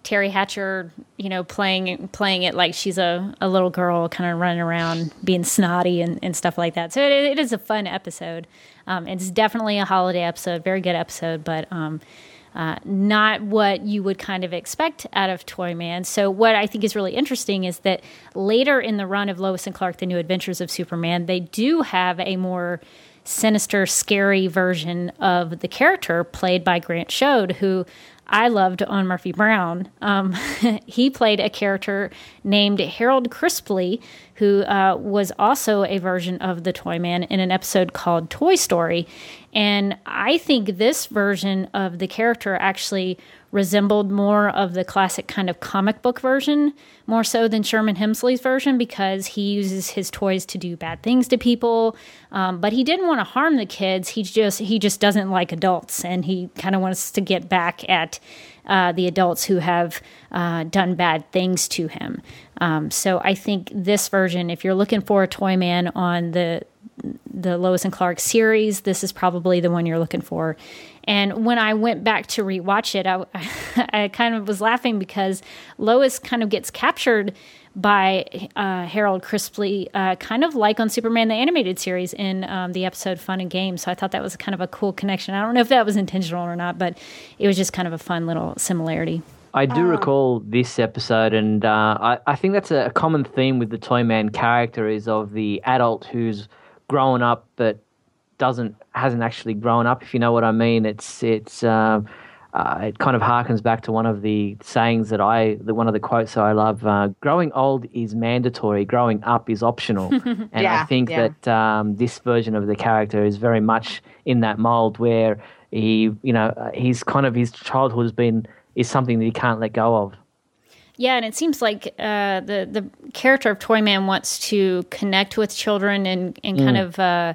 Teri 0.07 0.31
Hatcher, 0.31 0.89
you 1.17 1.27
know, 1.27 1.43
playing 1.43 2.07
playing 2.13 2.43
it 2.43 2.55
like 2.55 2.73
she's 2.73 2.97
a, 2.97 3.35
a 3.41 3.49
little 3.49 3.69
girl, 3.69 4.07
kind 4.07 4.31
of 4.31 4.39
running 4.39 4.61
around 4.61 5.13
being 5.21 5.43
snotty 5.43 6.01
and, 6.01 6.17
and 6.23 6.33
stuff 6.33 6.57
like 6.57 6.75
that. 6.75 6.93
So 6.93 7.01
it, 7.01 7.11
it 7.11 7.37
is 7.37 7.51
a 7.51 7.57
fun 7.57 7.87
episode. 7.87 8.47
Um, 8.87 9.05
it's 9.05 9.29
definitely 9.29 9.79
a 9.79 9.83
holiday 9.83 10.21
episode, 10.21 10.63
very 10.63 10.79
good 10.79 10.95
episode, 10.95 11.43
but 11.43 11.69
um, 11.73 11.99
uh, 12.55 12.77
not 12.85 13.41
what 13.41 13.81
you 13.81 14.01
would 14.01 14.17
kind 14.17 14.45
of 14.45 14.53
expect 14.53 15.07
out 15.11 15.29
of 15.29 15.45
Toyman. 15.45 16.05
So 16.05 16.31
what 16.31 16.55
I 16.55 16.67
think 16.67 16.85
is 16.85 16.95
really 16.95 17.13
interesting 17.13 17.65
is 17.65 17.79
that 17.79 18.01
later 18.33 18.79
in 18.79 18.95
the 18.95 19.05
run 19.05 19.27
of 19.27 19.41
Lois 19.41 19.67
and 19.67 19.75
Clark: 19.75 19.97
The 19.97 20.05
New 20.05 20.17
Adventures 20.17 20.61
of 20.61 20.71
Superman, 20.71 21.25
they 21.25 21.41
do 21.41 21.81
have 21.81 22.17
a 22.21 22.37
more 22.37 22.79
sinister, 23.25 23.85
scary 23.85 24.47
version 24.47 25.09
of 25.19 25.59
the 25.59 25.67
character 25.67 26.23
played 26.23 26.63
by 26.63 26.79
Grant 26.79 27.11
Shaud, 27.11 27.51
who 27.53 27.85
I 28.27 28.49
loved 28.49 28.83
on 28.83 29.07
Murphy 29.07 29.31
Brown. 29.31 29.89
Um, 30.01 30.33
he 30.85 31.09
played 31.09 31.39
a 31.39 31.49
character 31.49 32.11
named 32.43 32.79
Harold 32.79 33.29
Kripstly, 33.29 34.01
who 34.35 34.61
uh, 34.63 34.95
was 34.97 35.31
also 35.39 35.83
a 35.83 35.97
version 35.97 36.37
of 36.41 36.63
the 36.63 36.73
Toyman 36.73 37.23
in 37.23 37.39
an 37.39 37.51
episode 37.51 37.93
called 37.93 38.29
Toy 38.29 38.55
Story. 38.55 39.07
And 39.53 39.97
I 40.05 40.37
think 40.37 40.77
this 40.77 41.07
version 41.07 41.65
of 41.73 41.99
the 41.99 42.07
character 42.07 42.55
actually 42.55 43.17
resembled 43.51 44.11
more 44.11 44.49
of 44.49 44.73
the 44.73 44.83
classic 44.83 45.27
kind 45.27 45.49
of 45.49 45.59
comic 45.59 46.01
book 46.01 46.19
version, 46.19 46.73
more 47.05 47.23
so 47.23 47.47
than 47.47 47.63
Sherman 47.63 47.95
Hemsley's 47.95 48.41
version, 48.41 48.77
because 48.77 49.27
he 49.27 49.53
uses 49.53 49.91
his 49.91 50.11
toys 50.11 50.45
to 50.47 50.57
do 50.57 50.75
bad 50.75 51.01
things 51.01 51.27
to 51.29 51.37
people. 51.37 51.95
Um, 52.31 52.59
but 52.59 52.73
he 52.73 52.83
didn't 52.83 53.07
want 53.07 53.19
to 53.19 53.23
harm 53.23 53.57
the 53.57 53.65
kids. 53.65 54.09
He 54.09 54.23
just 54.23 54.59
he 54.59 54.79
just 54.79 54.99
doesn't 54.99 55.31
like 55.31 55.51
adults, 55.51 56.03
and 56.03 56.25
he 56.25 56.49
kind 56.57 56.75
of 56.75 56.81
wants 56.81 57.11
to 57.11 57.21
get 57.21 57.47
back 57.47 57.87
at 57.89 58.19
uh, 58.65 58.91
the 58.91 59.07
adults 59.07 59.45
who 59.45 59.57
have 59.57 60.01
uh, 60.31 60.65
done 60.65 60.95
bad 60.95 61.31
things 61.31 61.67
to 61.69 61.87
him. 61.87 62.21
Um, 62.59 62.91
so 62.91 63.19
I 63.23 63.33
think 63.33 63.71
this 63.73 64.09
version, 64.09 64.49
if 64.49 64.63
you're 64.63 64.75
looking 64.75 65.01
for 65.01 65.23
a 65.23 65.27
toy 65.27 65.55
man 65.57 65.87
on 65.89 66.31
the 66.31 66.63
the 67.31 67.57
Lois 67.57 67.85
and 67.85 67.93
Clark 67.93 68.19
series, 68.19 68.81
this 68.81 69.03
is 69.03 69.11
probably 69.11 69.59
the 69.59 69.69
one 69.69 69.85
you're 69.85 69.99
looking 69.99 70.21
for. 70.21 70.57
And 71.07 71.45
when 71.45 71.57
I 71.57 71.73
went 71.73 72.03
back 72.03 72.27
to 72.27 72.43
rewatch 72.43 72.93
it, 72.93 73.07
I, 73.07 73.25
I 74.03 74.07
kind 74.09 74.35
of 74.35 74.47
was 74.47 74.61
laughing 74.61 74.99
because 74.99 75.41
Lois 75.77 76.19
kind 76.19 76.43
of 76.43 76.49
gets 76.49 76.69
captured 76.69 77.33
by 77.75 78.49
uh, 78.55 78.85
Harold 78.85 79.21
Kripstly, 79.21 79.87
uh, 79.93 80.15
kind 80.15 80.43
of 80.43 80.55
like 80.55 80.79
on 80.79 80.89
Superman 80.89 81.27
the 81.27 81.35
Animated 81.35 81.77
Series 81.79 82.13
in 82.13 82.43
um, 82.45 82.73
the 82.73 82.85
episode 82.85 83.19
Fun 83.19 83.39
and 83.39 83.49
Games. 83.49 83.83
So 83.83 83.91
I 83.91 83.95
thought 83.95 84.11
that 84.11 84.23
was 84.23 84.35
kind 84.35 84.55
of 84.55 84.61
a 84.61 84.67
cool 84.67 84.91
connection. 84.91 85.35
I 85.35 85.43
don't 85.43 85.53
know 85.53 85.61
if 85.61 85.69
that 85.69 85.85
was 85.85 85.95
intentional 85.95 86.43
or 86.43 86.55
not, 86.55 86.77
but 86.77 86.97
it 87.37 87.47
was 87.47 87.55
just 87.55 87.73
kind 87.73 87.87
of 87.87 87.93
a 87.93 87.99
fun 87.99 88.25
little 88.25 88.55
similarity. 88.57 89.21
I 89.53 89.65
do 89.65 89.81
um, 89.81 89.87
recall 89.87 90.39
this 90.41 90.79
episode, 90.79 91.33
and 91.33 91.63
uh, 91.63 91.97
I, 91.99 92.17
I, 92.27 92.35
think 92.35 92.53
that's 92.53 92.71
a, 92.71 92.91
common 92.93 93.23
theme 93.23 93.59
with 93.59 93.69
the 93.69 93.77
Toyman 93.77 94.29
character 94.29 94.87
is 94.87 95.07
of 95.07 95.31
the 95.33 95.61
adult 95.63 96.05
who's 96.05 96.47
grown 96.87 97.21
up 97.21 97.47
but 97.55 97.79
doesn't 98.37 98.75
hasn't 98.91 99.23
actually 99.23 99.53
grown 99.53 99.87
up. 99.87 100.03
If 100.03 100.13
you 100.13 100.19
know 100.19 100.31
what 100.31 100.43
I 100.43 100.51
mean, 100.51 100.85
it's 100.85 101.23
it's 101.23 101.63
uh, 101.63 102.01
uh, 102.53 102.79
it 102.81 102.99
kind 102.99 103.15
of 103.15 103.21
harkens 103.21 103.61
back 103.61 103.81
to 103.81 103.91
one 103.91 104.05
of 104.05 104.21
the 104.21 104.57
sayings 104.61 105.09
that 105.09 105.21
I 105.21 105.57
the 105.61 105.73
one 105.73 105.87
of 105.87 105.93
the 105.93 105.99
quotes 105.99 106.33
that 106.33 106.43
I 106.43 106.53
love. 106.53 106.85
Uh, 106.85 107.09
growing 107.21 107.51
old 107.53 107.85
is 107.93 108.15
mandatory. 108.15 108.85
Growing 108.85 109.23
up 109.23 109.49
is 109.49 109.61
optional. 109.61 110.13
and 110.25 110.49
yeah, 110.53 110.81
I 110.81 110.85
think 110.85 111.09
yeah. 111.09 111.29
that 111.29 111.47
um, 111.47 111.95
this 111.95 112.19
version 112.19 112.55
of 112.55 112.67
the 112.67 112.75
character 112.75 113.25
is 113.25 113.37
very 113.37 113.59
much 113.59 114.01
in 114.25 114.39
that 114.41 114.59
mold 114.59 114.97
where 114.97 115.41
he 115.71 116.11
you 116.23 116.33
know 116.33 116.47
uh, 116.57 116.71
he's 116.73 117.03
kind 117.03 117.25
of 117.25 117.35
his 117.35 117.51
childhood 117.51 118.05
has 118.05 118.11
been 118.11 118.47
is 118.75 118.89
something 118.89 119.19
that 119.19 119.25
he 119.25 119.31
can't 119.31 119.59
let 119.59 119.73
go 119.73 119.95
of. 119.95 120.13
Yeah, 120.95 121.15
and 121.15 121.25
it 121.25 121.35
seems 121.35 121.61
like 121.61 121.93
uh, 121.99 122.39
the 122.39 122.67
the 122.69 122.89
character 123.13 123.51
of 123.51 123.59
Toyman 123.59 124.07
wants 124.07 124.39
to 124.49 124.83
connect 124.89 125.37
with 125.37 125.55
children 125.55 126.07
and 126.07 126.39
and 126.43 126.57
mm. 126.57 126.65
kind 126.65 126.77
of 126.77 126.97
uh, 126.97 127.33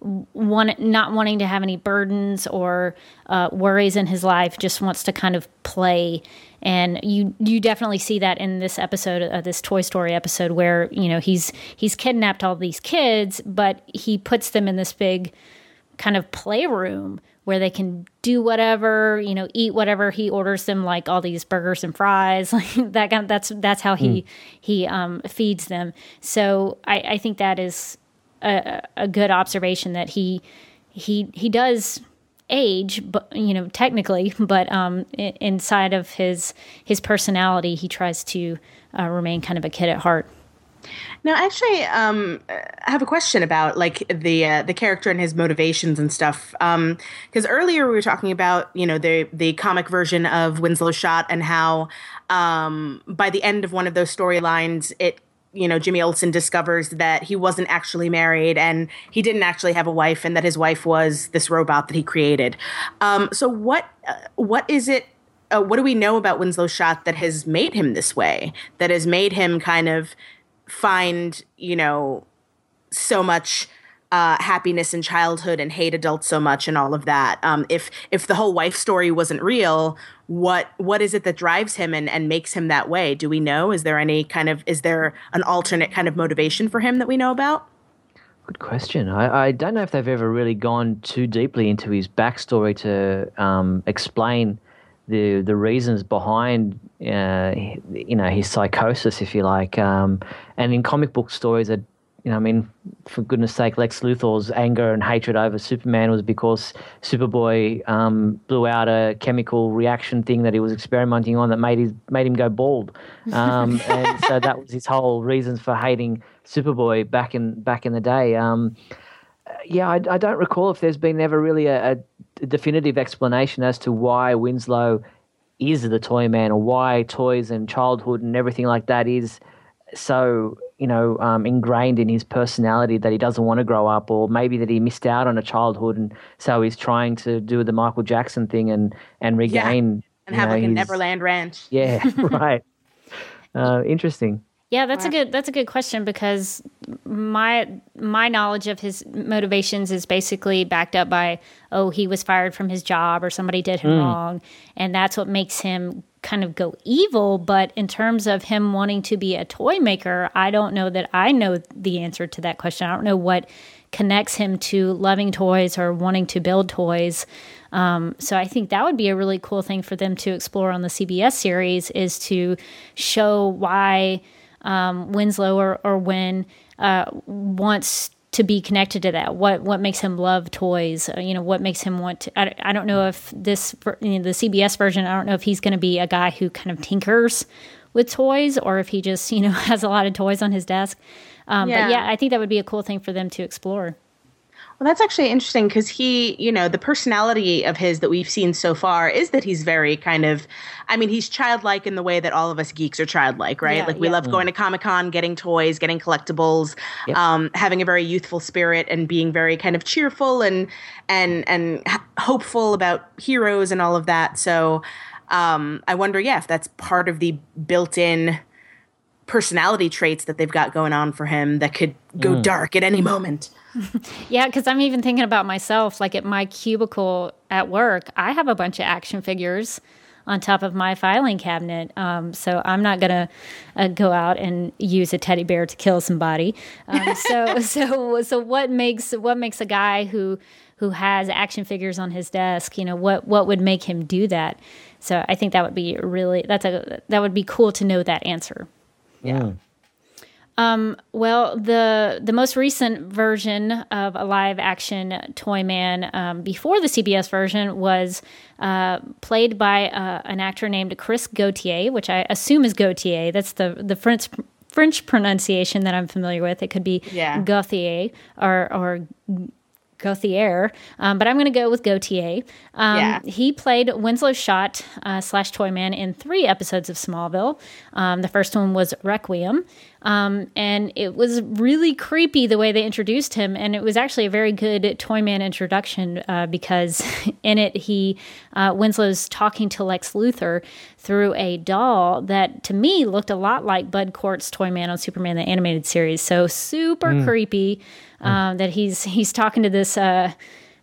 one 0.00 0.74
not 0.78 1.12
wanting 1.12 1.38
to 1.40 1.46
have 1.46 1.62
any 1.62 1.76
burdens 1.76 2.46
or 2.46 2.94
uh, 3.26 3.48
worries 3.52 3.96
in 3.96 4.06
his 4.06 4.24
life, 4.24 4.58
just 4.58 4.80
wants 4.80 5.02
to 5.04 5.12
kind 5.12 5.36
of 5.36 5.48
play. 5.62 6.22
And 6.62 7.00
you 7.02 7.34
you 7.38 7.60
definitely 7.60 7.98
see 7.98 8.18
that 8.18 8.38
in 8.38 8.58
this 8.60 8.78
episode, 8.78 9.22
uh, 9.22 9.40
this 9.40 9.60
Toy 9.60 9.82
Story 9.82 10.12
episode, 10.12 10.52
where 10.52 10.88
you 10.90 11.08
know 11.08 11.20
he's 11.20 11.52
he's 11.76 11.94
kidnapped 11.94 12.42
all 12.42 12.56
these 12.56 12.80
kids, 12.80 13.40
but 13.44 13.82
he 13.94 14.18
puts 14.18 14.50
them 14.50 14.68
in 14.68 14.76
this 14.76 14.92
big 14.92 15.32
kind 15.98 16.16
of 16.16 16.30
playroom 16.32 17.20
where 17.44 17.58
they 17.58 17.70
can 17.70 18.06
do 18.22 18.42
whatever, 18.42 19.20
you 19.20 19.34
know, 19.34 19.48
eat 19.54 19.74
whatever 19.74 20.10
he 20.10 20.30
orders 20.30 20.64
them, 20.64 20.84
like 20.84 21.08
all 21.08 21.20
these 21.20 21.44
burgers 21.44 21.82
and 21.82 21.96
fries, 21.96 22.52
like 22.52 22.72
that. 22.74 23.10
Kind 23.10 23.24
of, 23.24 23.28
that's 23.28 23.52
that's 23.56 23.82
how 23.82 23.96
he 23.96 24.22
mm. 24.22 24.24
he 24.60 24.86
um, 24.86 25.20
feeds 25.26 25.66
them. 25.66 25.92
So 26.20 26.78
I, 26.84 27.00
I 27.00 27.18
think 27.18 27.38
that 27.38 27.58
is 27.58 27.98
a, 28.42 28.82
a 28.96 29.08
good 29.08 29.30
observation 29.30 29.92
that 29.92 30.10
he 30.10 30.42
he 30.90 31.30
he 31.34 31.48
does 31.48 32.00
age, 32.50 33.02
but 33.10 33.34
you 33.34 33.54
know, 33.54 33.68
technically, 33.68 34.34
but 34.38 34.70
um, 34.72 35.06
inside 35.14 35.92
of 35.92 36.10
his 36.10 36.54
his 36.84 37.00
personality, 37.00 37.74
he 37.74 37.88
tries 37.88 38.24
to 38.24 38.58
uh, 38.98 39.08
remain 39.08 39.40
kind 39.40 39.58
of 39.58 39.64
a 39.64 39.70
kid 39.70 39.88
at 39.88 39.98
heart. 39.98 40.28
Now, 41.22 41.34
actually, 41.34 41.84
um, 41.84 42.40
I 42.48 42.90
have 42.90 43.02
a 43.02 43.06
question 43.06 43.42
about 43.42 43.76
like 43.76 44.02
the 44.08 44.44
uh, 44.44 44.62
the 44.62 44.74
character 44.74 45.10
and 45.10 45.20
his 45.20 45.34
motivations 45.34 45.98
and 45.98 46.12
stuff. 46.12 46.52
Because 46.52 47.44
um, 47.44 47.50
earlier 47.50 47.86
we 47.86 47.94
were 47.94 48.02
talking 48.02 48.32
about 48.32 48.70
you 48.74 48.86
know 48.86 48.98
the 48.98 49.28
the 49.32 49.52
comic 49.54 49.88
version 49.88 50.26
of 50.26 50.60
Winslow 50.60 50.92
Schott 50.92 51.26
and 51.28 51.42
how 51.42 51.88
um, 52.30 53.02
by 53.06 53.30
the 53.30 53.42
end 53.42 53.64
of 53.64 53.72
one 53.72 53.86
of 53.86 53.94
those 53.94 54.14
storylines, 54.14 54.92
it 54.98 55.20
you 55.52 55.66
know 55.66 55.78
Jimmy 55.78 56.00
Olsen 56.00 56.30
discovers 56.30 56.90
that 56.90 57.24
he 57.24 57.36
wasn't 57.36 57.68
actually 57.68 58.08
married 58.08 58.56
and 58.56 58.88
he 59.10 59.22
didn't 59.22 59.42
actually 59.42 59.72
have 59.72 59.86
a 59.86 59.92
wife, 59.92 60.24
and 60.24 60.36
that 60.36 60.44
his 60.44 60.56
wife 60.56 60.86
was 60.86 61.28
this 61.28 61.50
robot 61.50 61.88
that 61.88 61.94
he 61.94 62.02
created. 62.02 62.56
Um, 63.00 63.28
so 63.32 63.48
what 63.48 63.86
uh, 64.06 64.14
what 64.36 64.68
is 64.68 64.88
it? 64.88 65.06
Uh, 65.50 65.60
what 65.60 65.76
do 65.76 65.82
we 65.82 65.94
know 65.94 66.16
about 66.16 66.38
Winslow 66.38 66.68
Schott 66.68 67.04
that 67.04 67.16
has 67.16 67.46
made 67.46 67.74
him 67.74 67.94
this 67.94 68.14
way? 68.14 68.52
That 68.78 68.90
has 68.90 69.06
made 69.06 69.32
him 69.32 69.58
kind 69.58 69.88
of 69.88 70.10
find, 70.68 71.42
you 71.56 71.74
know, 71.74 72.24
so 72.92 73.22
much 73.22 73.68
uh, 74.12 74.36
happiness 74.40 74.92
in 74.92 75.02
childhood 75.02 75.60
and 75.60 75.72
hate 75.72 75.94
adults 75.94 76.26
so 76.26 76.40
much 76.40 76.66
and 76.66 76.76
all 76.76 76.94
of 76.94 77.04
that. 77.04 77.38
Um, 77.42 77.64
if 77.68 77.90
if 78.10 78.26
the 78.26 78.34
whole 78.34 78.52
wife 78.52 78.74
story 78.74 79.10
wasn't 79.10 79.42
real, 79.42 79.96
what 80.26 80.68
what 80.78 81.00
is 81.00 81.14
it 81.14 81.24
that 81.24 81.36
drives 81.36 81.76
him 81.76 81.94
and, 81.94 82.08
and 82.08 82.28
makes 82.28 82.54
him 82.54 82.68
that 82.68 82.88
way? 82.88 83.14
Do 83.14 83.28
we 83.28 83.40
know? 83.40 83.70
Is 83.70 83.84
there 83.84 83.98
any 83.98 84.24
kind 84.24 84.48
of 84.48 84.64
is 84.66 84.82
there 84.82 85.14
an 85.32 85.42
alternate 85.44 85.92
kind 85.92 86.08
of 86.08 86.16
motivation 86.16 86.68
for 86.68 86.80
him 86.80 86.98
that 86.98 87.06
we 87.06 87.16
know 87.16 87.30
about? 87.30 87.66
Good 88.46 88.58
question. 88.58 89.08
I, 89.08 89.46
I 89.46 89.52
don't 89.52 89.74
know 89.74 89.82
if 89.82 89.92
they've 89.92 90.08
ever 90.08 90.28
really 90.28 90.54
gone 90.54 90.98
too 91.02 91.28
deeply 91.28 91.68
into 91.68 91.90
his 91.90 92.08
backstory 92.08 92.74
to 92.78 93.30
um, 93.40 93.84
explain 93.86 94.58
the 95.06 95.40
the 95.42 95.54
reasons 95.54 96.02
behind 96.02 96.80
uh, 97.00 97.52
you 97.92 98.16
know 98.16 98.28
his 98.28 98.50
psychosis, 98.50 99.22
if 99.22 99.36
you 99.36 99.44
like. 99.44 99.78
Um, 99.78 100.18
and 100.56 100.74
in 100.74 100.82
comic 100.82 101.12
book 101.12 101.30
stories, 101.30 101.68
that 101.68 101.80
you 102.24 102.30
know, 102.30 102.36
I 102.36 102.40
mean, 102.40 102.68
for 103.08 103.22
goodness 103.22 103.54
sake, 103.54 103.78
Lex 103.78 104.00
Luthor's 104.00 104.50
anger 104.50 104.92
and 104.92 105.02
hatred 105.02 105.36
over 105.36 105.58
Superman 105.58 106.10
was 106.10 106.22
because 106.22 106.74
Superboy 107.02 107.88
um, 107.88 108.40
blew 108.46 108.66
out 108.66 108.88
a 108.88 109.16
chemical 109.20 109.70
reaction 109.70 110.22
thing 110.22 110.42
that 110.42 110.52
he 110.52 110.60
was 110.60 110.72
experimenting 110.72 111.36
on 111.36 111.48
that 111.48 111.56
made 111.58 111.78
his 111.78 111.94
made 112.10 112.26
him 112.26 112.34
go 112.34 112.48
bald, 112.48 112.96
um, 113.32 113.80
and 113.88 114.24
so 114.24 114.38
that 114.38 114.58
was 114.58 114.70
his 114.70 114.86
whole 114.86 115.22
reasons 115.22 115.60
for 115.60 115.74
hating 115.74 116.22
Superboy 116.44 117.10
back 117.10 117.34
in 117.34 117.60
back 117.60 117.86
in 117.86 117.92
the 117.92 118.00
day. 118.00 118.36
Um, 118.36 118.76
yeah, 119.64 119.88
I, 119.88 120.00
I, 120.10 120.18
don't 120.18 120.38
recall 120.38 120.70
if 120.70 120.80
there's 120.80 120.96
been 120.96 121.20
ever 121.20 121.40
really 121.40 121.66
a, 121.66 121.92
a, 122.40 122.46
definitive 122.46 122.96
explanation 122.96 123.64
as 123.64 123.78
to 123.80 123.90
why 123.90 124.34
Winslow 124.34 125.02
is 125.58 125.82
the 125.82 125.98
toy 125.98 126.28
man 126.28 126.52
or 126.52 126.60
why 126.60 127.04
toys 127.08 127.50
and 127.50 127.68
childhood 127.68 128.22
and 128.22 128.36
everything 128.36 128.66
like 128.66 128.86
that 128.86 129.06
is 129.06 129.40
so 129.94 130.56
you 130.80 130.86
know 130.86 131.16
um, 131.18 131.46
ingrained 131.46 131.98
in 131.98 132.08
his 132.08 132.24
personality 132.24 132.98
that 132.98 133.12
he 133.12 133.18
doesn't 133.18 133.44
want 133.44 133.58
to 133.58 133.64
grow 133.64 133.86
up 133.86 134.10
or 134.10 134.28
maybe 134.28 134.56
that 134.56 134.70
he 134.70 134.80
missed 134.80 135.06
out 135.06 135.26
on 135.26 135.38
a 135.38 135.42
childhood 135.42 135.96
and 135.96 136.12
so 136.38 136.62
he's 136.62 136.76
trying 136.76 137.14
to 137.14 137.40
do 137.40 137.62
the 137.62 137.72
Michael 137.72 138.02
Jackson 138.02 138.48
thing 138.48 138.70
and 138.70 138.94
and 139.20 139.36
regain 139.38 139.96
yeah. 139.96 140.02
and 140.26 140.36
have 140.36 140.48
know, 140.48 140.54
like 140.54 140.64
a 140.64 140.66
his, 140.66 140.74
Neverland 140.74 141.22
Ranch. 141.22 141.66
Yeah, 141.70 142.02
right. 142.16 142.64
Uh, 143.54 143.82
interesting. 143.84 144.42
Yeah, 144.70 144.86
that's 144.86 145.04
a 145.04 145.10
good 145.10 145.32
that's 145.32 145.48
a 145.48 145.52
good 145.52 145.66
question 145.66 146.04
because 146.04 146.62
my 147.04 147.68
my 147.96 148.28
knowledge 148.28 148.68
of 148.68 148.78
his 148.78 149.04
motivations 149.06 149.90
is 149.90 150.06
basically 150.06 150.64
backed 150.64 150.94
up 150.94 151.08
by 151.10 151.40
oh 151.72 151.90
he 151.90 152.06
was 152.06 152.22
fired 152.22 152.54
from 152.54 152.68
his 152.68 152.84
job 152.84 153.24
or 153.24 153.30
somebody 153.30 153.62
did 153.62 153.80
him 153.80 153.90
mm. 153.90 153.98
wrong 153.98 154.40
and 154.76 154.94
that's 154.94 155.16
what 155.16 155.26
makes 155.26 155.60
him 155.60 156.04
kind 156.22 156.44
of 156.44 156.54
go 156.54 156.74
evil 156.84 157.38
but 157.38 157.72
in 157.76 157.88
terms 157.88 158.26
of 158.26 158.44
him 158.44 158.72
wanting 158.72 159.00
to 159.00 159.16
be 159.16 159.36
a 159.36 159.44
toy 159.44 159.78
maker 159.78 160.30
I 160.34 160.50
don't 160.50 160.74
know 160.74 160.90
that 160.90 161.08
I 161.12 161.32
know 161.32 161.58
the 161.74 162.00
answer 162.00 162.26
to 162.26 162.40
that 162.42 162.58
question. 162.58 162.88
I 162.88 162.94
don't 162.94 163.04
know 163.04 163.16
what 163.16 163.48
connects 163.92 164.34
him 164.34 164.58
to 164.58 164.92
loving 164.92 165.32
toys 165.32 165.76
or 165.76 165.92
wanting 165.92 166.26
to 166.26 166.40
build 166.40 166.68
toys. 166.68 167.26
Um, 167.72 168.14
so 168.18 168.36
I 168.36 168.46
think 168.46 168.70
that 168.70 168.84
would 168.84 168.96
be 168.96 169.08
a 169.08 169.16
really 169.16 169.38
cool 169.38 169.62
thing 169.62 169.82
for 169.82 169.96
them 169.96 170.14
to 170.16 170.30
explore 170.30 170.70
on 170.70 170.82
the 170.82 170.88
CBS 170.88 171.32
series 171.32 171.90
is 171.90 172.18
to 172.20 172.56
show 172.94 173.48
why 173.48 174.22
um, 174.62 175.12
Winslow 175.12 175.56
or, 175.56 175.80
or 175.82 175.98
Win 175.98 176.46
uh, 176.78 177.06
wants 177.26 178.10
to 178.32 178.44
be 178.44 178.60
connected 178.60 179.02
to 179.02 179.12
that. 179.12 179.34
What 179.34 179.62
what 179.62 179.80
makes 179.80 180.00
him 180.00 180.16
love 180.16 180.50
toys? 180.50 181.08
Uh, 181.08 181.20
you 181.20 181.34
know, 181.34 181.42
what 181.42 181.60
makes 181.60 181.82
him 181.82 181.98
want 181.98 182.20
to? 182.20 182.38
I, 182.38 182.54
I 182.60 182.72
don't 182.72 182.86
know 182.86 183.08
if 183.08 183.32
this 183.36 183.74
you 184.00 184.18
know, 184.18 184.22
the 184.22 184.30
CBS 184.30 184.76
version. 184.76 185.06
I 185.06 185.16
don't 185.16 185.26
know 185.26 185.34
if 185.34 185.42
he's 185.42 185.60
going 185.60 185.72
to 185.72 185.78
be 185.78 185.98
a 185.98 186.06
guy 186.06 186.30
who 186.30 186.50
kind 186.50 186.70
of 186.70 186.80
tinkers 186.80 187.46
with 187.92 188.08
toys 188.08 188.56
or 188.56 188.78
if 188.78 188.88
he 188.88 189.02
just 189.02 189.32
you 189.32 189.40
know 189.40 189.50
has 189.70 189.82
a 189.82 189.88
lot 189.88 190.06
of 190.06 190.12
toys 190.12 190.42
on 190.42 190.52
his 190.52 190.64
desk. 190.64 190.98
Um, 191.48 191.68
yeah. 191.68 191.86
But 191.86 191.90
yeah, 191.90 192.08
I 192.08 192.16
think 192.16 192.30
that 192.30 192.40
would 192.40 192.48
be 192.48 192.58
a 192.58 192.64
cool 192.64 192.82
thing 192.82 193.00
for 193.00 193.12
them 193.12 193.28
to 193.30 193.42
explore. 193.42 193.96
Well, 194.80 194.88
that's 194.88 195.02
actually 195.02 195.28
interesting 195.28 195.68
because 195.68 195.88
he, 195.88 196.36
you 196.42 196.50
know, 196.50 196.66
the 196.66 196.78
personality 196.78 197.66
of 197.66 197.76
his 197.76 198.00
that 198.00 198.08
we've 198.08 198.30
seen 198.30 198.54
so 198.54 198.74
far 198.74 199.10
is 199.10 199.28
that 199.28 199.44
he's 199.44 199.62
very 199.62 199.94
kind 199.94 200.24
of, 200.24 200.46
I 200.88 200.96
mean, 200.96 201.10
he's 201.10 201.28
childlike 201.28 201.86
in 201.86 201.96
the 201.96 202.02
way 202.02 202.18
that 202.18 202.32
all 202.32 202.50
of 202.50 202.58
us 202.58 202.72
geeks 202.72 202.98
are 202.98 203.04
childlike, 203.04 203.60
right? 203.60 203.76
Yeah, 203.76 203.86
like 203.86 203.98
we 203.98 204.06
yeah. 204.06 204.14
love 204.14 204.30
going 204.30 204.46
to 204.46 204.52
Comic 204.52 204.80
Con, 204.80 205.10
getting 205.10 205.36
toys, 205.36 205.78
getting 205.78 205.98
collectibles, 205.98 206.76
yep. 207.06 207.14
um, 207.14 207.50
having 207.54 207.82
a 207.82 207.84
very 207.84 208.02
youthful 208.02 208.40
spirit, 208.40 208.86
and 208.88 209.06
being 209.06 209.32
very 209.32 209.58
kind 209.58 209.76
of 209.76 209.84
cheerful 209.84 210.40
and 210.40 210.66
and 211.10 211.46
and 211.46 211.86
hopeful 212.18 212.72
about 212.72 213.06
heroes 213.20 213.70
and 213.70 213.82
all 213.82 213.96
of 213.96 214.06
that. 214.06 214.38
So, 214.38 214.80
um, 215.28 215.84
I 215.88 215.94
wonder, 215.94 216.18
yeah, 216.18 216.38
if 216.38 216.46
that's 216.46 216.68
part 216.78 217.06
of 217.06 217.18
the 217.18 217.38
built-in 217.66 218.40
personality 219.30 219.88
traits 219.88 220.24
that 220.24 220.38
they've 220.38 220.50
got 220.50 220.74
going 220.74 220.92
on 220.92 221.12
for 221.12 221.24
him 221.24 221.60
that 221.60 221.72
could 221.72 221.94
go 222.18 222.30
mm. 222.30 222.42
dark 222.42 222.74
at 222.74 222.82
any 222.82 223.00
moment. 223.00 223.48
yeah, 224.28 224.46
because 224.46 224.66
I'm 224.66 224.80
even 224.80 225.02
thinking 225.02 225.22
about 225.22 225.46
myself. 225.46 226.00
Like 226.00 226.16
at 226.16 226.24
my 226.24 226.46
cubicle 226.46 227.32
at 227.48 227.68
work, 227.68 228.10
I 228.16 228.32
have 228.32 228.48
a 228.48 228.56
bunch 228.56 228.80
of 228.80 228.86
action 228.86 229.22
figures 229.22 229.80
on 230.26 230.40
top 230.40 230.64
of 230.64 230.74
my 230.74 230.96
filing 230.96 231.38
cabinet. 231.38 231.92
Um, 231.96 232.34
so 232.34 232.60
I'm 232.64 232.82
not 232.82 232.98
gonna 232.98 233.28
uh, 233.76 233.86
go 233.86 234.10
out 234.10 234.36
and 234.36 234.72
use 234.78 235.12
a 235.12 235.18
teddy 235.18 235.44
bear 235.44 235.64
to 235.64 235.76
kill 235.76 236.00
somebody. 236.00 236.56
Um, 236.88 237.14
so 237.14 237.58
so 237.60 238.22
so 238.22 238.40
what 238.40 238.68
makes 238.68 239.12
what 239.12 239.38
makes 239.38 239.60
a 239.60 239.66
guy 239.66 240.06
who 240.06 240.40
who 240.78 240.90
has 240.90 241.28
action 241.28 241.64
figures 241.64 242.00
on 242.00 242.10
his 242.10 242.30
desk? 242.30 242.76
You 242.76 242.84
know 242.84 242.96
what 242.96 243.28
what 243.28 243.46
would 243.46 243.60
make 243.60 243.84
him 243.84 244.04
do 244.04 244.26
that? 244.26 244.58
So 244.98 245.24
I 245.28 245.36
think 245.36 245.52
that 245.52 245.62
would 245.62 245.76
be 245.76 245.96
really 246.02 246.44
that's 246.48 246.64
a 246.64 247.00
that 247.08 247.22
would 247.22 247.32
be 247.32 247.44
cool 247.44 247.70
to 247.70 247.84
know 247.84 248.02
that 248.02 248.26
answer. 248.26 248.66
Yeah. 249.22 249.40
Mm. 249.40 249.58
Um, 250.58 250.96
well, 251.12 251.56
the 251.56 252.20
the 252.22 252.34
most 252.34 252.54
recent 252.54 253.10
version 253.10 253.72
of 253.72 254.14
a 254.14 254.26
live 254.26 254.58
action 254.58 255.32
Toy 255.34 255.62
Man 255.62 256.10
um, 256.12 256.42
before 256.42 256.82
the 256.82 256.86
CBS 256.86 257.30
version 257.30 257.78
was 257.78 258.20
uh, 258.58 258.98
played 259.22 259.56
by 259.56 259.88
uh, 259.88 260.20
an 260.26 260.38
actor 260.38 260.68
named 260.68 260.98
Chris 260.98 261.26
Gauthier, 261.26 261.90
which 261.90 262.10
I 262.10 262.26
assume 262.28 262.66
is 262.66 262.74
Gauthier. 262.74 263.32
That's 263.32 263.52
the 263.52 263.76
the 263.80 263.96
French 263.96 264.28
French 264.68 265.06
pronunciation 265.06 265.84
that 265.84 265.94
I'm 265.94 266.06
familiar 266.06 266.42
with. 266.42 266.62
It 266.62 266.68
could 266.68 266.84
be 266.84 267.02
yeah. 267.10 267.40
Gauthier 267.40 268.10
or 268.36 268.70
or 268.70 269.06
Gauthier, 270.00 270.72
um, 270.98 271.18
but 271.18 271.28
I'm 271.28 271.36
going 271.36 271.52
to 271.52 271.58
go 271.58 271.70
with 271.70 271.82
Gautier. 271.82 272.42
Um, 272.74 272.96
yeah. 272.96 273.20
He 273.24 273.52
played 273.52 273.92
Winslow 273.94 274.32
Schott 274.32 274.84
uh, 275.02 275.20
slash 275.20 275.52
Toyman 275.52 275.94
in 275.94 276.14
three 276.14 276.46
episodes 276.46 276.88
of 276.88 276.96
Smallville. 276.96 277.58
Um, 277.92 278.22
the 278.22 278.28
first 278.28 278.54
one 278.54 278.74
was 278.74 278.94
Requiem. 279.02 279.64
Um, 280.02 280.50
and 280.56 280.92
it 280.96 281.14
was 281.14 281.42
really 281.42 281.94
creepy 281.94 282.46
the 282.46 282.56
way 282.56 282.72
they 282.72 282.84
introduced 282.84 283.34
him. 283.34 283.54
And 283.54 283.76
it 283.76 283.82
was 283.82 283.98
actually 283.98 284.24
a 284.24 284.30
very 284.30 284.52
good 284.52 284.82
Toyman 284.98 285.42
introduction 285.42 286.22
uh, 286.26 286.46
because 286.46 287.02
in 287.42 287.58
it, 287.58 287.76
he, 287.76 288.16
uh, 288.54 288.72
Winslow's 288.72 289.28
talking 289.28 289.68
to 289.70 289.84
Lex 289.84 290.14
Luthor 290.14 290.64
through 290.96 291.34
a 291.34 291.58
doll 291.58 292.22
that 292.22 292.62
to 292.64 292.74
me 292.74 293.04
looked 293.04 293.28
a 293.28 293.36
lot 293.36 293.66
like 293.66 293.90
Bud 293.90 294.14
Cort's 294.14 294.50
Toyman 294.50 294.88
on 294.88 294.96
Superman, 294.96 295.36
the 295.36 295.42
animated 295.42 295.84
series. 295.84 296.22
So 296.22 296.46
super 296.46 297.08
mm. 297.08 297.24
creepy. 297.24 297.80
Mm. 298.22 298.26
Um, 298.26 298.56
that 298.58 298.68
he's 298.68 299.02
he's 299.02 299.32
talking 299.32 299.62
to 299.62 299.70
this 299.70 299.80
this 299.80 299.96
uh, 299.96 300.32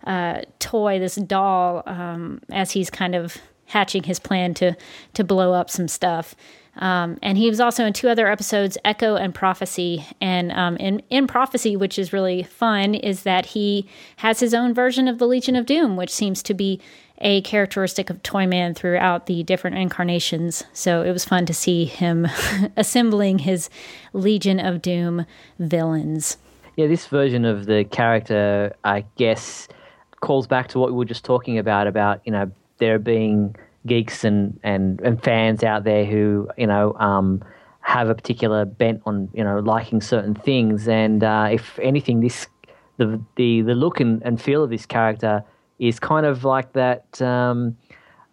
uh, 0.06 0.42
toy, 0.60 1.00
this 1.00 1.16
doll, 1.16 1.84
um, 1.86 2.42
as 2.50 2.72
he's 2.72 2.90
kind 2.90 3.16
of 3.16 3.38
hatching 3.66 4.04
his 4.04 4.20
plan 4.20 4.54
to 4.56 4.76
to 5.14 5.24
blow 5.24 5.54
up 5.54 5.70
some 5.70 5.88
stuff. 5.88 6.36
Um, 6.80 7.18
and 7.22 7.38
he 7.38 7.50
was 7.50 7.60
also 7.60 7.86
in 7.86 7.94
two 7.94 8.10
other 8.10 8.28
episodes, 8.28 8.78
Echo 8.86 9.16
and 9.16 9.34
Prophecy. 9.34 10.06
And 10.22 10.52
um, 10.52 10.78
in, 10.78 11.02
in 11.10 11.28
Prophecy, 11.28 11.76
which 11.76 11.98
is 12.00 12.14
really 12.14 12.44
fun, 12.44 12.96
is 12.96 13.24
that 13.24 13.48
he 13.48 13.88
has 14.18 14.40
his 14.40 14.54
own 14.54 14.74
version 14.74 15.08
of 15.08 15.18
the 15.18 15.28
Legion 15.28 15.56
of 15.56 15.66
Doom, 15.66 15.96
which 15.96 16.14
seems 16.14 16.42
to 16.44 16.54
be 16.54 16.80
a 17.20 17.42
characteristic 17.42 18.10
of 18.10 18.22
Toyman 18.22 18.76
throughout 18.76 19.26
the 19.26 19.44
different 19.44 19.78
incarnations. 19.78 20.64
So 20.74 21.02
it 21.02 21.12
was 21.12 21.26
fun 21.26 21.46
to 21.48 21.54
see 21.54 21.86
him 21.86 22.28
assembling 22.78 23.40
his 23.40 23.70
Legion 24.14 24.60
of 24.60 24.82
Doom 24.82 25.26
villains. 25.60 26.38
Yeah, 26.76 26.88
this 26.88 27.08
version 27.08 27.44
of 27.44 27.66
the 27.66 27.86
character, 27.86 28.76
I 28.84 29.04
guess, 29.16 29.68
calls 30.22 30.48
back 30.48 30.68
to 30.70 30.80
what 30.80 30.92
we 30.92 30.98
were 30.98 31.06
just 31.06 31.26
talking 31.26 31.58
about 31.58 31.88
about 31.88 32.22
you 32.26 32.32
know 32.32 32.52
there 32.78 33.00
being 33.00 33.56
geeks 33.88 34.24
and, 34.24 34.60
and, 34.64 35.02
and 35.02 35.24
fans 35.24 35.64
out 35.64 35.84
there 35.84 36.06
who 36.06 36.50
you 36.58 36.68
know 36.68 36.94
um, 37.00 37.44
have 37.82 38.10
a 38.10 38.16
particular 38.16 38.66
bent 38.66 39.02
on 39.06 39.30
you 39.34 39.44
know 39.44 39.60
liking 39.60 40.02
certain 40.02 40.36
things, 40.36 40.88
and 40.88 41.24
uh, 41.24 41.48
if 41.52 41.80
anything, 41.80 42.20
this 42.20 42.48
the 42.98 43.20
the 43.36 43.62
the 43.62 43.74
look 43.74 44.00
and, 44.00 44.22
and 44.24 44.42
feel 44.42 44.64
of 44.64 44.70
this 44.70 44.86
character 44.86 45.44
is 45.80 46.00
kind 46.00 46.26
of 46.26 46.44
like 46.44 46.74
that. 46.74 47.22
Um, 47.22 47.78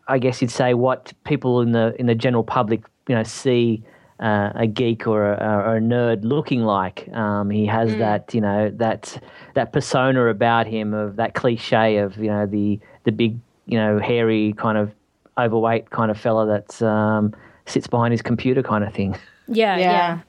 I 0.08 0.18
guess 0.18 0.42
you'd 0.42 0.50
say 0.50 0.74
what 0.74 1.12
people 1.24 1.60
in 1.60 1.72
the 1.72 1.94
in 1.98 2.06
the 2.06 2.14
general 2.14 2.44
public 2.44 2.82
you 3.08 3.14
know 3.14 3.22
see 3.22 3.82
uh, 4.20 4.50
a 4.54 4.66
geek 4.66 5.06
or 5.06 5.32
a, 5.32 5.36
or 5.36 5.76
a, 5.76 5.80
nerd 5.80 6.24
looking 6.24 6.62
like. 6.62 7.08
Um, 7.12 7.50
he 7.50 7.66
has 7.66 7.90
mm. 7.90 7.98
that 7.98 8.34
you 8.34 8.40
know 8.40 8.70
that 8.76 9.22
that 9.54 9.72
persona 9.72 10.26
about 10.26 10.66
him 10.66 10.94
of 10.94 11.16
that 11.16 11.34
cliche 11.34 11.98
of 11.98 12.16
you 12.18 12.28
know 12.28 12.46
the 12.46 12.80
the 13.04 13.12
big 13.12 13.38
you 13.66 13.78
know 13.78 13.98
hairy 13.98 14.52
kind 14.56 14.78
of 14.78 14.92
overweight 15.38 15.90
kind 15.90 16.10
of 16.10 16.18
fella 16.18 16.46
that 16.46 16.82
um, 16.82 17.34
sits 17.66 17.86
behind 17.86 18.12
his 18.12 18.22
computer 18.22 18.62
kind 18.62 18.84
of 18.84 18.92
thing. 18.92 19.16
Yeah, 19.46 19.76
yeah. 19.76 19.82
yeah. 19.90 20.20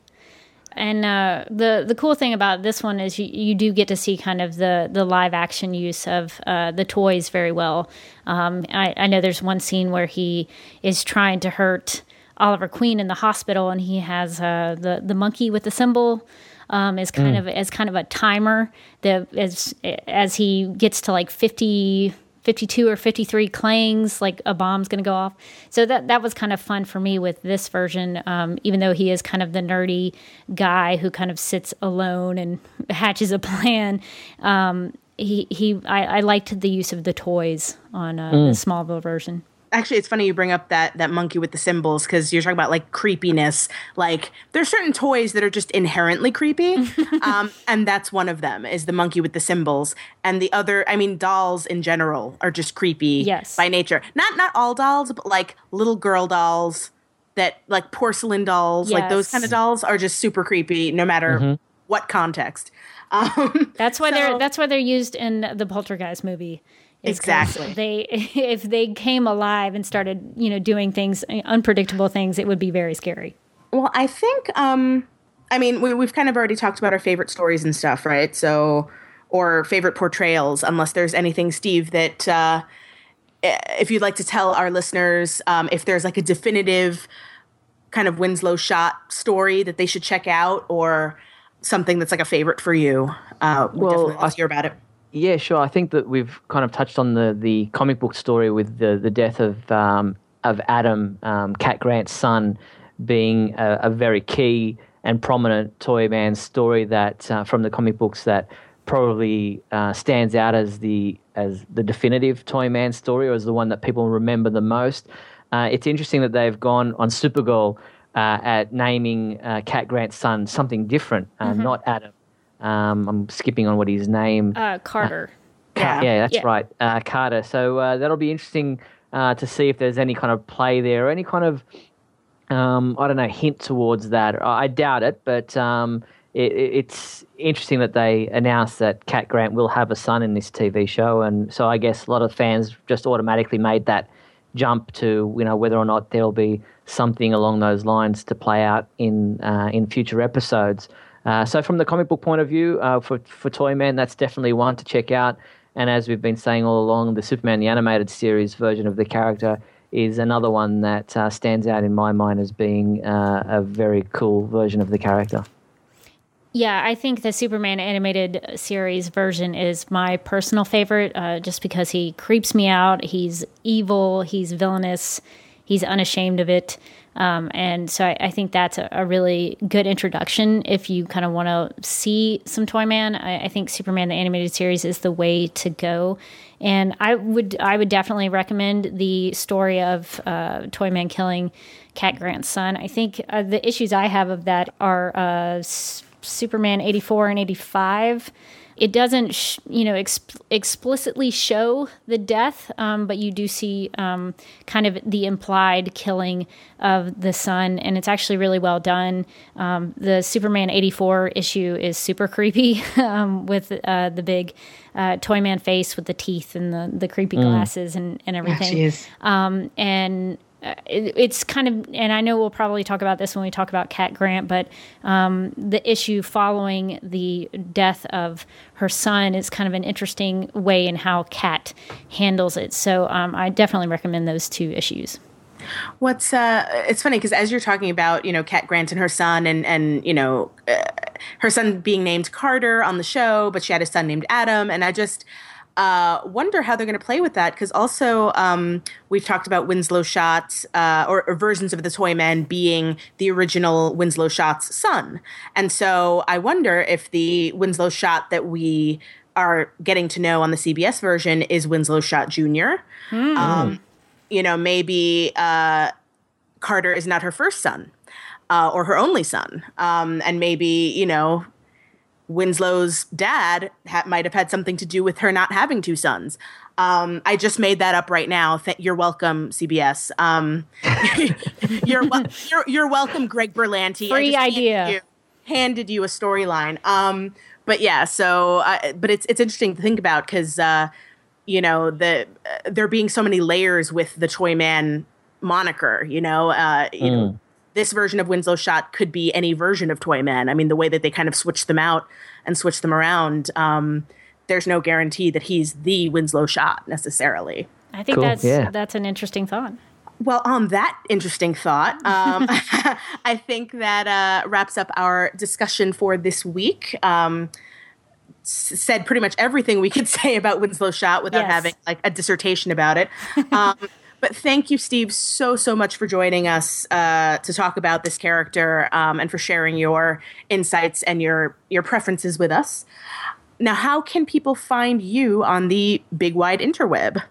And 0.75 1.05
uh, 1.05 1.45
the 1.49 1.85
the 1.87 1.95
cool 1.95 2.15
thing 2.15 2.33
about 2.33 2.63
this 2.63 2.83
one 2.83 2.99
is 2.99 3.17
you, 3.17 3.27
you 3.27 3.55
do 3.55 3.71
get 3.71 3.87
to 3.87 3.95
see 3.95 4.17
kind 4.17 4.41
of 4.41 4.57
the 4.57 4.89
the 4.91 5.05
live 5.05 5.33
action 5.33 5.73
use 5.73 6.05
of 6.05 6.41
uh, 6.45 6.71
the 6.71 6.83
toys 6.83 7.29
very 7.29 7.53
well. 7.53 7.89
Um, 8.27 8.65
I, 8.69 8.93
I, 8.97 9.07
know 9.07 9.21
there's 9.21 9.41
one 9.41 9.61
scene 9.61 9.91
where 9.91 10.05
he 10.05 10.49
is 10.83 11.05
trying 11.05 11.39
to 11.41 11.49
hurt 11.49 12.01
Oliver 12.37 12.67
Queen 12.67 12.99
in 12.99 13.07
the 13.07 13.13
hospital, 13.13 13.69
and 13.69 13.79
he 13.79 13.99
has 13.99 14.41
uh, 14.41 14.75
the 14.77 15.01
the 15.01 15.15
monkey 15.15 15.49
with 15.49 15.63
the 15.63 15.71
cymbal. 15.71 16.27
Um, 16.69 16.97
is 16.97 17.11
kind 17.11 17.35
mm. 17.35 17.39
of 17.39 17.47
as 17.47 17.69
kind 17.69 17.87
of 17.89 17.95
a 17.95 18.03
timer 18.03 18.71
that 19.01 19.33
as 19.35 19.73
as 20.07 20.35
he 20.35 20.67
gets 20.75 20.99
to 21.01 21.11
like 21.11 21.29
50 21.29 22.13
52 22.45 22.87
or 22.87 22.95
53 22.95 23.47
clangs, 23.49 24.21
like 24.21 24.41
a 24.45 24.53
bomb's 24.53 24.87
going 24.87 25.03
to 25.03 25.07
go 25.07 25.13
off. 25.13 25.33
So 25.71 25.85
that 25.87 26.07
that 26.07 26.21
was 26.21 26.33
kind 26.33 26.53
of 26.53 26.61
fun 26.61 26.85
for 26.85 26.99
me 26.99 27.19
with 27.19 27.41
this 27.41 27.67
version, 27.67 28.21
um, 28.25 28.57
even 28.63 28.79
though 28.79 28.93
he 28.93 29.11
is 29.11 29.21
kind 29.21 29.43
of 29.43 29.51
the 29.51 29.61
nerdy 29.61 30.13
guy 30.53 30.95
who 30.97 31.09
kind 31.09 31.31
of 31.31 31.39
sits 31.39 31.73
alone 31.81 32.37
and 32.37 32.59
hatches 32.89 33.31
a 33.31 33.39
plan. 33.39 33.99
Um, 34.39 34.93
he 35.17 35.47
he, 35.49 35.81
I, 35.85 36.17
I, 36.17 36.19
liked 36.19 36.59
the 36.59 36.69
use 36.69 36.91
of 36.91 37.05
the 37.05 37.13
toys 37.13 37.77
on 37.93 38.19
uh, 38.19 38.31
mm. 38.31 38.49
the 38.49 38.51
Smallville 38.51 39.01
version 39.01 39.43
actually 39.75 39.97
it's 39.97 40.07
funny 40.07 40.25
you 40.25 40.33
bring 40.33 40.51
up 40.51 40.69
that 40.69 40.97
that 40.97 41.11
monkey 41.11 41.37
with 41.37 41.51
the 41.51 41.57
cymbals 41.57 42.05
because 42.05 42.31
you're 42.31 42.41
talking 42.41 42.53
about 42.53 42.69
like 42.69 42.91
creepiness 42.91 43.67
like 43.95 44.31
there's 44.53 44.69
certain 44.69 44.93
toys 44.93 45.33
that 45.33 45.43
are 45.43 45.49
just 45.49 45.69
inherently 45.71 46.31
creepy 46.31 46.75
um, 47.21 47.51
and 47.67 47.87
that's 47.87 48.11
one 48.11 48.29
of 48.29 48.41
them 48.41 48.65
is 48.65 48.85
the 48.85 48.93
monkey 48.93 49.19
with 49.19 49.33
the 49.33 49.39
cymbals 49.39 49.93
and 50.23 50.41
the 50.41 50.51
other 50.53 50.87
i 50.87 50.95
mean 50.95 51.17
dolls 51.17 51.65
in 51.65 51.81
general 51.81 52.37
are 52.41 52.51
just 52.51 52.73
creepy 52.73 53.23
yes. 53.25 53.55
by 53.55 53.67
nature 53.67 54.01
not 54.15 54.35
not 54.37 54.51
all 54.55 54.73
dolls 54.73 55.11
but 55.11 55.25
like 55.25 55.55
little 55.71 55.95
girl 55.95 56.25
dolls 56.25 56.91
that 57.35 57.57
like 57.67 57.91
porcelain 57.91 58.45
dolls 58.45 58.89
yes. 58.89 58.99
like 58.99 59.09
those 59.09 59.29
kind 59.29 59.43
of 59.43 59.49
dolls 59.49 59.83
are 59.83 59.97
just 59.97 60.17
super 60.19 60.43
creepy 60.43 60.91
no 60.91 61.03
matter 61.03 61.39
mm-hmm. 61.39 61.53
what 61.87 62.07
context 62.07 62.71
um, 63.11 63.71
that's 63.77 63.99
why 63.99 64.09
so, 64.09 64.15
they're 64.15 64.39
that's 64.39 64.57
why 64.57 64.65
they're 64.65 64.79
used 64.79 65.15
in 65.15 65.51
the 65.55 65.65
poltergeist 65.65 66.23
movie 66.23 66.63
exactly. 67.07 67.73
they 67.75 68.07
if 68.09 68.63
they 68.63 68.87
came 68.93 69.27
alive 69.27 69.75
and 69.75 69.85
started 69.85 70.33
you 70.35 70.49
know 70.49 70.59
doing 70.59 70.91
things 70.91 71.23
unpredictable 71.45 72.07
things 72.07 72.39
it 72.39 72.47
would 72.47 72.59
be 72.59 72.71
very 72.71 72.93
scary. 72.93 73.35
Well 73.71 73.89
i 73.93 74.07
think 74.07 74.49
um 74.57 75.07
i 75.51 75.59
mean 75.59 75.81
we, 75.81 75.93
we've 75.93 76.13
kind 76.13 76.29
of 76.29 76.37
already 76.37 76.55
talked 76.55 76.79
about 76.79 76.93
our 76.93 76.99
favorite 76.99 77.29
stories 77.29 77.63
and 77.63 77.75
stuff 77.75 78.05
right? 78.05 78.35
So 78.35 78.89
or 79.29 79.63
favorite 79.65 79.95
portrayals 79.95 80.63
unless 80.63 80.93
there's 80.93 81.13
anything 81.13 81.51
steve 81.51 81.91
that 81.91 82.27
uh 82.27 82.61
if 83.43 83.91
you'd 83.91 84.01
like 84.01 84.15
to 84.15 84.23
tell 84.23 84.53
our 84.53 84.71
listeners 84.71 85.41
um, 85.47 85.69
if 85.71 85.85
there's 85.85 86.03
like 86.03 86.17
a 86.17 86.21
definitive 86.21 87.07
kind 87.91 88.07
of 88.07 88.19
winslow 88.19 88.55
schott 88.55 88.95
story 89.09 89.63
that 89.63 89.77
they 89.77 89.85
should 89.85 90.03
check 90.03 90.27
out 90.27 90.65
or 90.67 91.19
something 91.61 91.99
that's 91.99 92.11
like 92.11 92.19
a 92.19 92.25
favorite 92.25 92.59
for 92.59 92.73
you 92.73 93.11
uh, 93.41 93.67
we'd 93.73 93.81
well, 93.81 93.91
definitely 93.91 94.15
love 94.15 94.31
to 94.31 94.35
hear 94.35 94.45
about 94.45 94.65
it 94.65 94.73
yeah, 95.15 95.37
sure. 95.37 95.57
I 95.57 95.69
think 95.69 95.91
that 95.91 96.09
we've 96.09 96.41
kind 96.49 96.65
of 96.65 96.73
touched 96.73 96.99
on 96.99 97.13
the, 97.13 97.33
the 97.37 97.67
comic 97.67 97.99
book 97.99 98.13
story 98.13 98.51
with 98.51 98.79
the, 98.79 98.99
the 99.01 99.09
death 99.09 99.39
of 99.39 99.71
um, 99.71 100.17
of 100.43 100.59
Adam, 100.67 101.17
um, 101.23 101.55
Cat 101.55 101.79
Grant's 101.79 102.11
son, 102.11 102.59
being 103.05 103.55
a, 103.57 103.79
a, 103.83 103.89
very 103.89 104.19
key 104.19 104.77
and 105.03 105.21
prominent 105.21 105.79
Toyman 105.79 106.35
story 106.35 106.83
that 106.85 107.31
uh, 107.31 107.45
from 107.45 107.63
the 107.63 107.69
comic 107.69 107.97
books 107.97 108.25
that 108.25 108.49
probably 108.85 109.63
uh, 109.71 109.93
stands 109.93 110.35
out 110.35 110.53
as 110.53 110.79
the 110.79 111.17
as 111.35 111.65
the 111.73 111.81
definitive 111.81 112.43
Toyman 112.43 112.93
story 112.93 113.29
or 113.29 113.33
as 113.33 113.45
the 113.45 113.53
one 113.53 113.69
that 113.69 113.81
people 113.81 114.09
remember 114.09 114.49
the 114.49 114.61
most. 114.61 115.07
Uh, 115.53 115.69
it's 115.71 115.87
interesting 115.87 116.21
that 116.21 116.33
they've 116.33 116.59
gone 116.59 116.93
on 116.95 117.07
Supergirl 117.07 117.77
uh, 118.15 118.39
at 118.43 118.73
naming 118.73 119.39
uh, 119.41 119.61
Cat 119.65 119.87
Grant's 119.87 120.17
son 120.17 120.45
something 120.45 120.87
different, 120.87 121.29
uh, 121.39 121.51
mm-hmm. 121.51 121.63
not 121.63 121.81
Adam. 121.85 122.11
Um, 122.59 123.07
I'm 123.07 123.29
skipping 123.29 123.67
on 123.67 123.77
what 123.77 123.87
his 123.87 124.07
name. 124.07 124.53
Uh, 124.55 124.79
Carter. 124.79 125.29
Uh, 125.75 125.79
yeah. 125.79 126.01
yeah, 126.01 126.19
that's 126.19 126.35
yeah. 126.35 126.41
right, 126.43 126.67
uh, 126.79 126.99
Carter. 127.01 127.43
So 127.43 127.77
uh, 127.77 127.97
that'll 127.97 128.17
be 128.17 128.31
interesting 128.31 128.79
uh, 129.13 129.33
to 129.35 129.45
see 129.45 129.69
if 129.69 129.77
there's 129.77 129.97
any 129.97 130.13
kind 130.13 130.31
of 130.31 130.45
play 130.47 130.81
there, 130.81 131.07
or 131.07 131.09
any 131.09 131.23
kind 131.23 131.43
of 131.43 131.63
um, 132.49 132.95
I 132.99 133.07
don't 133.07 133.17
know 133.17 133.27
hint 133.27 133.59
towards 133.59 134.09
that. 134.09 134.41
I 134.41 134.67
doubt 134.67 135.03
it, 135.03 135.21
but 135.25 135.55
um, 135.57 136.03
it, 136.33 136.51
it's 136.51 137.25
interesting 137.37 137.79
that 137.79 137.93
they 137.93 138.27
announced 138.27 138.79
that 138.79 139.05
Cat 139.05 139.27
Grant 139.27 139.53
will 139.53 139.67
have 139.67 139.91
a 139.91 139.95
son 139.95 140.21
in 140.21 140.33
this 140.33 140.51
TV 140.51 140.87
show, 140.87 141.21
and 141.21 141.53
so 141.53 141.67
I 141.67 141.77
guess 141.77 142.07
a 142.07 142.11
lot 142.11 142.21
of 142.21 142.33
fans 142.33 142.75
just 142.87 143.05
automatically 143.05 143.57
made 143.57 143.85
that 143.87 144.09
jump 144.53 144.91
to 144.93 145.35
you 145.37 145.43
know 145.43 145.55
whether 145.55 145.75
or 145.75 145.85
not 145.85 146.11
there'll 146.11 146.31
be 146.31 146.61
something 146.85 147.33
along 147.33 147.59
those 147.59 147.83
lines 147.83 148.23
to 148.23 148.35
play 148.35 148.63
out 148.63 148.87
in 148.97 149.41
uh, 149.41 149.69
in 149.73 149.87
future 149.87 150.21
episodes. 150.21 150.87
Uh, 151.25 151.43
so 151.43 151.61
from 151.61 151.77
the 151.77 151.85
comic 151.85 152.07
book 152.07 152.21
point 152.21 152.41
of 152.41 152.47
view, 152.47 152.79
uh, 152.81 152.99
for 152.99 153.19
for 153.19 153.49
Toyman, 153.49 153.95
that's 153.95 154.15
definitely 154.15 154.53
one 154.53 154.75
to 154.75 154.85
check 154.85 155.11
out. 155.11 155.37
And 155.75 155.89
as 155.89 156.07
we've 156.07 156.21
been 156.21 156.37
saying 156.37 156.63
all 156.63 156.83
along, 156.83 157.15
the 157.15 157.21
Superman 157.21 157.59
the 157.59 157.67
animated 157.67 158.09
series 158.09 158.55
version 158.55 158.87
of 158.87 158.95
the 158.95 159.05
character 159.05 159.59
is 159.91 160.17
another 160.19 160.49
one 160.49 160.81
that 160.81 161.15
uh, 161.15 161.29
stands 161.29 161.67
out 161.67 161.83
in 161.83 161.93
my 161.93 162.11
mind 162.11 162.39
as 162.39 162.51
being 162.51 163.05
uh, 163.05 163.43
a 163.47 163.61
very 163.61 164.03
cool 164.13 164.45
version 164.47 164.81
of 164.81 164.89
the 164.89 164.97
character. 164.97 165.43
Yeah, 166.53 166.83
I 166.85 166.95
think 166.95 167.21
the 167.21 167.33
Superman 167.33 167.81
animated 167.81 168.41
series 168.55 169.09
version 169.09 169.55
is 169.55 169.91
my 169.91 170.15
personal 170.17 170.63
favorite, 170.63 171.11
uh, 171.13 171.41
just 171.41 171.61
because 171.61 171.89
he 171.89 172.13
creeps 172.13 172.55
me 172.55 172.69
out. 172.69 173.03
He's 173.03 173.43
evil. 173.65 174.21
He's 174.21 174.53
villainous. 174.53 175.19
He's 175.65 175.83
unashamed 175.83 176.39
of 176.39 176.49
it. 176.49 176.77
Um, 177.15 177.49
and 177.53 177.89
so 177.89 178.05
I, 178.05 178.17
I, 178.19 178.29
think 178.29 178.51
that's 178.51 178.77
a, 178.77 178.89
a, 178.91 179.05
really 179.05 179.57
good 179.65 179.87
introduction 179.87 180.63
if 180.65 180.89
you 180.89 181.05
kind 181.05 181.25
of 181.25 181.31
want 181.31 181.47
to 181.47 181.87
see 181.87 182.41
some 182.45 182.65
Toyman. 182.65 183.15
I, 183.15 183.45
I 183.45 183.47
think 183.47 183.69
Superman 183.69 184.09
the 184.09 184.15
animated 184.15 184.53
series 184.53 184.83
is 184.83 184.99
the 184.99 185.11
way 185.11 185.47
to 185.47 185.69
go. 185.69 186.17
And 186.59 186.95
I 186.99 187.15
would 187.15 187.55
I 187.59 187.77
would 187.77 187.89
definitely 187.89 188.27
recommend 188.27 188.97
the 188.97 189.31
story 189.33 189.81
of 189.81 190.19
uh, 190.25 190.67
Toyman 190.71 191.07
killing 191.09 191.51
Cat 191.93 192.19
Grant's 192.19 192.49
son. 192.49 192.75
I 192.75 192.87
think 192.87 193.21
uh, 193.29 193.43
the 193.43 193.65
issues 193.65 193.93
I 193.93 194.07
have 194.07 194.29
of 194.29 194.45
that 194.45 194.73
are 194.81 195.15
uh, 195.15 195.61
Superman 196.21 196.81
eighty 196.81 196.99
four 196.99 197.29
and 197.29 197.39
eighty 197.39 197.53
five 197.53 198.31
it 198.77 198.91
doesn't, 198.91 199.33
sh- 199.33 199.59
you 199.69 199.85
know, 199.85 199.93
exp- 199.93 200.39
explicitly 200.49 201.31
show 201.31 201.87
the 202.07 202.17
death, 202.17 202.71
um, 202.77 203.07
but 203.07 203.17
you 203.17 203.31
do 203.31 203.47
see 203.47 203.89
um, 203.97 204.33
kind 204.65 204.85
of 204.85 204.99
the 205.05 205.25
implied 205.25 205.95
killing 205.95 206.45
of 206.79 207.21
the 207.21 207.31
son, 207.31 207.79
and 207.79 207.97
it's 207.97 208.07
actually 208.07 208.37
really 208.37 208.59
well 208.59 208.79
done. 208.79 209.25
Um, 209.55 209.93
the 209.97 210.21
Superman 210.21 210.69
'84 210.69 211.29
issue 211.29 211.77
is 211.79 211.97
super 211.97 212.27
creepy 212.27 212.83
um, 212.97 213.45
with 213.45 213.71
uh, 213.85 214.09
the 214.09 214.23
big 214.23 214.53
uh, 214.93 215.17
Toyman 215.17 215.59
face 215.59 215.95
with 215.95 216.05
the 216.05 216.13
teeth 216.13 216.55
and 216.55 216.73
the 216.73 216.89
the 216.91 217.07
creepy 217.07 217.37
mm. 217.37 217.43
glasses 217.43 217.95
and 217.95 218.21
and 218.27 218.35
everything. 218.35 218.77
Yeah, 218.77 218.91
um, 219.21 219.71
and 219.77 220.37
it, 220.85 221.13
it's 221.15 221.43
kind 221.43 221.67
of, 221.67 221.89
and 221.93 222.11
I 222.11 222.21
know 222.21 222.37
we'll 222.37 222.49
probably 222.49 222.83
talk 222.83 223.01
about 223.01 223.17
this 223.17 223.35
when 223.35 223.43
we 223.43 223.51
talk 223.51 223.69
about 223.69 223.89
Cat 223.89 224.13
Grant, 224.13 224.47
but 224.47 224.67
um, 225.03 225.51
the 225.57 225.87
issue 225.89 226.21
following 226.21 226.99
the 227.03 227.49
death 227.71 228.05
of 228.07 228.45
her 228.75 228.89
son 228.89 229.35
is 229.35 229.49
kind 229.49 229.67
of 229.67 229.73
an 229.73 229.83
interesting 229.83 230.49
way 230.53 230.87
in 230.87 230.95
how 230.95 231.23
Cat 231.23 231.73
handles 232.09 232.57
it. 232.57 232.73
So 232.73 233.07
um, 233.09 233.35
I 233.35 233.49
definitely 233.49 233.87
recommend 233.87 234.27
those 234.27 234.49
two 234.49 234.71
issues. 234.71 235.19
What's 235.99 236.31
uh 236.33 236.65
it's 236.87 237.01
funny 237.01 237.17
because 237.17 237.33
as 237.33 237.49
you're 237.49 237.59
talking 237.59 237.89
about, 237.89 238.23
you 238.23 238.31
know, 238.31 238.43
Cat 238.43 238.67
Grant 238.67 238.91
and 238.91 238.99
her 238.99 239.09
son 239.09 239.47
and 239.47 239.65
and 239.65 240.05
you 240.05 240.13
know, 240.13 240.51
uh, 240.67 240.83
her 241.39 241.49
son 241.49 241.79
being 241.79 242.03
named 242.03 242.31
Carter 242.31 242.83
on 242.83 242.97
the 242.97 243.03
show, 243.03 243.49
but 243.51 243.63
she 243.63 243.73
had 243.73 243.81
a 243.81 243.85
son 243.85 244.05
named 244.05 244.25
Adam 244.29 244.69
and 244.69 244.83
I 244.83 244.91
just 244.91 245.25
uh, 245.77 246.21
wonder 246.25 246.61
how 246.61 246.75
they're 246.75 246.85
going 246.85 246.97
to 246.97 247.05
play 247.05 247.19
with 247.19 247.33
that 247.33 247.53
because 247.53 247.71
also 247.73 248.31
um, 248.35 248.81
we've 249.09 249.25
talked 249.25 249.45
about 249.45 249.67
Winslow 249.67 250.03
Schott 250.03 250.63
uh, 250.73 251.05
or, 251.07 251.27
or, 251.27 251.35
versions 251.35 251.73
of 251.73 251.83
the 251.83 251.89
Toyman 251.89 252.47
being 252.47 252.97
the 253.17 253.29
original 253.29 253.93
Winslow 253.93 254.29
Schott's 254.29 254.73
son, 254.73 255.19
and 255.55 255.71
so 255.71 256.23
I 256.27 256.37
wonder 256.37 256.81
if 256.81 257.11
the 257.11 257.51
Winslow 257.53 257.89
Schott 257.89 258.29
that 258.29 258.45
we 258.45 258.99
are 259.35 259.69
getting 259.83 260.07
to 260.07 260.21
know 260.21 260.41
on 260.41 260.51
the 260.51 260.57
CBS 260.57 261.01
version 261.01 261.41
is 261.43 261.67
Winslow 261.67 261.99
Schott 261.99 262.29
Jr. 262.29 262.79
Mm. 263.11 263.35
Um, 263.35 263.79
you 264.29 264.41
know, 264.41 264.55
maybe 264.55 265.33
uh, 265.35 265.91
Carter 266.61 266.93
is 266.93 267.05
not 267.05 267.21
her 267.21 267.31
first 267.31 267.61
son. 267.61 267.91
Uh, 268.47 268.69
or 268.71 268.83
her 268.83 268.95
only 268.95 269.23
son, 269.23 269.63
um, 269.79 270.21
and 270.23 270.39
maybe 270.39 270.67
you 270.95 271.07
know 271.07 271.43
Winslow's 272.27 273.05
dad 273.15 273.71
ha- 273.87 274.03
might 274.05 274.25
have 274.25 274.33
had 274.33 274.49
something 274.49 274.77
to 274.77 274.85
do 274.85 275.03
with 275.03 275.19
her 275.19 275.31
not 275.31 275.51
having 275.51 275.81
two 275.81 275.95
sons. 275.95 276.37
Um, 276.77 277.21
I 277.25 277.37
just 277.37 277.59
made 277.59 277.79
that 277.79 277.95
up 277.95 278.09
right 278.09 278.27
now. 278.27 278.57
Th- 278.57 278.77
you're 278.79 278.95
welcome, 278.95 279.49
CBS. 279.51 280.11
Um, 280.17 280.67
you're, 281.85 282.03
you're, 282.03 282.63
you're 282.67 282.87
welcome, 282.89 283.27
Greg 283.27 283.53
Berlanti. 283.53 284.09
Free 284.09 284.35
idea. 284.35 284.77
Handed 284.77 284.93
you, 284.93 285.01
handed 285.53 285.89
you 285.89 286.03
a 286.03 286.07
storyline. 286.07 286.83
Um, 286.85 287.33
but 287.65 287.79
yeah, 287.79 288.05
so 288.05 288.59
uh, 288.59 288.93
but 288.93 289.09
it's 289.09 289.25
it's 289.27 289.39
interesting 289.39 289.75
to 289.75 289.81
think 289.81 289.99
about 289.99 290.25
because 290.25 290.59
uh, 290.59 290.89
you 291.45 291.61
know 291.61 291.91
the 291.91 292.27
uh, 292.45 292.69
there 292.69 292.87
being 292.87 293.09
so 293.09 293.23
many 293.23 293.41
layers 293.41 293.91
with 293.91 294.15
the 294.15 294.27
Toyman 294.27 295.05
moniker. 295.41 296.05
You 296.07 296.21
know, 296.21 296.51
uh, 296.51 296.89
you 296.93 297.01
mm. 297.01 297.11
know 297.11 297.39
this 297.75 297.91
version 297.91 298.19
of 298.19 298.27
Winslow 298.27 298.55
Schott 298.55 298.93
could 298.93 299.11
be 299.11 299.31
any 299.33 299.53
version 299.53 299.91
of 299.91 299.99
Toyman. 299.99 300.49
I 300.49 300.53
mean, 300.53 300.69
the 300.69 300.75
way 300.75 300.89
that 300.89 301.01
they 301.01 301.11
kind 301.11 301.27
of 301.27 301.35
switch 301.35 301.67
them 301.67 301.77
out 301.77 302.07
and 302.45 302.57
switch 302.57 302.81
them 302.81 302.93
around, 302.93 303.51
um, 303.55 304.07
there's 304.47 304.65
no 304.65 304.79
guarantee 304.79 305.29
that 305.29 305.43
he's 305.43 305.73
the 305.73 306.09
Winslow 306.09 306.45
Schott 306.45 306.87
necessarily. 306.87 307.67
I 307.93 308.01
think 308.03 308.15
cool. 308.15 308.23
that's 308.23 308.43
yeah. 308.43 308.71
that's 308.71 308.95
an 308.95 309.05
interesting 309.05 309.45
thought. 309.45 309.73
Well, 310.23 310.41
on 310.45 310.69
that 310.69 310.97
interesting 311.09 311.53
thought, 311.53 311.95
um, 312.05 312.47
I 313.25 313.41
think 313.45 313.73
that 313.73 314.07
uh, 314.07 314.47
wraps 314.47 314.77
up 314.77 314.89
our 314.95 315.31
discussion 315.35 315.91
for 315.91 316.17
this 316.17 316.45
week. 316.45 316.97
Um, 317.03 317.49
said 318.43 319.07
pretty 319.07 319.21
much 319.21 319.33
everything 319.37 319.81
we 319.81 319.89
could 319.89 320.07
say 320.19 320.35
about 320.35 320.61
Winslow 320.61 320.91
Schott 320.91 321.23
without 321.23 321.41
yes. 321.41 321.51
having 321.51 321.73
like 321.85 321.99
a 322.03 322.09
dissertation 322.09 322.71
about 322.71 322.97
it. 322.97 323.09
But 324.25 324.35
thank 324.35 324.71
you, 324.71 324.79
Steve, 324.79 325.13
so 325.13 325.55
so 325.55 325.75
much 325.75 325.97
for 325.97 326.07
joining 326.07 326.47
us 326.47 326.87
uh, 326.89 327.37
to 327.37 327.53
talk 327.53 327.77
about 327.77 328.03
this 328.03 328.17
character 328.17 328.89
um, 328.91 329.19
and 329.19 329.29
for 329.29 329.37
sharing 329.37 329.77
your 329.77 330.19
insights 330.49 331.03
and 331.03 331.21
your 331.21 331.55
your 331.69 331.83
preferences 331.83 332.39
with 332.39 332.51
us. 332.51 332.87
Now, 333.59 333.75
how 333.75 334.01
can 334.01 334.25
people 334.25 334.55
find 334.55 334.99
you 334.99 335.43
on 335.43 335.67
the 335.67 336.01
big 336.17 336.33
wide 336.33 336.59
interweb? 336.59 337.21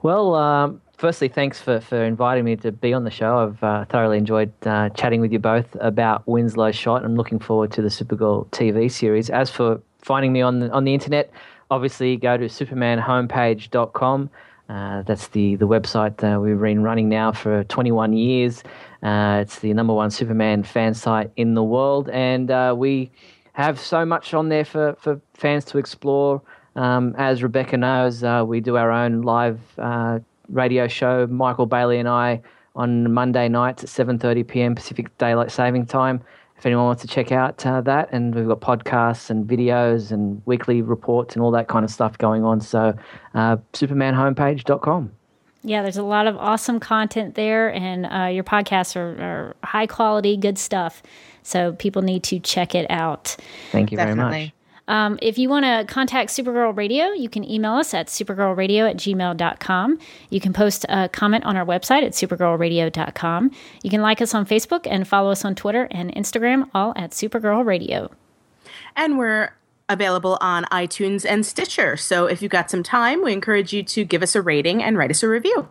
Well, 0.00 0.36
um, 0.36 0.80
firstly, 0.96 1.28
thanks 1.28 1.60
for, 1.60 1.80
for 1.80 2.02
inviting 2.02 2.46
me 2.46 2.56
to 2.56 2.72
be 2.72 2.94
on 2.94 3.04
the 3.04 3.10
show. 3.10 3.36
I've 3.36 3.62
uh, 3.62 3.84
thoroughly 3.84 4.16
enjoyed 4.16 4.54
uh, 4.66 4.88
chatting 4.88 5.20
with 5.20 5.34
you 5.34 5.38
both 5.38 5.76
about 5.82 6.26
Winslow 6.26 6.72
Schott. 6.72 7.04
I'm 7.04 7.14
looking 7.14 7.38
forward 7.38 7.72
to 7.72 7.82
the 7.82 7.88
Supergirl 7.88 8.48
TV 8.52 8.90
series. 8.90 9.28
As 9.28 9.50
for 9.50 9.82
finding 9.98 10.32
me 10.32 10.40
on 10.40 10.60
the, 10.60 10.70
on 10.70 10.84
the 10.84 10.94
internet, 10.94 11.30
obviously 11.70 12.16
go 12.16 12.38
to 12.38 12.46
supermanhomepage.com. 12.46 14.30
Uh, 14.70 15.02
that's 15.02 15.26
the, 15.28 15.56
the 15.56 15.66
website 15.66 16.40
we've 16.40 16.60
been 16.60 16.84
running 16.84 17.08
now 17.08 17.32
for 17.32 17.64
21 17.64 18.12
years. 18.12 18.62
Uh, 19.02 19.40
it's 19.42 19.58
the 19.58 19.74
number 19.74 19.92
one 19.92 20.12
Superman 20.12 20.62
fan 20.62 20.94
site 20.94 21.32
in 21.36 21.54
the 21.54 21.62
world, 21.62 22.08
and 22.10 22.52
uh, 22.52 22.72
we 22.76 23.10
have 23.54 23.80
so 23.80 24.04
much 24.04 24.32
on 24.32 24.48
there 24.48 24.64
for, 24.64 24.94
for 25.00 25.20
fans 25.34 25.64
to 25.64 25.78
explore. 25.78 26.40
Um, 26.76 27.16
as 27.18 27.42
Rebecca 27.42 27.76
knows, 27.76 28.22
uh, 28.22 28.44
we 28.46 28.60
do 28.60 28.76
our 28.76 28.92
own 28.92 29.22
live 29.22 29.58
uh, 29.76 30.20
radio 30.48 30.86
show, 30.86 31.26
Michael 31.26 31.66
Bailey 31.66 31.98
and 31.98 32.08
I, 32.08 32.40
on 32.76 33.12
Monday 33.12 33.48
nights 33.48 33.82
at 33.82 33.90
7:30 33.90 34.46
p.m. 34.46 34.74
Pacific 34.76 35.16
Daylight 35.18 35.50
Saving 35.50 35.84
Time 35.84 36.22
if 36.60 36.66
anyone 36.66 36.84
wants 36.84 37.00
to 37.00 37.08
check 37.08 37.32
out 37.32 37.64
uh, 37.64 37.80
that. 37.80 38.10
And 38.12 38.34
we've 38.34 38.46
got 38.46 38.60
podcasts 38.60 39.30
and 39.30 39.48
videos 39.48 40.12
and 40.12 40.42
weekly 40.44 40.82
reports 40.82 41.34
and 41.34 41.42
all 41.42 41.50
that 41.52 41.68
kind 41.68 41.86
of 41.86 41.90
stuff 41.90 42.18
going 42.18 42.44
on. 42.44 42.60
So, 42.60 42.94
uh, 43.34 43.56
supermanhomepage.com. 43.72 45.10
Yeah, 45.62 45.82
there's 45.82 45.96
a 45.96 46.02
lot 46.02 46.26
of 46.26 46.36
awesome 46.36 46.78
content 46.78 47.34
there, 47.34 47.72
and 47.72 48.06
uh, 48.06 48.30
your 48.30 48.44
podcasts 48.44 48.94
are, 48.94 49.22
are, 49.22 49.56
high 49.64 49.86
quality, 49.86 50.36
good 50.36 50.58
stuff. 50.58 51.02
So 51.42 51.72
people 51.72 52.02
need 52.02 52.22
to 52.24 52.38
check 52.40 52.74
it 52.74 52.90
out. 52.90 53.36
Thank 53.72 53.90
you 53.90 53.96
Definitely. 53.96 54.30
very 54.30 54.44
much. 54.46 54.52
Um, 54.90 55.20
if 55.22 55.38
you 55.38 55.48
want 55.48 55.64
to 55.64 55.84
contact 55.86 56.30
Supergirl 56.30 56.76
Radio, 56.76 57.12
you 57.12 57.28
can 57.28 57.48
email 57.48 57.74
us 57.74 57.94
at 57.94 58.08
supergirlradio 58.08 58.90
at 58.90 58.96
gmail.com. 58.96 59.98
You 60.30 60.40
can 60.40 60.52
post 60.52 60.84
a 60.88 61.08
comment 61.08 61.44
on 61.44 61.56
our 61.56 61.64
website 61.64 62.02
at 62.02 62.10
supergirlradio.com. 62.10 63.52
You 63.84 63.90
can 63.90 64.02
like 64.02 64.20
us 64.20 64.34
on 64.34 64.46
Facebook 64.46 64.88
and 64.90 65.06
follow 65.06 65.30
us 65.30 65.44
on 65.44 65.54
Twitter 65.54 65.86
and 65.92 66.12
Instagram, 66.16 66.68
all 66.74 66.92
at 66.96 67.12
Supergirl 67.12 67.64
Radio. 67.64 68.10
And 68.96 69.16
we're 69.16 69.52
available 69.88 70.36
on 70.40 70.64
iTunes 70.72 71.24
and 71.24 71.46
Stitcher. 71.46 71.96
So 71.96 72.26
if 72.26 72.42
you've 72.42 72.50
got 72.50 72.68
some 72.68 72.82
time, 72.82 73.22
we 73.22 73.32
encourage 73.32 73.72
you 73.72 73.84
to 73.84 74.04
give 74.04 74.24
us 74.24 74.34
a 74.34 74.42
rating 74.42 74.82
and 74.82 74.98
write 74.98 75.10
us 75.12 75.22
a 75.22 75.28
review. 75.28 75.68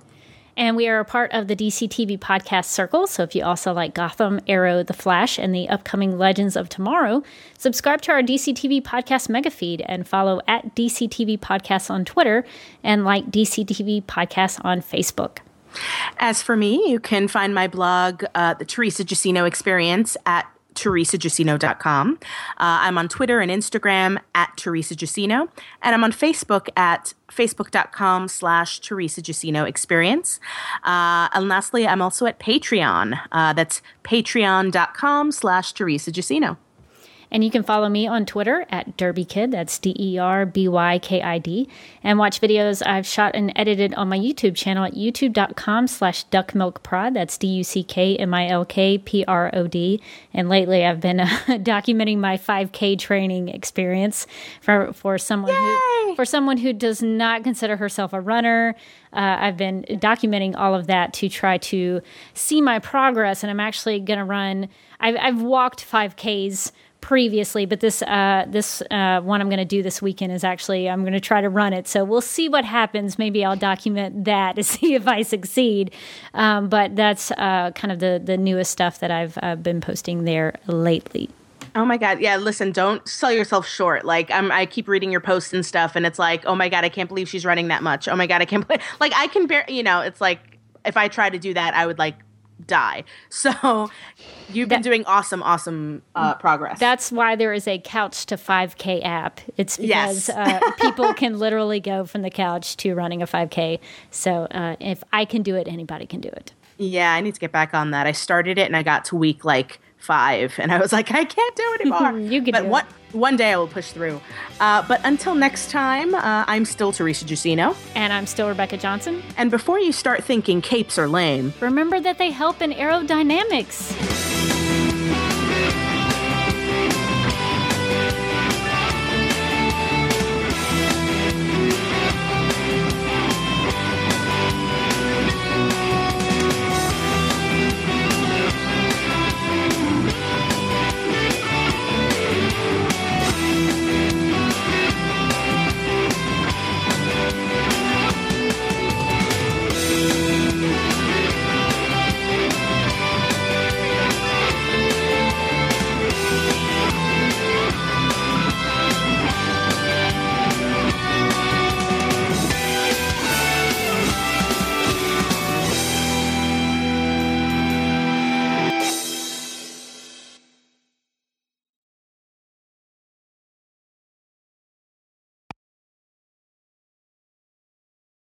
And 0.60 0.76
we 0.76 0.90
are 0.90 1.00
a 1.00 1.06
part 1.06 1.32
of 1.32 1.48
the 1.48 1.56
DC 1.56 1.88
TV 1.88 2.20
podcast 2.20 2.66
circle. 2.66 3.08
So 3.08 3.24
if 3.24 3.34
you 3.34 3.46
also 3.46 3.72
like 3.72 3.94
Gotham, 3.94 4.42
Arrow, 4.46 4.84
The 4.84 4.94
Flash, 4.94 5.40
and 5.40 5.56
the 5.56 5.70
upcoming 5.70 6.18
Legends 6.18 6.58
of 6.58 6.68
Tomorrow, 6.68 7.24
subscribe 7.58 8.02
to 8.02 8.12
our 8.12 8.22
DC 8.22 8.54
TV 8.56 8.82
podcast 8.82 9.30
mega 9.30 9.52
feed 9.52 9.82
and 9.86 10.06
follow 10.06 10.42
at 10.50 10.76
DC 10.76 11.08
TV 11.08 11.40
Podcasts 11.40 11.90
on 11.90 12.04
Twitter 12.04 12.44
and 12.84 13.06
like 13.06 13.32
DC 13.32 13.66
TV 13.68 14.04
Podcasts 14.04 14.60
on 14.66 14.82
Facebook. 14.82 15.38
As 16.18 16.44
for 16.44 16.58
me, 16.58 16.84
you 16.92 17.00
can 17.00 17.30
find 17.30 17.56
my 17.56 17.70
blog, 17.70 18.26
uh, 18.36 18.54
The 18.56 18.66
Teresa 18.66 19.06
Jusino 19.06 19.48
Experience, 19.48 20.18
at 20.26 20.46
teresajusino.com. 20.80 22.20
Uh, 22.22 22.56
I'm 22.58 22.98
on 22.98 23.10
Twitter 23.10 23.40
and 23.42 23.52
Instagram 23.52 24.20
at 24.34 24.56
Teresa 24.56 24.96
Jusino, 24.96 25.50
and 25.82 25.94
I'm 25.94 26.04
on 26.04 26.12
Facebook 26.12 26.70
at 26.78 27.14
facebook.com 27.30 28.28
slash 28.28 28.80
Teresa 28.80 29.22
Jusino 29.22 29.68
Experience. 29.68 30.40
Uh, 30.84 31.28
and 31.34 31.50
lastly, 31.50 31.88
I'm 31.88 32.02
also 32.02 32.26
at 32.26 32.40
Patreon. 32.40 33.20
Uh, 33.32 33.54
that's 33.54 33.82
patreon.com 34.04 35.32
slash 35.32 35.74
Teresa 35.74 36.12
Jusino. 36.12 36.58
And 37.32 37.44
you 37.44 37.52
can 37.52 37.64
follow 37.64 37.90
me 37.90 38.08
on 38.08 38.26
Twitter 38.26 38.66
at 38.70 38.98
DerbyKid, 38.98 39.52
that's 39.52 39.78
D 39.78 39.96
E 40.00 40.18
R 40.18 40.46
B 40.46 40.68
Y 40.68 41.00
K 41.00 41.22
I 41.22 41.38
D, 41.38 41.70
and 42.04 42.18
watch 42.18 42.42
videos 42.42 42.82
I've 42.86 43.06
shot 43.06 43.36
and 43.36 43.52
edited 43.56 43.94
on 43.94 44.10
my 44.10 44.18
YouTube 44.18 44.56
channel 44.56 44.84
at 44.86 44.94
youtube.com 44.94 45.88
slash 45.88 46.26
duckmilkprod. 46.28 47.14
That's 47.14 47.38
D 47.38 47.48
U 47.48 47.64
C 47.64 47.84
K 47.84 48.16
M 48.18 48.34
I 48.34 48.48
L 48.48 48.66
K 48.66 48.98
P 48.98 49.24
R 49.28 49.52
O 49.54 49.68
D. 49.68 50.02
And 50.34 50.50
lately 50.50 50.86
I've 50.86 51.02
been 51.02 51.20
uh, 51.20 51.26
documenting 51.48 52.18
my 52.18 52.38
5K 52.38 52.98
training 52.98 53.50
experience 53.50 54.26
for, 54.62 54.92
for 54.94 55.18
someone 55.18 55.54
who 55.54 56.16
for 56.16 56.26
someone 56.26 56.58
who 56.58 56.74
does 56.74 57.02
not 57.02 57.44
consider 57.44 57.78
herself 57.78 58.12
a 58.14 58.20
runner. 58.20 58.76
Uh, 59.14 59.38
I've 59.40 59.58
been 59.58 59.84
documenting 59.90 60.56
all 60.56 60.76
of 60.76 60.88
that 60.88 61.14
to 61.14 61.30
try 61.30 61.58
to 61.58 62.02
see 62.34 62.62
my 62.62 62.80
progress, 62.80 63.44
and 63.44 63.50
I'm 63.50 63.60
actually 63.60 64.00
going 64.00 64.20
to 64.20 64.26
run. 64.26 64.70
I've, 65.00 65.16
I've 65.20 65.42
walked 65.42 65.90
5Ks 65.90 66.72
previously, 67.02 67.66
but 67.66 67.80
this 67.80 68.02
uh, 68.02 68.46
this 68.48 68.82
uh, 68.92 69.22
one 69.22 69.42
I'm 69.42 69.48
going 69.48 69.60
to 69.60 69.66
do 69.66 69.82
this 69.82 70.02
weekend 70.02 70.34
is 70.34 70.44
actually 70.44 70.90
I'm 70.90 71.02
going 71.02 71.14
to 71.14 71.20
try 71.20 71.42
to 71.42 71.50
run 71.50 71.74
it. 71.74 71.88
So 71.88 72.04
we'll 72.04 72.22
see 72.22 72.50
what 72.50 72.66
happens. 72.66 73.18
Maybe 73.18 73.44
I'll 73.44 73.56
document 73.56 74.26
that 74.26 74.56
to 74.56 74.64
see 74.76 74.94
if 74.94 75.08
I 75.08 75.22
succeed. 75.22 75.92
Um, 76.34 76.70
but 76.70 76.96
that's 76.96 77.32
uh, 77.32 77.72
kind 77.74 77.92
of 77.92 78.00
the 78.00 78.22
the 78.24 78.38
newest 78.38 78.72
stuff 78.72 79.00
that 79.00 79.12
I've 79.12 79.38
uh, 79.42 79.56
been 79.56 79.82
posting 79.82 80.26
there 80.26 80.56
lately. 80.68 81.30
Oh 81.80 81.86
my 81.86 81.96
god, 81.96 82.20
yeah. 82.20 82.36
Listen, 82.36 82.74
don't 82.74 83.08
sell 83.08 83.32
yourself 83.32 83.66
short. 83.66 84.04
Like 84.04 84.30
I'm, 84.32 84.52
I 84.52 84.66
keep 84.66 84.90
reading 84.90 85.12
your 85.12 85.22
posts 85.22 85.54
and 85.54 85.66
stuff, 85.66 85.96
and 85.96 86.06
it's 86.06 86.20
like, 86.20 86.46
oh 86.46 86.54
my 86.56 86.68
god, 86.68 86.84
I 86.84 86.90
can't 86.90 87.08
believe 87.08 87.30
she's 87.30 87.46
running 87.46 87.70
that 87.70 87.82
much. 87.82 88.10
Oh 88.10 88.16
my 88.18 88.28
god, 88.28 88.42
I 88.42 88.46
can't 88.46 88.66
believe. 88.68 88.82
Like 89.00 89.14
I 89.16 89.28
can 89.28 89.48
bear, 89.48 89.64
you 89.70 89.82
know, 89.82 90.02
it's 90.02 90.20
like 90.20 90.40
if 90.86 90.98
I 90.98 91.08
try 91.08 91.30
to 91.30 91.40
do 91.40 91.54
that, 91.54 91.74
I 91.76 91.86
would 91.88 91.98
like 91.98 92.16
die. 92.68 93.06
So 93.30 93.90
you've 94.50 94.68
been 94.68 94.82
That- 94.82 94.84
doing 94.84 95.06
awesome, 95.06 95.42
awesome 95.44 96.02
uh, 96.16 96.34
progress. 96.36 96.80
That's 96.80 97.12
why 97.14 97.38
there 97.38 97.54
is 97.54 97.66
a 97.68 97.80
couch 97.80 98.26
to 98.26 98.36
5K 98.36 99.06
app. 99.06 99.40
It's 99.56 99.78
because 99.78 100.28
Yes. 100.28 100.30
uh, 100.30 100.60
people 100.82 101.14
can 101.22 101.40
literally 101.40 101.80
go 101.80 102.04
from 102.06 102.22
the 102.24 102.30
couch 102.30 102.76
to 102.78 102.94
running 102.94 103.22
a 103.22 103.26
5K. 103.28 103.80
So 104.12 104.44
uh, 104.52 104.76
if 104.82 105.02
I 105.14 105.24
can 105.24 105.42
do 105.44 105.56
it, 105.56 105.70
anybody 105.70 106.06
can 106.06 106.20
do 106.20 106.28
it. 106.30 106.52
yeah, 106.78 107.14
I 107.14 107.22
need 107.22 107.36
to 107.36 107.40
get 107.40 107.54
back 107.54 107.74
on 107.74 107.92
that. 107.92 108.06
I 108.08 108.12
started 108.12 108.58
it 108.58 108.66
and 108.66 108.76
I 108.76 108.84
got 108.84 109.06
to 109.06 109.16
week 109.16 109.46
like 109.46 109.80
five, 110.00 110.56
and 110.58 110.72
I 110.72 110.80
was 110.80 110.92
like, 110.92 111.12
I 111.12 111.24
can't 111.26 111.56
do 111.56 111.64
it 111.76 111.82
anymore. 111.82 112.18
You 112.34 112.42
can 112.42 112.52
but 112.54 112.62
do 112.62 112.66
it. 112.66 112.70
one 112.70 112.86
one 113.12 113.36
day 113.38 113.54
I 113.54 113.58
will 113.58 113.68
push 113.68 113.92
through. 113.92 114.22
Uh, 114.60 114.84
but 114.88 115.02
until 115.04 115.34
next 115.34 115.72
time, 115.72 116.14
uh, 116.14 116.44
I'm 116.48 116.64
still 116.66 116.92
Teresa 116.92 117.26
Jusino. 117.26 117.76
And 117.96 118.14
I'm 118.14 118.28
still 118.28 118.48
Rebecca 118.48 118.78
Johnson. 118.78 119.24
And 119.36 119.50
before 119.50 119.80
you 119.80 119.92
start 119.92 120.24
thinking 120.24 120.62
capes 120.62 120.98
are 121.00 121.08
lame, 121.08 121.54
Remember 121.60 122.00
that 122.00 122.18
they 122.20 122.30
help 122.30 122.62
in 122.62 122.72
aerodynamics. 122.72 123.96